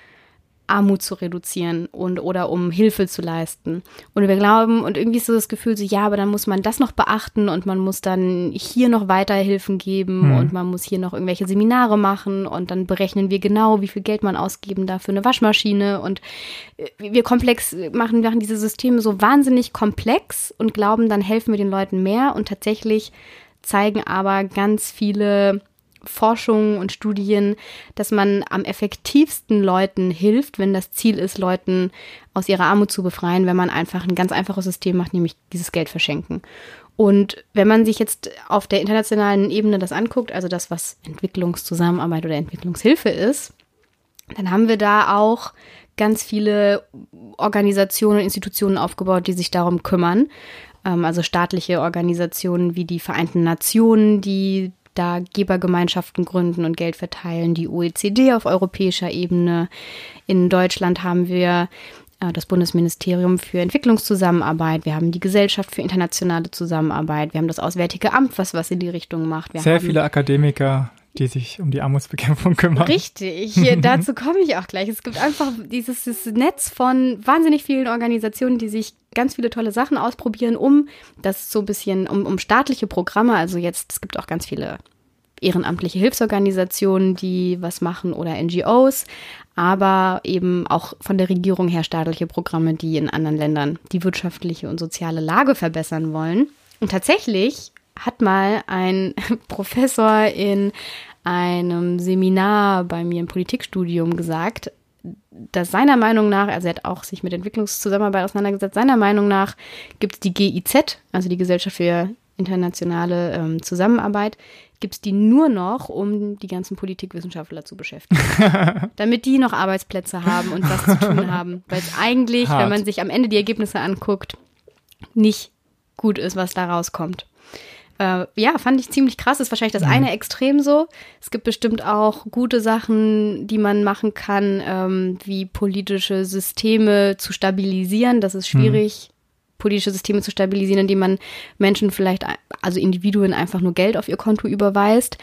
Armut 0.67 1.03
zu 1.03 1.15
reduzieren 1.15 1.87
und 1.87 2.19
oder 2.21 2.51
um 2.51 2.71
Hilfe 2.71 3.07
zu 3.07 3.23
leisten. 3.23 3.83
Und 4.15 4.27
wir 4.27 4.37
glauben, 4.37 4.83
und 4.83 4.97
irgendwie 4.97 5.19
ist 5.19 5.27
so 5.27 5.33
das 5.33 5.49
Gefühl, 5.49 5.77
so 5.77 5.85
ja, 5.85 6.07
aber 6.07 6.17
dann 6.17 6.29
muss 6.29 6.47
man 6.47 6.63
das 6.63 6.79
noch 6.79 6.93
beachten 6.93 7.49
und 7.49 7.67
man 7.67 7.79
muss 7.79 8.01
dann 8.01 8.53
hier 8.55 8.89
noch 8.89 9.09
weiter 9.09 9.35
Hilfen 9.35 9.79
geben 9.79 10.31
mhm. 10.31 10.37
und 10.37 10.53
man 10.53 10.67
muss 10.67 10.83
hier 10.83 10.99
noch 10.99 11.13
irgendwelche 11.13 11.47
Seminare 11.47 11.97
machen 11.99 12.47
und 12.47 12.71
dann 12.71 12.87
berechnen 12.87 13.31
wir 13.31 13.39
genau, 13.39 13.81
wie 13.81 13.89
viel 13.89 14.03
Geld 14.03 14.23
man 14.23 14.37
ausgeben 14.37 14.87
darf 14.87 15.03
für 15.03 15.13
eine 15.13 15.25
Waschmaschine. 15.25 16.01
Und 16.01 16.21
äh, 16.77 16.89
wir 16.99 17.23
komplex 17.23 17.77
machen, 17.93 18.21
machen 18.21 18.41
diese 18.41 18.57
Systeme 18.57 19.01
so 19.01 19.21
wahnsinnig 19.21 19.73
komplex 19.73 20.55
und 20.57 20.75
glauben, 20.75 21.09
dann 21.09 21.21
helfen 21.21 21.53
wir 21.53 21.59
den 21.59 21.71
Leuten 21.71 22.03
mehr 22.03 22.35
und 22.35 22.49
tatsächlich 22.49 23.13
zeigen 23.63 24.03
aber 24.05 24.45
ganz 24.45 24.91
viele 24.91 25.61
Forschungen 26.07 26.79
und 26.79 26.93
Studien, 26.93 27.57
dass 27.95 28.11
man 28.11 28.45
am 28.49 28.65
effektivsten 28.65 29.63
Leuten 29.63 30.11
hilft, 30.11 30.59
wenn 30.59 30.73
das 30.73 30.93
Ziel 30.93 31.19
ist, 31.19 31.39
Leuten 31.39 31.91
aus 32.35 32.49
ihrer 32.49 32.65
Armut 32.65 32.91
zu 32.91 33.03
befreien, 33.03 33.47
wenn 33.47 33.57
man 33.57 33.71
einfach 33.71 34.05
ein 34.05 34.15
ganz 34.15 34.33
einfaches 34.33 34.65
System 34.65 34.97
macht, 34.97 35.15
nämlich 35.15 35.37
dieses 35.53 35.73
Geld 35.73 35.89
verschenken. 35.89 36.43
Und 36.97 37.45
wenn 37.53 37.69
man 37.69 37.85
sich 37.85 37.99
jetzt 37.99 38.31
auf 38.49 38.67
der 38.67 38.81
internationalen 38.81 39.51
Ebene 39.51 39.79
das 39.79 39.93
anguckt, 39.93 40.33
also 40.33 40.49
das, 40.49 40.71
was 40.71 40.99
Entwicklungszusammenarbeit 41.05 42.25
oder 42.25 42.37
Entwicklungshilfe 42.37 43.11
ist, 43.11 43.53
dann 44.35 44.51
haben 44.51 44.69
wir 44.69 44.79
da 44.79 45.17
auch 45.17 45.53
ganz 45.97 46.23
viele 46.23 46.87
Organisationen 47.37 48.19
und 48.19 48.25
Institutionen 48.25 48.79
aufgebaut, 48.79 49.27
die 49.27 49.33
sich 49.35 49.51
darum 49.51 49.83
kümmern. 49.83 50.29
Ähm, 50.85 51.05
also 51.05 51.23
staatliche 51.23 51.81
Organisationen 51.81 52.77
wie 52.77 52.85
die 52.85 53.01
Vereinten 53.01 53.43
Nationen, 53.43 54.21
die 54.21 54.73
da 54.99 55.21
Gebergemeinschaften 55.35 56.25
gründen 56.25 56.65
und 56.65 56.77
Geld 56.77 56.97
verteilen, 56.97 57.55
die 57.55 57.69
OECD 57.69 58.33
auf 58.33 58.47
europäischer 58.47 59.11
Ebene. 59.11 59.69
In 60.27 60.49
Deutschland 60.49 61.03
haben 61.03 61.29
wir 61.29 61.69
äh, 62.21 62.33
das 62.33 62.47
Bundesministerium 62.47 63.39
für 63.39 63.61
Entwicklungszusammenarbeit, 63.61 64.85
wir 64.85 64.95
haben 64.95 65.13
die 65.13 65.21
Gesellschaft 65.21 65.75
für 65.75 65.83
internationale 65.83 66.51
Zusammenarbeit, 66.51 67.35
wir 67.35 67.39
haben 67.39 67.49
das 67.49 67.59
Auswärtige 67.59 68.13
Amt, 68.13 68.39
was 68.39 68.55
was 68.55 68.71
in 68.71 68.79
die 68.79 68.89
Richtung 68.89 69.29
macht. 69.29 69.55
Wir 69.55 69.61
Sehr 69.61 69.81
viele 69.81 70.03
Akademiker, 70.03 70.91
die 71.19 71.27
sich 71.27 71.61
um 71.61 71.71
die 71.71 71.81
Armutsbekämpfung 71.81 72.57
kümmern. 72.57 72.85
Richtig, 72.85 73.55
dazu 73.81 74.15
komme 74.15 74.39
ich 74.41 74.57
auch 74.57 74.67
gleich. 74.67 74.89
Es 74.89 75.03
gibt 75.03 75.19
einfach 75.21 75.53
dieses, 75.71 76.05
dieses, 76.05 76.27
Netz 76.27 76.69
von 76.71 77.19
wahnsinnig 77.25 77.65
vielen 77.65 77.89
Organisationen, 77.89 78.59
die 78.59 78.69
sich 78.69 78.95
ganz 79.17 79.35
viele 79.35 79.51
tolle 79.51 79.73
Sachen 79.73 79.99
ausprobieren, 79.99 80.55
um 80.55 80.89
das 81.21 81.51
so 81.51 81.59
ein 81.59 81.67
bisschen, 81.67 82.07
um, 82.07 82.25
um 82.25 82.39
staatliche 82.39 82.87
Programme, 82.87 83.35
also 83.35 83.59
jetzt, 83.59 83.95
es 83.95 84.01
gibt 84.01 84.17
auch 84.19 84.29
ganz 84.29 84.47
viele 84.47 84.79
ehrenamtliche 85.41 85.99
Hilfsorganisationen, 85.99 87.17
die 87.17 87.59
was 87.61 87.81
machen 87.81 88.13
oder 88.13 88.41
NGOs, 88.41 89.05
aber 89.55 90.21
eben 90.25 90.67
auch 90.67 90.95
von 91.01 91.19
der 91.19 91.29
Regierung 91.29 91.69
her 91.69 91.85
staatliche 91.85 92.27
Programme, 92.27 92.75
die 92.75 92.97
in 92.97 93.11
anderen 93.11 93.37
Ländern 93.37 93.79
die 93.93 94.05
wirtschaftliche 94.05 94.69
und 94.69 94.79
soziale 94.79 95.21
Lage 95.21 95.55
verbessern 95.55 96.13
wollen. 96.13 96.49
Und 96.81 96.91
tatsächlich 96.91 97.73
hat 97.99 98.21
mal 98.21 98.63
ein 98.67 99.15
Professor 99.49 100.27
in 100.27 100.73
einem 101.25 101.99
Seminar 101.99 102.85
bei 102.85 103.03
mir 103.03 103.21
im 103.21 103.27
Politikstudium 103.27 104.17
gesagt, 104.17 104.71
dass 105.31 105.71
seiner 105.71 105.97
Meinung 105.97 106.29
nach, 106.29 106.49
also 106.49 106.69
er 106.69 106.75
hat 106.75 106.85
auch 106.85 107.05
sich 107.05 107.23
mit 107.23 107.33
Entwicklungszusammenarbeit 107.33 108.25
auseinandergesetzt, 108.25 108.75
seiner 108.75 108.97
Meinung 108.97 109.29
nach 109.29 109.57
gibt 109.99 110.15
es 110.15 110.21
die 110.21 110.35
GIZ, 110.35 110.99
also 111.13 111.29
die 111.29 111.37
Gesellschaft 111.37 111.77
für 111.77 112.11
internationale 112.37 113.33
ähm, 113.33 113.63
Zusammenarbeit, 113.63 114.37
gibt 114.81 114.95
es 114.95 115.01
die 115.01 115.13
nur 115.13 115.49
noch, 115.49 115.89
um 115.89 116.39
die 116.39 116.47
ganzen 116.47 116.77
Politikwissenschaftler 116.77 117.65
zu 117.65 117.77
beschäftigen. 117.77 118.21
damit 118.97 119.25
die 119.25 119.39
noch 119.39 119.53
Arbeitsplätze 119.53 120.25
haben 120.25 120.53
und 120.53 120.69
was 120.69 120.85
zu 120.85 121.07
tun 121.07 121.31
haben. 121.31 121.65
Weil 121.69 121.79
es 121.79 121.99
eigentlich, 121.99 122.49
Hart. 122.49 122.63
wenn 122.63 122.69
man 122.69 122.85
sich 122.85 123.01
am 123.01 123.11
Ende 123.11 123.29
die 123.29 123.37
Ergebnisse 123.37 123.81
anguckt, 123.81 124.37
nicht 125.15 125.51
gut 125.97 126.19
ist, 126.19 126.37
was 126.37 126.53
da 126.53 126.67
rauskommt. 126.67 127.27
Äh, 127.99 128.27
ja, 128.35 128.59
fand 128.59 128.81
ich 128.81 128.91
ziemlich 128.91 129.17
krass. 129.17 129.41
Ist 129.41 129.51
wahrscheinlich 129.51 129.73
das 129.73 129.83
mhm. 129.83 129.91
eine 129.91 130.13
Extrem 130.13 130.61
so. 130.61 130.89
Es 131.21 131.31
gibt 131.31 131.45
bestimmt 131.45 131.85
auch 131.85 132.27
gute 132.31 132.61
Sachen, 132.61 133.47
die 133.47 133.59
man 133.59 133.85
machen 133.85 134.15
kann, 134.15 134.63
ähm, 134.67 135.19
wie 135.25 135.47
politische 135.47 136.25
Systeme 136.25 137.17
zu 137.17 137.33
stabilisieren. 137.33 138.21
Das 138.21 138.35
ist 138.35 138.49
schwierig. 138.49 139.09
Mhm 139.11 139.17
politische 139.59 139.91
Systeme 139.91 140.23
zu 140.23 140.31
stabilisieren, 140.31 140.83
indem 140.83 140.99
man 140.99 141.19
Menschen 141.59 141.91
vielleicht, 141.91 142.25
also 142.63 142.79
Individuen 142.79 143.33
einfach 143.33 143.61
nur 143.61 143.73
Geld 143.73 143.97
auf 143.97 144.09
ihr 144.09 144.17
Konto 144.17 144.47
überweist. 144.47 145.19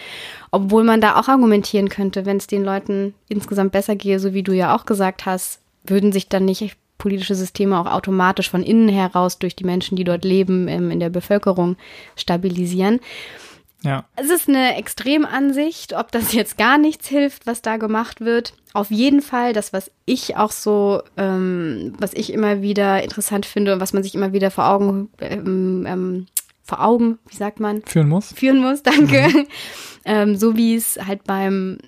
Obwohl 0.52 0.84
man 0.84 1.02
da 1.02 1.20
auch 1.20 1.28
argumentieren 1.28 1.90
könnte, 1.90 2.26
wenn 2.26 2.38
es 2.38 2.48
den 2.48 2.64
Leuten 2.64 3.14
insgesamt 3.30 3.72
besser 3.72 3.96
gehe, 3.96 4.20
so 4.20 4.34
wie 4.34 4.44
du 4.44 4.54
ja 4.54 4.76
auch 4.76 4.86
gesagt 4.86 5.26
hast, 5.26 5.60
würden 5.86 6.12
sich 6.12 6.30
dann 6.30 6.46
nicht 6.46 6.76
politische 7.04 7.36
Systeme 7.36 7.78
auch 7.78 7.86
automatisch 7.86 8.50
von 8.50 8.64
innen 8.64 8.88
heraus 8.88 9.38
durch 9.38 9.58
die 9.58 9.66
Menschen, 9.66 9.98
die 9.98 10.06
dort 10.06 10.24
leben, 10.24 10.70
in 10.70 11.02
der 11.02 11.10
Bevölkerung 11.10 11.76
stabilisieren. 12.16 13.02
Ja. 13.84 14.06
Es 14.16 14.30
ist 14.30 14.48
eine 14.48 14.78
Extremansicht, 14.78 15.92
ob 15.92 16.14
das 16.14 16.32
jetzt 16.32 16.58
gar 16.58 16.78
nichts 16.78 17.10
hilft, 17.10 17.46
was 17.46 17.62
da 17.62 17.76
gemacht 17.76 18.22
wird. 18.22 18.54
Auf 18.72 18.90
jeden 18.90 19.22
Fall, 19.22 19.52
das, 19.52 19.74
was 19.74 19.92
ich 20.06 20.38
auch 20.38 20.54
so, 20.54 21.04
ähm, 21.18 21.94
was 22.00 22.14
ich 22.14 22.32
immer 22.32 22.62
wieder 22.62 23.04
interessant 23.04 23.46
finde 23.46 23.74
und 23.74 23.82
was 23.82 23.92
man 23.92 24.02
sich 24.02 24.16
immer 24.16 24.32
wieder 24.32 24.50
vor 24.50 24.70
Augen, 24.70 25.10
ähm, 25.20 25.86
ähm, 25.86 26.28
vor 26.64 26.82
Augen, 26.82 27.20
wie 27.28 27.36
sagt 27.36 27.60
man? 27.60 27.82
Führen 27.82 28.08
muss. 28.08 28.32
Führen 28.32 28.60
muss, 28.60 28.82
danke. 28.82 29.28
Mhm. 29.28 29.48
ähm, 30.06 30.36
so 30.38 30.56
wie 30.56 30.76
es 30.76 30.98
halt 31.06 31.26
beim 31.26 31.80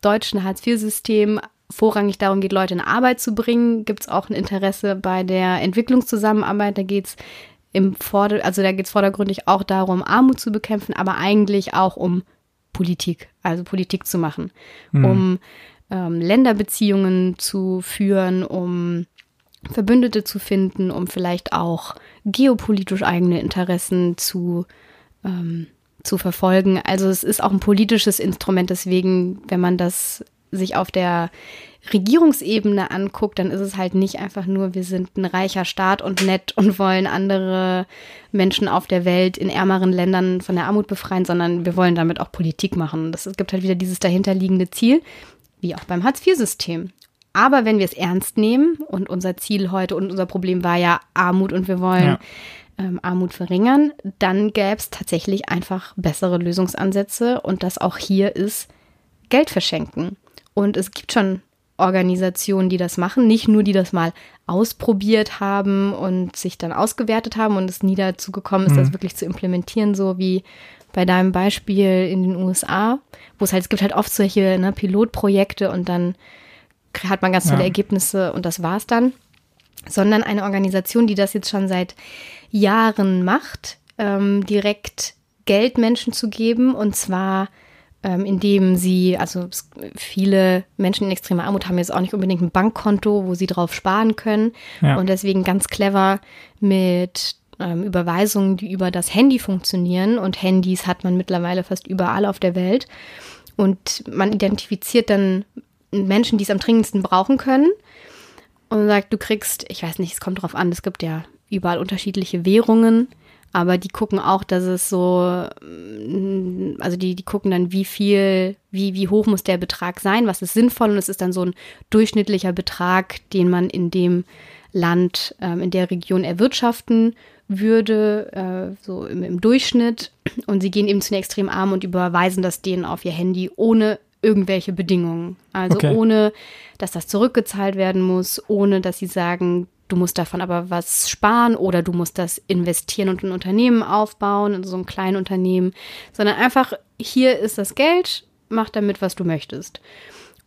deutschen 0.00 0.42
Hartz-IV-System 0.42 1.40
vorrangig 1.70 2.18
darum 2.18 2.40
geht, 2.40 2.52
Leute 2.52 2.74
in 2.74 2.80
Arbeit 2.80 3.20
zu 3.20 3.34
bringen, 3.34 3.84
gibt 3.84 4.02
es 4.02 4.08
auch 4.08 4.28
ein 4.28 4.34
Interesse 4.34 4.94
bei 4.94 5.22
der 5.22 5.62
Entwicklungszusammenarbeit. 5.62 6.78
Da 6.78 6.82
geht 6.82 7.06
es 7.06 7.16
im 7.72 7.94
Vorder 7.96 8.44
also 8.44 8.62
da 8.62 8.72
geht 8.72 8.86
es 8.86 8.92
vordergründig 8.92 9.48
auch 9.48 9.64
darum, 9.64 10.02
Armut 10.02 10.38
zu 10.38 10.52
bekämpfen, 10.52 10.94
aber 10.94 11.16
eigentlich 11.16 11.74
auch 11.74 11.96
um 11.96 12.22
Politik, 12.72 13.28
also 13.42 13.64
Politik 13.64 14.06
zu 14.06 14.18
machen, 14.18 14.52
mhm. 14.92 15.04
um 15.04 15.38
ähm, 15.90 16.20
Länderbeziehungen 16.20 17.38
zu 17.38 17.80
führen, 17.80 18.44
um 18.44 19.06
Verbündete 19.70 20.24
zu 20.24 20.38
finden, 20.38 20.90
um 20.90 21.06
vielleicht 21.06 21.52
auch 21.52 21.94
geopolitisch 22.24 23.02
eigene 23.02 23.40
Interessen 23.40 24.16
zu, 24.18 24.66
ähm, 25.24 25.66
zu 26.02 26.18
verfolgen. 26.18 26.80
Also 26.84 27.08
es 27.08 27.24
ist 27.24 27.42
auch 27.42 27.50
ein 27.50 27.60
politisches 27.60 28.20
Instrument, 28.20 28.70
deswegen, 28.70 29.42
wenn 29.48 29.60
man 29.60 29.78
das 29.78 30.24
sich 30.56 30.76
auf 30.76 30.90
der 30.90 31.30
Regierungsebene 31.92 32.90
anguckt, 32.90 33.38
dann 33.38 33.50
ist 33.50 33.60
es 33.60 33.76
halt 33.76 33.94
nicht 33.94 34.18
einfach 34.18 34.46
nur, 34.46 34.74
wir 34.74 34.84
sind 34.84 35.16
ein 35.16 35.26
reicher 35.26 35.64
Staat 35.64 36.00
und 36.00 36.22
nett 36.22 36.52
und 36.56 36.78
wollen 36.78 37.06
andere 37.06 37.86
Menschen 38.32 38.68
auf 38.68 38.86
der 38.86 39.04
Welt 39.04 39.36
in 39.36 39.50
ärmeren 39.50 39.92
Ländern 39.92 40.40
von 40.40 40.54
der 40.54 40.64
Armut 40.64 40.86
befreien, 40.86 41.24
sondern 41.24 41.66
wir 41.66 41.76
wollen 41.76 41.94
damit 41.94 42.20
auch 42.20 42.32
Politik 42.32 42.76
machen. 42.76 43.12
Das, 43.12 43.26
es 43.26 43.36
gibt 43.36 43.52
halt 43.52 43.62
wieder 43.62 43.74
dieses 43.74 43.98
dahinterliegende 43.98 44.70
Ziel, 44.70 45.02
wie 45.60 45.74
auch 45.74 45.84
beim 45.84 46.04
Hartz-IV-System. 46.04 46.90
Aber 47.34 47.64
wenn 47.64 47.78
wir 47.78 47.84
es 47.84 47.92
ernst 47.92 48.38
nehmen 48.38 48.78
und 48.86 49.10
unser 49.10 49.36
Ziel 49.36 49.70
heute 49.70 49.96
und 49.96 50.10
unser 50.10 50.26
Problem 50.26 50.64
war 50.64 50.76
ja 50.76 51.00
Armut 51.12 51.52
und 51.52 51.68
wir 51.68 51.80
wollen 51.80 52.04
ja. 52.04 52.18
ähm, 52.78 53.00
Armut 53.02 53.34
verringern, 53.34 53.92
dann 54.20 54.52
gäbe 54.52 54.76
es 54.76 54.88
tatsächlich 54.88 55.48
einfach 55.50 55.94
bessere 55.96 56.38
Lösungsansätze 56.38 57.40
und 57.40 57.62
das 57.62 57.76
auch 57.76 57.98
hier 57.98 58.36
ist 58.36 58.68
Geld 59.28 59.50
verschenken. 59.50 60.16
Und 60.54 60.76
es 60.76 60.92
gibt 60.92 61.12
schon 61.12 61.42
Organisationen, 61.76 62.68
die 62.68 62.76
das 62.76 62.96
machen, 62.96 63.26
nicht 63.26 63.48
nur 63.48 63.64
die 63.64 63.72
das 63.72 63.92
mal 63.92 64.12
ausprobiert 64.46 65.40
haben 65.40 65.92
und 65.92 66.36
sich 66.36 66.56
dann 66.56 66.72
ausgewertet 66.72 67.36
haben 67.36 67.56
und 67.56 67.68
es 67.68 67.82
nie 67.82 67.96
dazu 67.96 68.30
gekommen 68.30 68.66
ist, 68.66 68.72
mhm. 68.72 68.76
das 68.76 68.92
wirklich 68.92 69.16
zu 69.16 69.24
implementieren, 69.24 69.94
so 69.94 70.16
wie 70.16 70.44
bei 70.92 71.04
deinem 71.04 71.32
Beispiel 71.32 72.08
in 72.08 72.22
den 72.22 72.36
USA, 72.36 73.00
wo 73.38 73.44
es 73.44 73.52
halt, 73.52 73.64
es 73.64 73.68
gibt 73.68 73.82
halt 73.82 73.92
oft 73.92 74.12
solche 74.12 74.56
ne, 74.58 74.70
Pilotprojekte 74.70 75.70
und 75.72 75.88
dann 75.88 76.14
hat 77.08 77.22
man 77.22 77.32
ganz 77.32 77.46
tolle 77.46 77.60
ja. 77.60 77.64
Ergebnisse 77.64 78.32
und 78.32 78.46
das 78.46 78.62
war's 78.62 78.86
dann. 78.86 79.12
Sondern 79.88 80.22
eine 80.22 80.44
Organisation, 80.44 81.08
die 81.08 81.16
das 81.16 81.34
jetzt 81.34 81.50
schon 81.50 81.66
seit 81.66 81.96
Jahren 82.50 83.24
macht, 83.24 83.78
ähm, 83.98 84.46
direkt 84.46 85.14
Geld 85.44 85.76
Menschen 85.76 86.12
zu 86.12 86.30
geben 86.30 86.74
und 86.74 86.94
zwar 86.94 87.48
ähm, 88.04 88.26
indem 88.26 88.76
sie, 88.76 89.16
also 89.18 89.48
viele 89.96 90.64
Menschen 90.76 91.04
in 91.04 91.10
extremer 91.10 91.44
Armut 91.44 91.66
haben 91.66 91.78
jetzt 91.78 91.92
auch 91.92 92.00
nicht 92.00 92.12
unbedingt 92.12 92.42
ein 92.42 92.50
Bankkonto, 92.50 93.26
wo 93.26 93.34
sie 93.34 93.46
drauf 93.46 93.74
sparen 93.74 94.14
können. 94.14 94.52
Ja. 94.82 94.96
und 94.96 95.08
deswegen 95.08 95.42
ganz 95.42 95.68
clever 95.68 96.20
mit 96.60 97.36
ähm, 97.58 97.82
Überweisungen, 97.82 98.58
die 98.58 98.70
über 98.70 98.90
das 98.90 99.14
Handy 99.14 99.38
funktionieren. 99.38 100.18
Und 100.18 100.42
Handys 100.42 100.86
hat 100.86 101.02
man 101.02 101.16
mittlerweile 101.16 101.64
fast 101.64 101.86
überall 101.86 102.26
auf 102.26 102.38
der 102.38 102.54
Welt. 102.54 102.86
Und 103.56 104.04
man 104.12 104.32
identifiziert 104.32 105.08
dann 105.08 105.46
Menschen, 105.90 106.36
die 106.36 106.44
es 106.44 106.50
am 106.50 106.58
dringendsten 106.58 107.02
brauchen 107.02 107.38
können. 107.38 107.70
Und 108.68 108.86
sagt, 108.86 109.12
du 109.12 109.18
kriegst, 109.18 109.64
ich 109.68 109.82
weiß 109.82 109.98
nicht, 109.98 110.12
es 110.12 110.20
kommt 110.20 110.42
drauf 110.42 110.54
an, 110.54 110.70
es 110.70 110.82
gibt 110.82 111.02
ja 111.02 111.24
überall 111.48 111.78
unterschiedliche 111.78 112.44
Währungen 112.44 113.08
aber 113.54 113.78
die 113.78 113.88
gucken 113.88 114.18
auch, 114.18 114.42
dass 114.42 114.64
es 114.64 114.88
so, 114.88 115.46
mm, 115.62 116.74
also 116.80 116.96
die, 116.96 117.14
die 117.14 117.22
gucken 117.22 117.52
dann, 117.52 117.70
wie 117.70 117.84
viel, 117.84 118.56
wie, 118.72 118.94
wie 118.94 119.06
hoch 119.06 119.26
muss 119.26 119.44
der 119.44 119.58
Betrag 119.58 120.00
sein, 120.00 120.26
was 120.26 120.42
ist 120.42 120.54
sinnvoll 120.54 120.90
und 120.90 120.96
es 120.96 121.08
ist 121.08 121.20
dann 121.20 121.32
so 121.32 121.44
ein 121.44 121.54
durchschnittlicher 121.88 122.52
Betrag, 122.52 123.20
den 123.30 123.48
man 123.48 123.70
in 123.70 123.92
dem 123.92 124.24
Land, 124.72 125.36
ähm, 125.40 125.60
in 125.60 125.70
der 125.70 125.88
Region 125.92 126.24
erwirtschaften 126.24 127.14
würde, 127.46 128.32
äh, 128.32 128.84
so 128.84 129.06
im, 129.06 129.22
im 129.22 129.40
Durchschnitt. 129.40 130.10
Und 130.46 130.60
sie 130.60 130.72
gehen 130.72 130.88
eben 130.88 131.00
zu 131.00 131.10
den 131.10 131.20
extrem 131.20 131.48
armen 131.48 131.74
und 131.74 131.84
überweisen 131.84 132.42
das 132.42 132.60
denen 132.60 132.84
auf 132.84 133.04
ihr 133.04 133.12
Handy 133.12 133.52
ohne 133.54 134.00
irgendwelche 134.20 134.72
Bedingungen. 134.72 135.36
Also 135.52 135.76
okay. 135.76 135.94
ohne, 135.94 136.32
dass 136.78 136.90
das 136.90 137.06
zurückgezahlt 137.06 137.76
werden 137.76 138.02
muss, 138.02 138.42
ohne 138.48 138.80
dass 138.80 138.98
sie 138.98 139.06
sagen, 139.06 139.68
du 139.88 139.96
musst 139.96 140.18
davon 140.18 140.40
aber 140.40 140.70
was 140.70 141.10
sparen 141.10 141.56
oder 141.56 141.82
du 141.82 141.92
musst 141.92 142.18
das 142.18 142.38
investieren 142.46 143.08
und 143.08 143.22
ein 143.22 143.32
Unternehmen 143.32 143.82
aufbauen, 143.82 144.64
so 144.64 144.76
ein 144.76 144.86
kleines 144.86 145.18
Unternehmen, 145.18 145.74
sondern 146.12 146.36
einfach, 146.36 146.72
hier 147.00 147.38
ist 147.38 147.58
das 147.58 147.74
Geld, 147.74 148.26
mach 148.48 148.70
damit, 148.70 149.02
was 149.02 149.14
du 149.14 149.24
möchtest. 149.24 149.80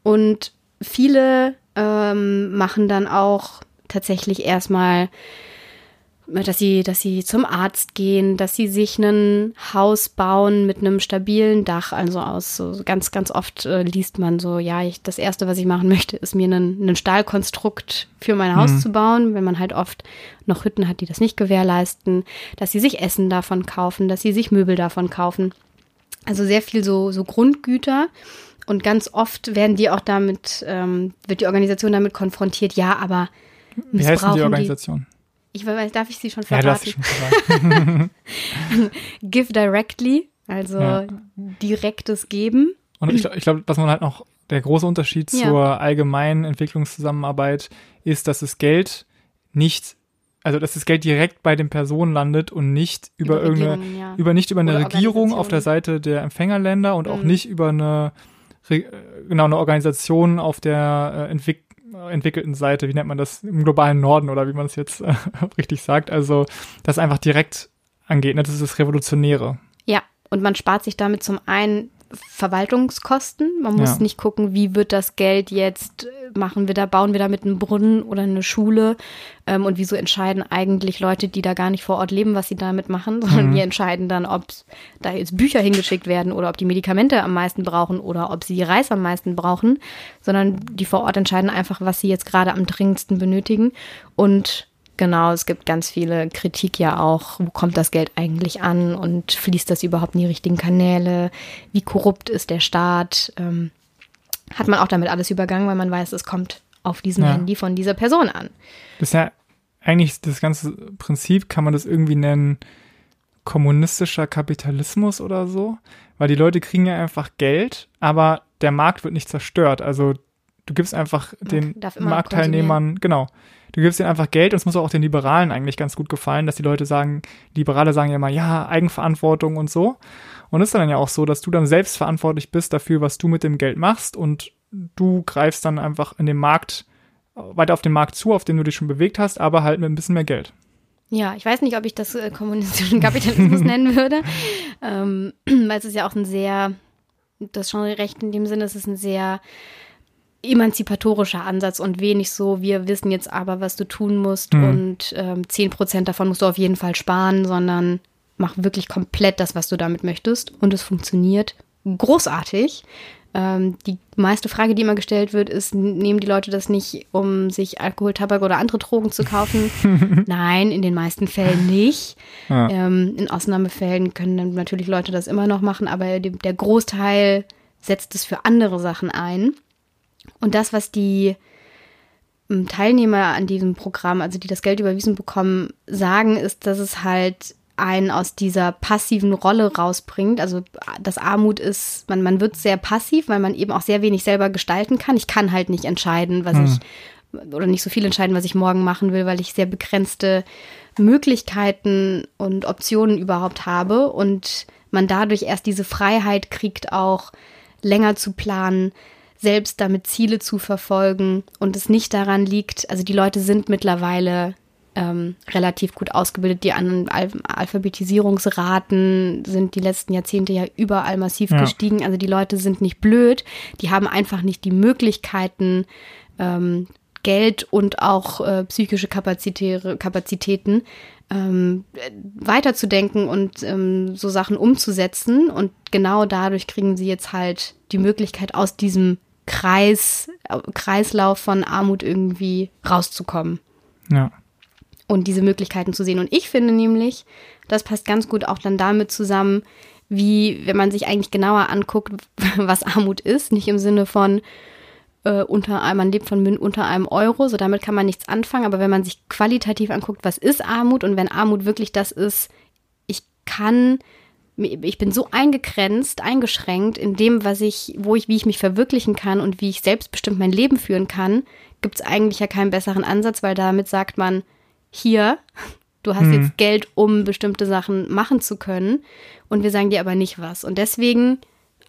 Und 0.04 0.54
viele 0.82 1.56
ähm, 1.76 2.56
machen 2.56 2.88
dann 2.88 3.08
auch 3.08 3.62
tatsächlich 3.88 4.46
erstmal 4.46 5.10
dass 6.28 6.58
sie, 6.58 6.84
dass 6.84 7.02
sie 7.02 7.24
zum 7.24 7.46
Arzt 7.46 7.96
gehen, 7.96 8.36
dass 8.36 8.56
sie 8.56 8.68
sich 8.68 9.00
ein 9.00 9.54
Haus 9.74 10.10
bauen 10.10 10.66
mit 10.66 10.80
einem 10.80 11.00
stabilen 11.00 11.64
Dach. 11.64 11.94
Also 11.94 12.20
aus 12.20 12.58
so 12.58 12.82
ganz, 12.84 13.12
ganz 13.12 13.32
oft 13.32 13.66
äh, 13.66 13.84
liest 13.84 14.20
man 14.20 14.40
so, 14.40 14.60
ja, 14.60 14.84
ich, 14.84 15.02
das 15.02 15.18
erste, 15.18 15.48
was 15.48 15.58
ich 15.58 15.66
machen 15.66 15.88
möchte, 15.88 16.18
ist 16.18 16.36
mir 16.36 16.50
ein 16.50 16.96
Stahlkonstrukt 16.96 18.08
für 18.20 18.36
mein 18.36 18.56
Haus 18.58 18.72
mhm. 18.72 18.80
zu 18.80 18.90
bauen, 18.92 19.34
wenn 19.34 19.44
man 19.44 19.58
halt 19.58 19.72
oft 19.72 20.04
noch 20.46 20.66
Hütten 20.66 20.88
hat, 20.88 21.00
die 21.00 21.06
das 21.06 21.22
nicht 21.22 21.38
gewährleisten, 21.38 22.26
dass 22.58 22.72
sie 22.72 22.80
sich 22.80 23.02
Essen 23.02 23.30
davon 23.30 23.66
kaufen, 23.66 24.10
dass 24.10 24.22
sie 24.22 24.34
sich 24.34 24.52
Möbel 24.52 24.76
davon 24.76 25.10
kaufen. 25.10 25.54
Also 26.26 26.44
sehr 26.44 26.62
viel 26.62 26.84
so, 26.84 27.12
so 27.12 27.24
Grundgüter. 27.24 28.08
Und 28.66 28.84
ganz 28.84 29.10
oft 29.14 29.56
werden 29.56 29.78
die 29.78 29.90
auch 29.90 30.02
damit, 30.02 30.66
ähm, 30.68 31.14
wird 31.26 31.40
die 31.40 31.46
Organisation 31.46 31.94
damit 31.94 32.14
konfrontiert, 32.14 32.74
ja, 32.74 32.98
aber 32.98 33.30
Wie 33.94 34.06
heißt 34.06 34.24
denn 34.24 34.34
die 34.34 34.42
Organisation? 34.42 35.06
Die, 35.10 35.16
ich 35.62 35.66
weiß, 35.66 35.91
darf 35.91 36.10
ich 36.10 36.18
sie 36.18 36.30
schon 36.30 36.43
verraten? 36.43 36.68
Ja, 36.68 36.78
du 36.84 36.91
schon 36.91 37.03
verraten. 37.03 38.10
Give 39.22 39.51
directly, 39.51 40.30
also 40.47 40.80
ja. 40.80 41.08
direktes 41.36 42.30
Geben. 42.30 42.74
Und 42.99 43.14
ich, 43.14 43.26
ich 43.26 43.43
glaube, 43.43 43.64
was 43.68 43.78
man 43.78 43.89
halt 43.89 44.01
noch, 44.01 44.26
der 44.49 44.62
große 44.62 44.86
Unterschied 44.86 45.32
ja. 45.34 45.47
zur 45.47 45.82
allgemeinen 45.82 46.45
Entwicklungszusammenarbeit 46.45 47.70
ist, 48.03 48.28
dass 48.28 48.39
das 48.39 48.58
Geld 48.58 49.05
nicht 49.51 49.97
also 50.43 50.60
dass 50.60 50.76
das 50.76 50.86
Geld 50.86 51.03
direkt 51.03 51.43
bei 51.43 51.58
den 51.58 51.70
Personen 51.70 52.14
landet 52.14 52.53
und 52.53 52.72
nicht 52.72 53.12
über, 53.18 53.41
über 53.41 53.43
irgendeine, 53.43 53.99
ja. 53.99 54.16
über 54.16 54.34
nicht 54.34 54.49
über 54.49 54.62
eine 54.62 54.78
Oder 54.78 54.86
Regierung 54.86 55.34
auf 55.34 55.49
der 55.49 55.60
Seite 55.60 55.99
der 55.99 56.22
Empfängerländer 56.22 56.95
und 56.95 57.08
mhm. 57.08 57.14
auch 57.14 57.22
nicht 57.24 57.49
über 57.49 57.68
eine 57.68 58.14
genau 59.28 59.45
eine 59.45 59.58
Organisation 59.58 60.39
auf 60.39 60.60
der 60.60 61.28
äh, 61.28 61.32
Entwick 61.32 61.66
entwickelten 62.10 62.56
Seite, 62.56 62.88
wie 62.88 62.93
nennt 62.93 63.08
man 63.08 63.18
das, 63.18 63.43
im 63.43 63.64
globalen 63.64 64.00
Norden 64.00 64.30
oder 64.30 64.48
wie 64.48 64.54
man 64.54 64.66
es 64.66 64.76
jetzt 64.76 65.02
äh, 65.02 65.14
richtig 65.58 65.82
sagt. 65.82 66.12
Also 66.12 66.45
das 66.84 67.00
einfach 67.00 67.18
direkt 67.18 67.70
angeht. 68.08 68.36
Ne? 68.36 68.43
Das 68.43 68.54
ist 68.54 68.62
das 68.62 68.80
Revolutionäre. 68.80 69.58
Ja, 69.86 70.02
und 70.30 70.41
man 70.41 70.56
spart 70.56 70.84
sich 70.84 70.98
damit 70.98 71.24
zum 71.24 71.39
einen 71.45 71.89
Verwaltungskosten. 72.12 73.62
Man 73.62 73.76
muss 73.76 73.97
ja. 73.97 74.03
nicht 74.03 74.18
gucken, 74.18 74.53
wie 74.53 74.76
wird 74.76 74.93
das 74.93 75.16
Geld 75.16 75.51
jetzt, 75.51 76.08
machen 76.36 76.68
wir 76.68 76.74
da, 76.74 76.86
bauen 76.86 77.14
wir 77.14 77.20
da 77.20 77.28
mit 77.28 77.43
einem 77.43 77.60
Brunnen 77.60 78.03
oder 78.03 78.24
eine 78.24 78.43
Schule 78.43 78.95
ähm, 79.45 79.66
und 79.66 79.78
wieso 79.78 79.95
entscheiden 79.95 80.43
eigentlich 80.43 80.99
Leute, 80.99 81.28
die 81.28 81.41
da 81.41 81.53
gar 81.53 81.70
nicht 81.70 81.84
vor 81.84 81.97
Ort 81.97 82.12
leben, 82.12 82.36
was 82.36 82.47
sie 82.47 82.55
damit 82.55 82.89
machen, 82.89 83.22
sondern 83.24 83.49
mhm. 83.49 83.55
die 83.55 83.62
entscheiden 83.62 84.08
dann, 84.08 84.26
ob 84.26 84.45
da 85.01 85.12
jetzt 85.12 85.36
Bücher 85.36 85.60
hingeschickt 85.60 86.08
werden 86.08 86.32
oder 86.32 86.49
ob 86.49 86.58
die 86.58 86.66
Medikamente 86.66 87.24
am 87.24 87.34
meisten 87.34 87.64
brauchen 87.64 87.99
oder 87.99 88.32
ob 88.32 88.43
sie 88.43 88.62
Reis 88.64 88.91
am 88.91 89.01
meisten 89.01 89.36
brauchen, 89.36 89.80
sondern 90.22 90.60
die 90.72 90.86
vor 90.86 91.01
Ort 91.01 91.18
entscheiden 91.18 91.49
einfach, 91.49 91.82
was 91.82 92.01
sie 92.01 92.08
jetzt 92.08 92.26
gerade 92.26 92.53
am 92.53 92.66
dringendsten 92.66 93.18
benötigen 93.18 93.72
und 94.16 94.68
Genau, 94.98 95.32
es 95.32 95.45
gibt 95.45 95.66
ganz 95.66 95.89
viele 95.89 96.28
Kritik 96.30 96.80
ja 96.80 97.00
auch, 97.00 97.39
wo 97.39 97.52
kommt 97.52 97.78
das 97.78 97.91
Geld 97.91 98.12
eigentlich 98.16 98.62
an 98.62 98.95
und 98.95 99.32
fließt 99.32 99.70
das 99.70 99.84
überhaupt 99.84 100.16
in 100.16 100.22
die 100.22 100.28
richtigen 100.28 100.58
Kanäle? 100.58 101.32
Wie 101.72 101.82
korrupt 101.82 102.30
ist 102.30 102.50
der 102.50 102.60
Staat? 102.60 103.32
Ähm, 103.38 103.72
hat 104.56 104.68
man 104.68 104.80
auch 104.80 104.88
damit 104.88 105.10
alles 105.10 105.30
übergangen, 105.30 105.68
weil 105.68 105.76
man 105.76 105.91
weiß, 105.91 106.14
es 106.14 106.24
kommt 106.24 106.62
auf 106.84 107.02
diesem 107.02 107.24
ja. 107.24 107.34
Handy 107.34 107.56
von 107.56 107.76
dieser 107.76 107.93
Person 107.93 108.30
an. 108.30 108.50
Das 109.00 109.10
ist 109.10 109.14
ja 109.14 109.32
eigentlich 109.82 110.20
das 110.22 110.41
ganze 110.41 110.72
Prinzip, 110.98 111.48
kann 111.50 111.64
man 111.64 111.74
das 111.74 111.86
irgendwie 111.86 112.16
nennen, 112.16 112.58
kommunistischer 113.43 114.28
Kapitalismus 114.28 115.22
oder 115.22 115.48
so, 115.48 115.78
weil 116.18 116.28
die 116.28 116.36
Leute 116.36 116.60
kriegen 116.60 116.86
ja 116.86 117.02
einfach 117.02 117.30
Geld, 117.38 117.88
aber 118.00 118.41
der 118.62 118.72
Markt 118.72 119.04
wird 119.04 119.14
nicht 119.14 119.30
zerstört. 119.30 119.82
Also 119.82 120.16
du 120.68 120.74
gibst 120.76 120.93
einfach 120.93 121.34
den 121.41 121.76
Marktteilnehmern, 121.99 122.99
genau, 122.99 123.28
du 123.72 123.82
gibst 123.82 123.99
ihnen 123.99 124.09
einfach 124.09 124.30
Geld 124.30 124.53
und 124.53 124.57
es 124.57 124.65
muss 124.65 124.76
auch 124.76 124.89
den 124.89 125.01
Liberalen 125.01 125.51
eigentlich 125.51 125.78
ganz 125.78 125.95
gut 125.95 126.09
gefallen, 126.09 126.45
dass 126.45 126.55
die 126.55 126.63
Leute 126.63 126.86
sagen, 126.86 127.24
Liberale 127.55 127.93
sagen 127.93 128.11
ja 128.11 128.18
immer, 128.18 128.30
ja, 128.30 128.68
Eigenverantwortung 128.68 129.57
und 129.57 129.70
so. 129.70 129.97
Und 130.49 130.61
es 130.61 130.70
ist 130.70 130.76
dann 130.76 130.89
ja 130.89 130.97
auch 130.97 131.09
so, 131.09 131.26
dass 131.26 131.41
du 131.41 131.51
dann 131.51 131.65
selbst 131.65 131.97
verantwortlich 131.97 132.51
bist 132.51 132.72
dafür, 132.72 133.01
was 133.01 133.18
du 133.18 133.28
mit 133.28 133.43
dem 133.43 133.57
Geld 133.57 133.78
machst 133.78 134.15
und 134.15 134.51
du 134.72 135.24
greifst 135.24 135.65
dann 135.65 135.80
einfach 135.80 136.18
in 136.20 136.26
den 136.26 136.38
Markt, 136.38 136.86
weiter 137.36 137.74
auf 137.74 137.82
den 137.82 137.91
Markt 137.91 138.15
zu, 138.15 138.34
auf 138.34 138.45
den 138.45 138.57
du 138.57 138.63
dich 138.63 138.76
schon 138.76 138.88
bewegt 138.88 139.20
hast, 139.20 139.39
aber 139.39 139.63
halt 139.63 139.80
mit 139.80 139.89
ein 139.89 139.95
bisschen 139.95 140.13
mehr 140.13 140.24
Geld. 140.24 140.53
Ja, 141.09 141.36
ich 141.36 141.45
weiß 141.45 141.61
nicht, 141.61 141.78
ob 141.78 141.86
ich 141.86 141.95
das 141.95 142.15
äh, 142.15 142.32
kommunistischen 142.32 142.99
Kapitalismus 142.99 143.61
nennen 143.63 143.95
würde, 143.95 144.22
ähm, 144.82 145.34
weil 145.45 145.80
es 145.80 145.86
ist 145.86 145.95
ja 145.95 146.07
auch 146.07 146.15
ein 146.15 146.26
sehr, 146.26 146.74
das 147.39 147.70
schon 147.70 147.82
recht 147.82 148.24
in 148.24 148.32
dem 148.32 148.45
Sinne, 148.45 148.65
es 148.65 148.76
ist 148.76 148.88
ein 148.88 148.97
sehr 148.97 149.39
emanzipatorischer 150.44 151.44
Ansatz 151.44 151.80
und 151.80 152.00
wenig 152.00 152.32
so, 152.32 152.62
wir 152.62 152.88
wissen 152.88 153.12
jetzt 153.12 153.32
aber, 153.32 153.60
was 153.60 153.76
du 153.76 153.86
tun 153.86 154.18
musst 154.18 154.54
mhm. 154.54 154.64
und 154.64 155.14
ähm, 155.16 155.48
10 155.48 155.70
Prozent 155.72 156.08
davon 156.08 156.28
musst 156.28 156.42
du 156.42 156.46
auf 156.46 156.58
jeden 156.58 156.76
Fall 156.76 156.96
sparen, 156.96 157.46
sondern 157.46 158.00
mach 158.38 158.54
wirklich 158.58 158.88
komplett 158.88 159.40
das, 159.40 159.56
was 159.56 159.68
du 159.68 159.78
damit 159.78 160.04
möchtest 160.04 160.54
und 160.62 160.74
es 160.74 160.84
funktioniert 160.84 161.56
großartig. 161.86 162.84
Ähm, 163.34 163.78
die 163.86 163.98
meiste 164.16 164.50
Frage, 164.50 164.74
die 164.74 164.82
immer 164.82 164.96
gestellt 164.96 165.34
wird, 165.34 165.50
ist, 165.50 165.76
nehmen 165.76 166.20
die 166.20 166.28
Leute 166.28 166.50
das 166.50 166.70
nicht, 166.70 167.08
um 167.12 167.50
sich 167.50 167.82
Alkohol, 167.82 168.14
Tabak 168.14 168.42
oder 168.42 168.58
andere 168.58 168.78
Drogen 168.78 169.12
zu 169.12 169.24
kaufen? 169.24 169.70
Nein, 170.28 170.72
in 170.72 170.82
den 170.82 170.94
meisten 170.94 171.28
Fällen 171.28 171.68
nicht. 171.68 172.16
Ja. 172.50 172.70
Ähm, 172.70 173.16
in 173.18 173.30
Ausnahmefällen 173.30 174.14
können 174.14 174.38
dann 174.38 174.54
natürlich 174.54 174.88
Leute 174.88 175.12
das 175.12 175.28
immer 175.28 175.46
noch 175.46 175.62
machen, 175.62 175.88
aber 175.88 176.20
der 176.20 176.54
Großteil 176.54 177.46
setzt 177.80 178.16
es 178.16 178.26
für 178.26 178.46
andere 178.46 178.80
Sachen 178.80 179.12
ein. 179.12 179.54
Und 180.40 180.56
das, 180.56 180.74
was 180.74 180.92
die 180.92 181.36
ähm, 182.50 182.68
Teilnehmer 182.68 183.26
an 183.36 183.48
diesem 183.48 183.76
Programm, 183.76 184.22
also 184.22 184.40
die 184.40 184.48
das 184.48 184.62
Geld 184.62 184.80
überwiesen 184.80 185.16
bekommen, 185.16 185.70
sagen, 185.88 186.38
ist, 186.38 186.66
dass 186.66 186.80
es 186.80 187.04
halt 187.04 187.56
einen 187.78 188.10
aus 188.10 188.36
dieser 188.36 188.72
passiven 188.72 189.34
Rolle 189.34 189.72
rausbringt. 189.76 190.42
Also 190.42 190.64
das 191.00 191.20
Armut 191.20 191.60
ist, 191.60 192.10
man, 192.10 192.24
man 192.24 192.42
wird 192.42 192.56
sehr 192.56 192.76
passiv, 192.76 193.30
weil 193.30 193.40
man 193.40 193.54
eben 193.54 193.72
auch 193.72 193.82
sehr 193.82 194.02
wenig 194.02 194.24
selber 194.24 194.50
gestalten 194.50 194.98
kann. 194.98 195.16
Ich 195.16 195.28
kann 195.28 195.52
halt 195.52 195.70
nicht 195.70 195.86
entscheiden, 195.86 196.44
was 196.44 196.58
hm. 196.58 196.66
ich, 196.66 197.54
oder 197.54 197.68
nicht 197.68 197.84
so 197.84 197.92
viel 197.92 198.04
entscheiden, 198.04 198.36
was 198.36 198.46
ich 198.46 198.56
morgen 198.56 198.84
machen 198.84 199.14
will, 199.14 199.28
weil 199.28 199.40
ich 199.40 199.54
sehr 199.54 199.68
begrenzte 199.68 200.44
Möglichkeiten 200.98 202.28
und 202.38 202.66
Optionen 202.66 203.20
überhaupt 203.20 203.68
habe 203.68 204.12
und 204.12 204.66
man 204.90 205.08
dadurch 205.08 205.44
erst 205.44 205.68
diese 205.68 205.84
Freiheit 205.84 206.50
kriegt, 206.50 206.92
auch 206.92 207.32
länger 207.84 208.16
zu 208.16 208.32
planen, 208.32 208.92
selbst 209.38 209.80
damit 209.80 210.08
Ziele 210.08 210.40
zu 210.40 210.58
verfolgen 210.58 211.44
und 211.60 211.76
es 211.76 211.90
nicht 211.90 212.14
daran 212.14 212.46
liegt, 212.46 212.90
also 212.90 213.04
die 213.04 213.14
Leute 213.14 213.40
sind 213.40 213.70
mittlerweile 213.70 214.56
ähm, 214.96 215.36
relativ 215.50 215.94
gut 215.94 216.12
ausgebildet. 216.12 216.64
Die 216.64 216.74
Al 216.74 217.06
Alphabetisierungsraten 217.10 219.44
sind 219.46 219.76
die 219.76 219.80
letzten 219.80 220.14
Jahrzehnte 220.14 220.54
ja 220.54 220.66
überall 220.76 221.18
massiv 221.18 221.52
ja. 221.52 221.60
gestiegen. 221.60 222.04
Also 222.04 222.18
die 222.18 222.26
Leute 222.26 222.58
sind 222.58 222.82
nicht 222.82 223.00
blöd, 223.00 223.46
die 223.80 223.92
haben 223.92 224.08
einfach 224.08 224.42
nicht 224.42 224.66
die 224.66 224.72
Möglichkeiten, 224.72 225.86
ähm, 226.40 226.88
Geld 227.24 227.68
und 227.72 228.02
auch 228.02 228.40
äh, 228.40 228.64
psychische 228.66 229.08
Kapazitäten 229.08 230.84
ähm, 231.30 231.84
weiterzudenken 232.36 233.28
und 233.28 233.62
ähm, 233.64 234.16
so 234.16 234.30
Sachen 234.30 234.56
umzusetzen. 234.56 235.50
Und 235.50 235.72
genau 235.92 236.26
dadurch 236.26 236.68
kriegen 236.68 236.96
sie 236.96 237.08
jetzt 237.08 237.34
halt 237.34 237.76
die 237.92 237.98
Möglichkeit, 237.98 238.56
aus 238.56 238.78
diesem 238.78 239.18
Kreis, 239.48 240.30
Kreislauf 240.76 241.39
von 241.39 241.64
Armut 241.64 242.04
irgendwie 242.04 242.70
rauszukommen. 242.88 243.60
Ja. 244.12 244.32
Und 245.08 245.28
diese 245.28 245.41
Möglichkeiten 245.41 245.93
zu 245.93 246.04
sehen. 246.04 246.20
Und 246.20 246.32
ich 246.32 246.50
finde 246.50 246.74
nämlich, 246.74 247.26
das 247.68 247.84
passt 247.84 248.06
ganz 248.06 248.30
gut 248.30 248.45
auch 248.45 248.60
dann 248.60 248.78
damit 248.78 249.12
zusammen, 249.12 249.64
wie, 250.10 250.62
wenn 250.66 250.78
man 250.78 250.91
sich 250.91 251.08
eigentlich 251.08 251.32
genauer 251.32 251.70
anguckt, 251.70 252.14
was 252.58 252.84
Armut 252.84 253.20
ist, 253.22 253.52
nicht 253.52 253.68
im 253.68 253.80
Sinne 253.80 254.06
von, 254.06 254.41
äh, 255.24 255.43
unter 255.43 255.82
einem, 255.82 255.98
man 255.98 256.12
lebt 256.12 256.30
von 256.30 256.58
unter 256.58 256.86
einem 256.86 257.08
Euro, 257.08 257.48
so 257.48 257.58
damit 257.58 257.82
kann 257.82 257.95
man 257.95 258.06
nichts 258.06 258.28
anfangen, 258.28 258.66
aber 258.66 258.80
wenn 258.80 258.89
man 258.89 259.04
sich 259.04 259.28
qualitativ 259.30 259.89
anguckt, 259.89 260.24
was 260.24 260.38
ist 260.38 260.64
Armut 260.64 261.04
und 261.04 261.18
wenn 261.18 261.32
Armut 261.32 261.66
wirklich 261.66 261.91
das 261.91 262.12
ist, 262.12 262.50
ich 263.08 263.24
kann 263.45 264.00
ich 264.58 264.97
bin 264.97 265.12
so 265.12 265.28
eingegrenzt, 265.32 266.22
eingeschränkt 266.22 266.97
in 266.97 267.16
dem, 267.16 267.43
was 267.43 267.62
ich, 267.62 267.95
wo 267.97 268.16
ich, 268.16 268.28
wie 268.28 268.36
ich 268.36 268.47
mich 268.47 268.58
verwirklichen 268.58 269.16
kann 269.16 269.39
und 269.39 269.62
wie 269.62 269.70
ich 269.70 269.82
selbstbestimmt 269.82 270.39
mein 270.39 270.51
Leben 270.51 270.78
führen 270.78 271.08
kann, 271.08 271.43
gibt 271.82 271.99
es 271.99 272.05
eigentlich 272.05 272.39
ja 272.39 272.47
keinen 272.47 272.72
besseren 272.72 273.03
Ansatz, 273.03 273.43
weil 273.43 273.53
damit 273.53 273.88
sagt 273.88 274.18
man, 274.18 274.43
hier, 274.89 275.38
du 276.01 276.16
hast 276.16 276.24
hm. 276.24 276.34
jetzt 276.34 276.58
Geld, 276.58 276.88
um 276.95 277.24
bestimmte 277.24 277.68
Sachen 277.68 278.12
machen 278.12 278.41
zu 278.41 278.58
können 278.58 279.03
und 279.47 279.62
wir 279.62 279.70
sagen 279.70 279.91
dir 279.91 279.99
aber 279.99 280.16
nicht 280.16 280.39
was. 280.39 280.64
Und 280.64 280.80
deswegen 280.80 281.38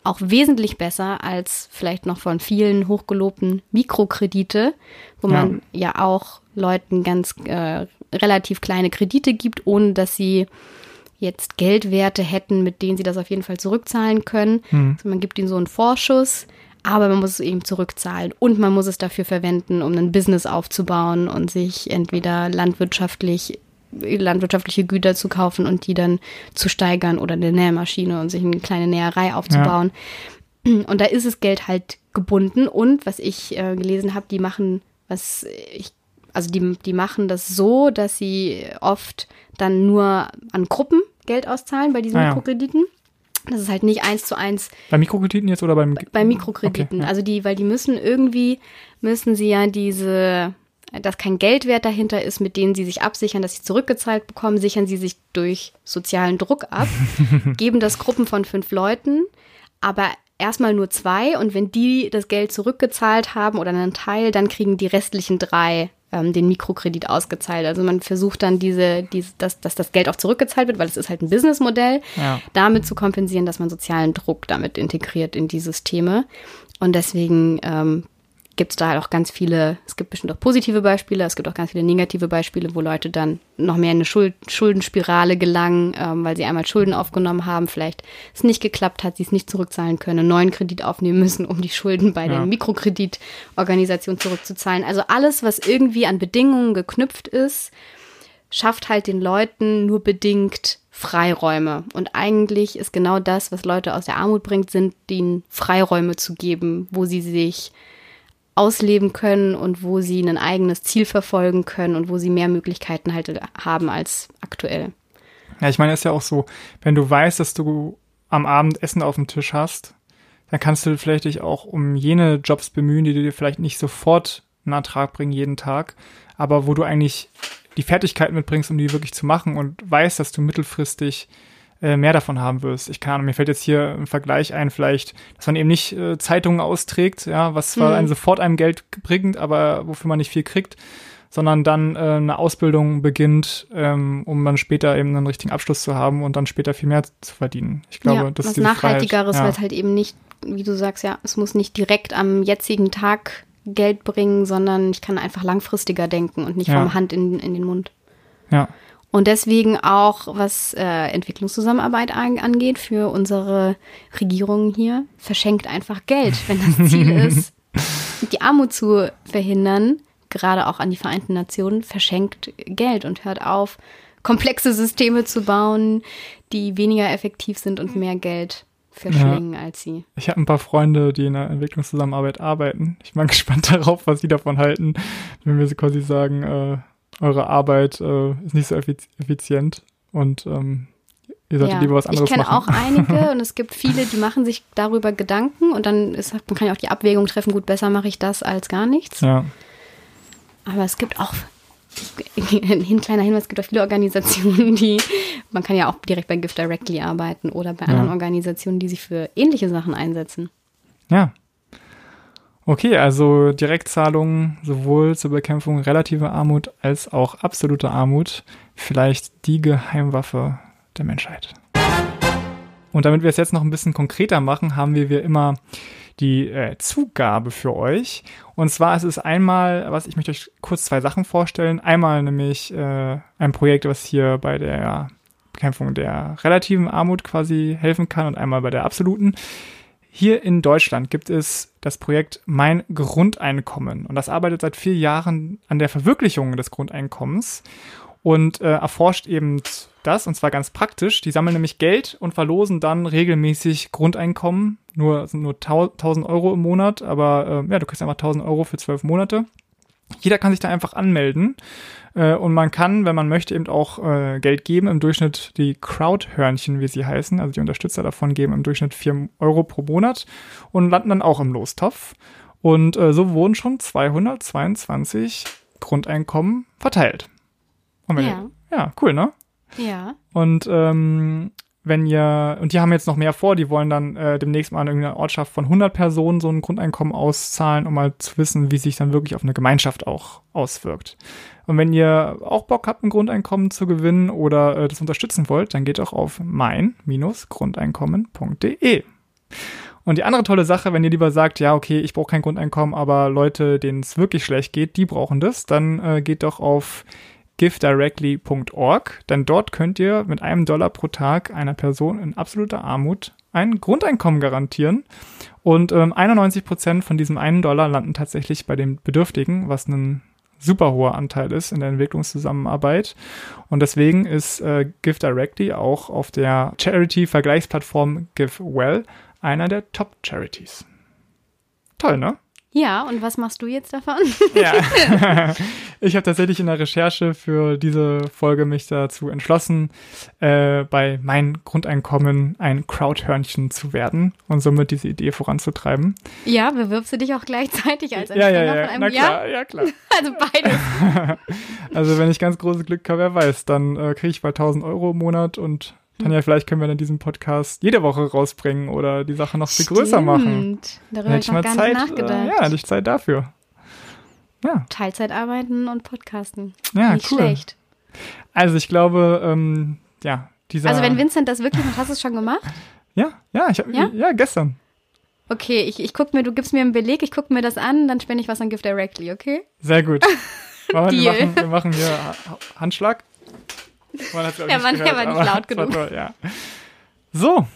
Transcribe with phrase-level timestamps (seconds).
[0.05, 4.75] auch wesentlich besser als vielleicht noch von vielen hochgelobten Mikrokredite,
[5.21, 5.35] wo ja.
[5.35, 10.47] man ja auch Leuten ganz äh, relativ kleine Kredite gibt, ohne dass sie
[11.19, 14.63] jetzt Geldwerte hätten, mit denen sie das auf jeden Fall zurückzahlen können.
[14.71, 14.95] Mhm.
[14.97, 16.47] Also man gibt ihnen so einen Vorschuss,
[16.83, 20.47] aber man muss es eben zurückzahlen und man muss es dafür verwenden, um ein Business
[20.47, 23.59] aufzubauen und sich entweder landwirtschaftlich
[23.91, 26.21] landwirtschaftliche Güter zu kaufen und die dann
[26.53, 29.93] zu steigern oder eine Nähmaschine und sich eine kleine Näherei aufzubauen.
[30.67, 30.85] Ja.
[30.87, 34.83] Und da ist das Geld halt gebunden und was ich äh, gelesen habe, die machen,
[35.09, 35.93] was ich
[36.35, 39.29] also die, die machen das so, dass sie oft
[39.59, 42.29] dann nur an Gruppen Geld auszahlen bei diesen ah, ja.
[42.29, 42.87] Mikrokrediten.
[43.47, 44.71] Das ist halt nicht eins zu eins.
[44.91, 45.97] Bei Mikrokrediten jetzt oder beim?
[46.13, 46.99] Bei Mikrokrediten.
[46.99, 47.09] Okay, ja.
[47.09, 48.59] Also die, weil die müssen irgendwie,
[49.01, 50.55] müssen sie ja diese,
[51.03, 54.87] dass kein Geldwert dahinter ist, mit denen sie sich absichern, dass sie zurückgezahlt bekommen, sichern
[54.87, 56.89] sie sich durch sozialen Druck ab,
[57.57, 59.25] geben das Gruppen von fünf Leuten,
[59.81, 64.49] aber erstmal nur zwei und wenn die das Geld zurückgezahlt haben oder einen Teil, dann
[64.49, 67.67] kriegen die restlichen drei ähm, den Mikrokredit ausgezahlt.
[67.67, 70.97] Also man versucht dann diese, diese dass, dass das Geld auch zurückgezahlt wird, weil es
[70.97, 72.41] ist halt ein Businessmodell, ja.
[72.53, 76.25] damit zu kompensieren, dass man sozialen Druck damit integriert in die Systeme.
[76.81, 78.05] Und deswegen ähm,
[78.59, 81.49] gibt es da halt auch ganz viele, es gibt bestimmt auch positive Beispiele, es gibt
[81.49, 85.97] auch ganz viele negative Beispiele, wo Leute dann noch mehr in eine Schuld, Schuldenspirale gelangen,
[85.99, 88.03] ähm, weil sie einmal Schulden aufgenommen haben, vielleicht
[88.35, 91.63] es nicht geklappt hat, sie es nicht zurückzahlen können, einen neuen Kredit aufnehmen müssen, um
[91.63, 92.33] die Schulden bei ja.
[92.33, 94.85] der Mikrokreditorganisation zurückzuzahlen.
[94.85, 97.71] Also alles, was irgendwie an Bedingungen geknüpft ist,
[98.51, 101.85] schafft halt den Leuten nur bedingt Freiräume.
[101.95, 106.35] Und eigentlich ist genau das, was Leute aus der Armut bringt, sind ihnen Freiräume zu
[106.35, 107.71] geben, wo sie sich
[108.59, 113.15] ausleben können und wo sie ein eigenes Ziel verfolgen können und wo sie mehr Möglichkeiten
[113.15, 114.93] halt haben als aktuell.
[115.61, 116.47] Ja, ich meine, es ist ja auch so,
[116.83, 117.99] wenn du weißt, dass du
[118.29, 119.95] am Abend Essen auf dem Tisch hast,
[120.51, 124.43] dann kannst du vielleicht dich auch um jene Jobs bemühen, die dir vielleicht nicht sofort
[124.65, 125.95] einen Ertrag bringen jeden Tag,
[126.37, 127.31] aber wo du eigentlich
[127.77, 131.29] die Fertigkeit mitbringst, um die wirklich zu machen und weißt, dass du mittelfristig
[131.81, 132.89] äh, mehr davon haben wirst.
[132.89, 136.19] Ich kann, mir fällt jetzt hier ein Vergleich ein, vielleicht, dass man eben nicht äh,
[136.19, 137.97] Zeitungen austrägt, ja, was zwar mhm.
[137.97, 140.77] einen sofort einem Geld bringt, aber wofür man nicht viel kriegt,
[141.31, 145.95] sondern dann äh, eine Ausbildung beginnt, ähm, um dann später eben einen richtigen Abschluss zu
[145.95, 147.83] haben und dann später viel mehr zu verdienen.
[147.91, 149.45] Ich glaube, ja, das ist Nachhaltigeres, Freiheit.
[149.45, 152.91] weil es halt eben nicht, wie du sagst, ja, es muss nicht direkt am jetzigen
[152.91, 156.81] Tag Geld bringen, sondern ich kann einfach langfristiger denken und nicht Ja.
[156.81, 157.93] vom Hand in, in den Mund.
[158.51, 158.69] Ja, ja.
[159.11, 163.77] Und deswegen auch, was äh, Entwicklungszusammenarbeit an, angeht, für unsere
[164.21, 167.55] Regierung hier, verschenkt einfach Geld, wenn das Ziel ist,
[168.33, 173.79] die Armut zu verhindern, gerade auch an die Vereinten Nationen, verschenkt Geld und hört auf,
[174.23, 176.03] komplexe Systeme zu bauen,
[176.53, 180.05] die weniger effektiv sind und mehr Geld verschlingen als sie.
[180.17, 182.97] Ich habe ein paar Freunde, die in der Entwicklungszusammenarbeit arbeiten.
[183.03, 184.95] Ich bin gespannt darauf, was sie davon halten,
[185.45, 186.79] wenn wir so quasi sagen, äh,
[187.21, 189.83] eure Arbeit äh, ist nicht so effiz effizient
[190.13, 190.87] und ähm,
[191.51, 192.69] ihr solltet lieber was anderes ich kenne machen.
[192.69, 196.43] auch einige und es gibt viele, die machen sich darüber Gedanken und dann ist, man
[196.57, 199.21] kann ja auch die Abwägung treffen, gut, besser mache ich das als gar nichts.
[199.21, 199.45] ja,
[200.65, 201.33] Aber es gibt auch,
[202.71, 204.99] ein kleiner Hinweis, es gibt auch viele Organisationen, die,
[205.51, 207.93] man kann ja auch direkt bei Gift Directly arbeiten oder bei Ja.
[207.93, 210.51] anderen Organisationen, die sich für ähnliche Sachen einsetzen.
[211.11, 211.33] ja.
[212.69, 218.45] Okay, also Direktzahlungen sowohl zur Bekämpfung relativer Armut als auch absoluter Armut.
[218.75, 220.59] Vielleicht die Geheimwaffe
[220.99, 221.55] der Menschheit.
[222.93, 225.55] Und damit wir es jetzt noch ein bisschen konkreter machen, haben wir wie immer
[226.21, 228.23] die äh, Zugabe für euch.
[228.55, 231.81] Und zwar ist es einmal, was ich möchte euch kurz zwei Sachen vorstellen.
[231.81, 235.09] Einmal nämlich äh, ein Projekt, was hier bei der
[235.55, 239.37] Bekämpfung der relativen Armut quasi helfen kann und einmal bei der absoluten.
[240.19, 245.61] Hier in Deutschland gibt es das Projekt Mein Grundeinkommen und das arbeitet seit vier Jahren
[245.69, 247.63] an der Verwirklichung des Grundeinkommens
[248.25, 249.63] und äh, erforscht eben
[250.03, 251.21] das und zwar ganz praktisch.
[251.21, 254.79] Die sammeln nämlich Geld und verlosen dann regelmäßig Grundeinkommen.
[254.97, 258.77] Nur nur 1000 Euro im Monat, aber äh, ja, du kriegst einfach 1000 Euro für
[258.77, 259.45] zwölf Monate.
[260.21, 261.57] Jeder kann sich da einfach anmelden
[262.15, 264.89] äh, und man kann, wenn man möchte, eben auch äh, Geld geben.
[264.89, 269.29] Im Durchschnitt die Crowdhörnchen, wie sie heißen, also die Unterstützer davon geben im Durchschnitt 4
[269.39, 270.27] Euro pro Monat
[270.73, 272.15] und landen dann auch im Lostopf.
[272.61, 275.45] Und äh, so wurden schon 222
[275.81, 277.29] Grundeinkommen verteilt.
[278.09, 278.51] Ja.
[278.71, 279.33] Ja, cool, ne?
[279.77, 280.15] Ja.
[280.33, 281.53] Und ähm,
[281.89, 284.83] wenn ihr, und die haben jetzt noch mehr vor, die wollen dann äh, demnächst mal
[284.83, 288.79] in irgendeiner Ortschaft von 100 Personen so ein Grundeinkommen auszahlen, um mal zu wissen, wie
[288.79, 291.17] sich dann wirklich auf eine Gemeinschaft auch auswirkt.
[291.67, 295.75] Und wenn ihr auch Bock habt, ein Grundeinkommen zu gewinnen oder äh, das unterstützen wollt,
[295.75, 299.05] dann geht auch auf mein-grundeinkommen.de.
[300.05, 302.95] Und die andere tolle Sache, wenn ihr lieber sagt, ja, okay, ich brauche kein Grundeinkommen,
[302.95, 307.05] aber Leute, denen es wirklich schlecht geht, die brauchen das, dann äh, geht doch auf
[307.59, 313.35] givedirectly.org, denn dort könnt ihr mit einem Dollar pro Tag einer Person in absoluter Armut
[313.53, 315.05] ein Grundeinkommen garantieren.
[315.63, 320.23] Und ähm, 91 Prozent von diesem einen Dollar landen tatsächlich bei den Bedürftigen, was ein
[320.59, 323.15] super hoher Anteil ist in der Entwicklungszusammenarbeit.
[323.69, 329.05] Und deswegen ist äh, Give Directly auch auf der Charity-Vergleichsplattform GiveWell
[329.41, 330.85] einer der Top-Charities.
[331.97, 332.37] Toll, ne?
[332.71, 334.17] Ja, und was machst du jetzt davon?
[334.55, 335.55] Ja.
[336.01, 339.91] ich habe tatsächlich in der Recherche für diese Folge mich dazu entschlossen,
[340.41, 346.15] äh, bei mein Grundeinkommen ein Crowdhörnchen zu werden und somit diese Idee voranzutreiben.
[346.45, 349.23] ja, bewirbst du dich auch gleichzeitig als Ja, ja, Empfänger ja, von einem na Ja?
[349.23, 349.87] klar, ja klar.
[350.19, 351.39] Also beides.
[351.95, 354.85] Also wenn ich ganz großes Glück habe, wer weiß, dann äh, kriege ich bei 1000
[354.85, 359.25] Euro im Monat und Tanja, vielleicht können wir dann diesen Podcast jede Woche rausbringen oder
[359.25, 360.41] die Sache noch viel größer machen.
[360.81, 361.01] Stimmt.
[361.13, 362.45] Dann Darüber habe hätte ich ich mal noch gar Zeit, nicht nachgedacht.
[362.45, 363.53] äh, ja, hätte ich Zeit dafür.
[364.65, 366.75] Ja, Teilzeit arbeiten und podcasten.
[366.93, 367.39] ja, nicht cool.
[367.39, 367.77] schlecht.
[368.55, 370.89] Also ich glaube, ähm, ja, dieser.
[370.91, 372.61] Also wenn Vincent das wirklich macht, hast du es schon gemacht?
[373.15, 374.11] Ja, ja, ich hab, ja?
[374.13, 374.33] Ja?
[374.33, 374.77] gestern.
[375.49, 378.07] Okay, ich, ich guck mir, du gibst mir einen Beleg, ich gucke mir das an,
[378.09, 379.63] dann spende ich was an Gift Directly, okay?
[379.81, 380.23] Sehr gut.
[380.93, 381.47] Machen wir, Deal.
[381.47, 383.23] machen, wir machen hier Ha- Handschlag.
[384.33, 385.93] Man Ja, man- gehört, war nicht laut war genug.
[385.93, 386.35] Toll, ja.
[387.33, 387.67] So,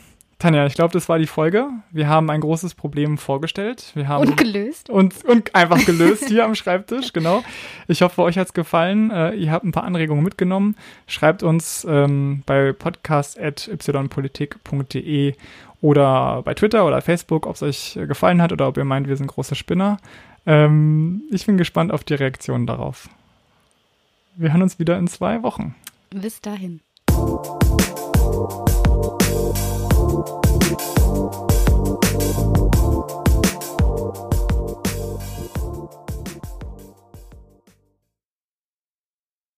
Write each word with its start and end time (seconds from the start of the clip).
Tanja, 0.43 0.67
ich 0.67 0.75
glaube, 0.75 0.93
das 0.93 1.09
war 1.09 1.21
die 1.21 1.29
Folge. 1.29 1.69
Wir 1.93 2.09
haben 2.09 2.29
ein 2.29 2.41
großes 2.41 2.75
Problem 2.75 3.17
vorgestellt. 3.17 3.93
Wir 3.95 4.09
haben 4.09 4.27
Und 4.29 4.37
gelöst. 4.37 4.91
und, 4.91 5.25
und 5.25 5.55
einfach 5.55 5.87
gelöst 5.87 6.25
hier 6.29 6.45
am 6.45 6.57
Schreibtisch, 6.57 7.13
genau. 7.13 7.45
Ich 7.87 8.03
hoffe, 8.03 8.23
euch 8.23 8.37
hat's 8.37 8.53
gefallen. 8.53 9.13
Äh, 9.13 9.35
ihr 9.35 9.53
habt 9.53 9.65
ein 9.65 9.71
paar 9.71 9.85
Anregungen 9.85 10.25
mitgenommen. 10.25 10.75
Schreibt 11.07 11.45
uns 11.45 11.87
ähm, 11.89 12.43
bei 12.45 12.73
podcast.ypolitik.de 12.73 15.35
oder 15.81 16.43
bei 16.43 16.55
Twitter 16.55 16.85
oder 16.87 17.01
Facebook, 17.03 17.47
ob 17.47 17.55
es 17.55 17.63
euch 17.63 17.97
äh, 17.97 18.09
gefallen 18.09 18.43
hat 18.43 18.51
oder 18.51 18.67
ob 18.67 18.77
ihr 18.77 18.85
meint, 18.85 19.07
wir 19.07 19.17
sind 19.17 19.29
große 19.29 19.55
Spinner. 19.55 19.99
Ähm, 20.45 21.23
ich 21.31 21.47
bin 21.47 21.57
gespannt 21.57 21.93
auf 21.93 22.03
die 22.03 22.15
Reaktionen 22.15 22.67
darauf. 22.67 23.09
Wir 24.35 24.53
hören 24.53 24.63
uns 24.63 24.81
wieder 24.81 24.99
in 24.99 25.07
zwei 25.07 25.45
Wochen. 25.45 25.77
Bis 26.11 26.41
dahin. 26.41 26.81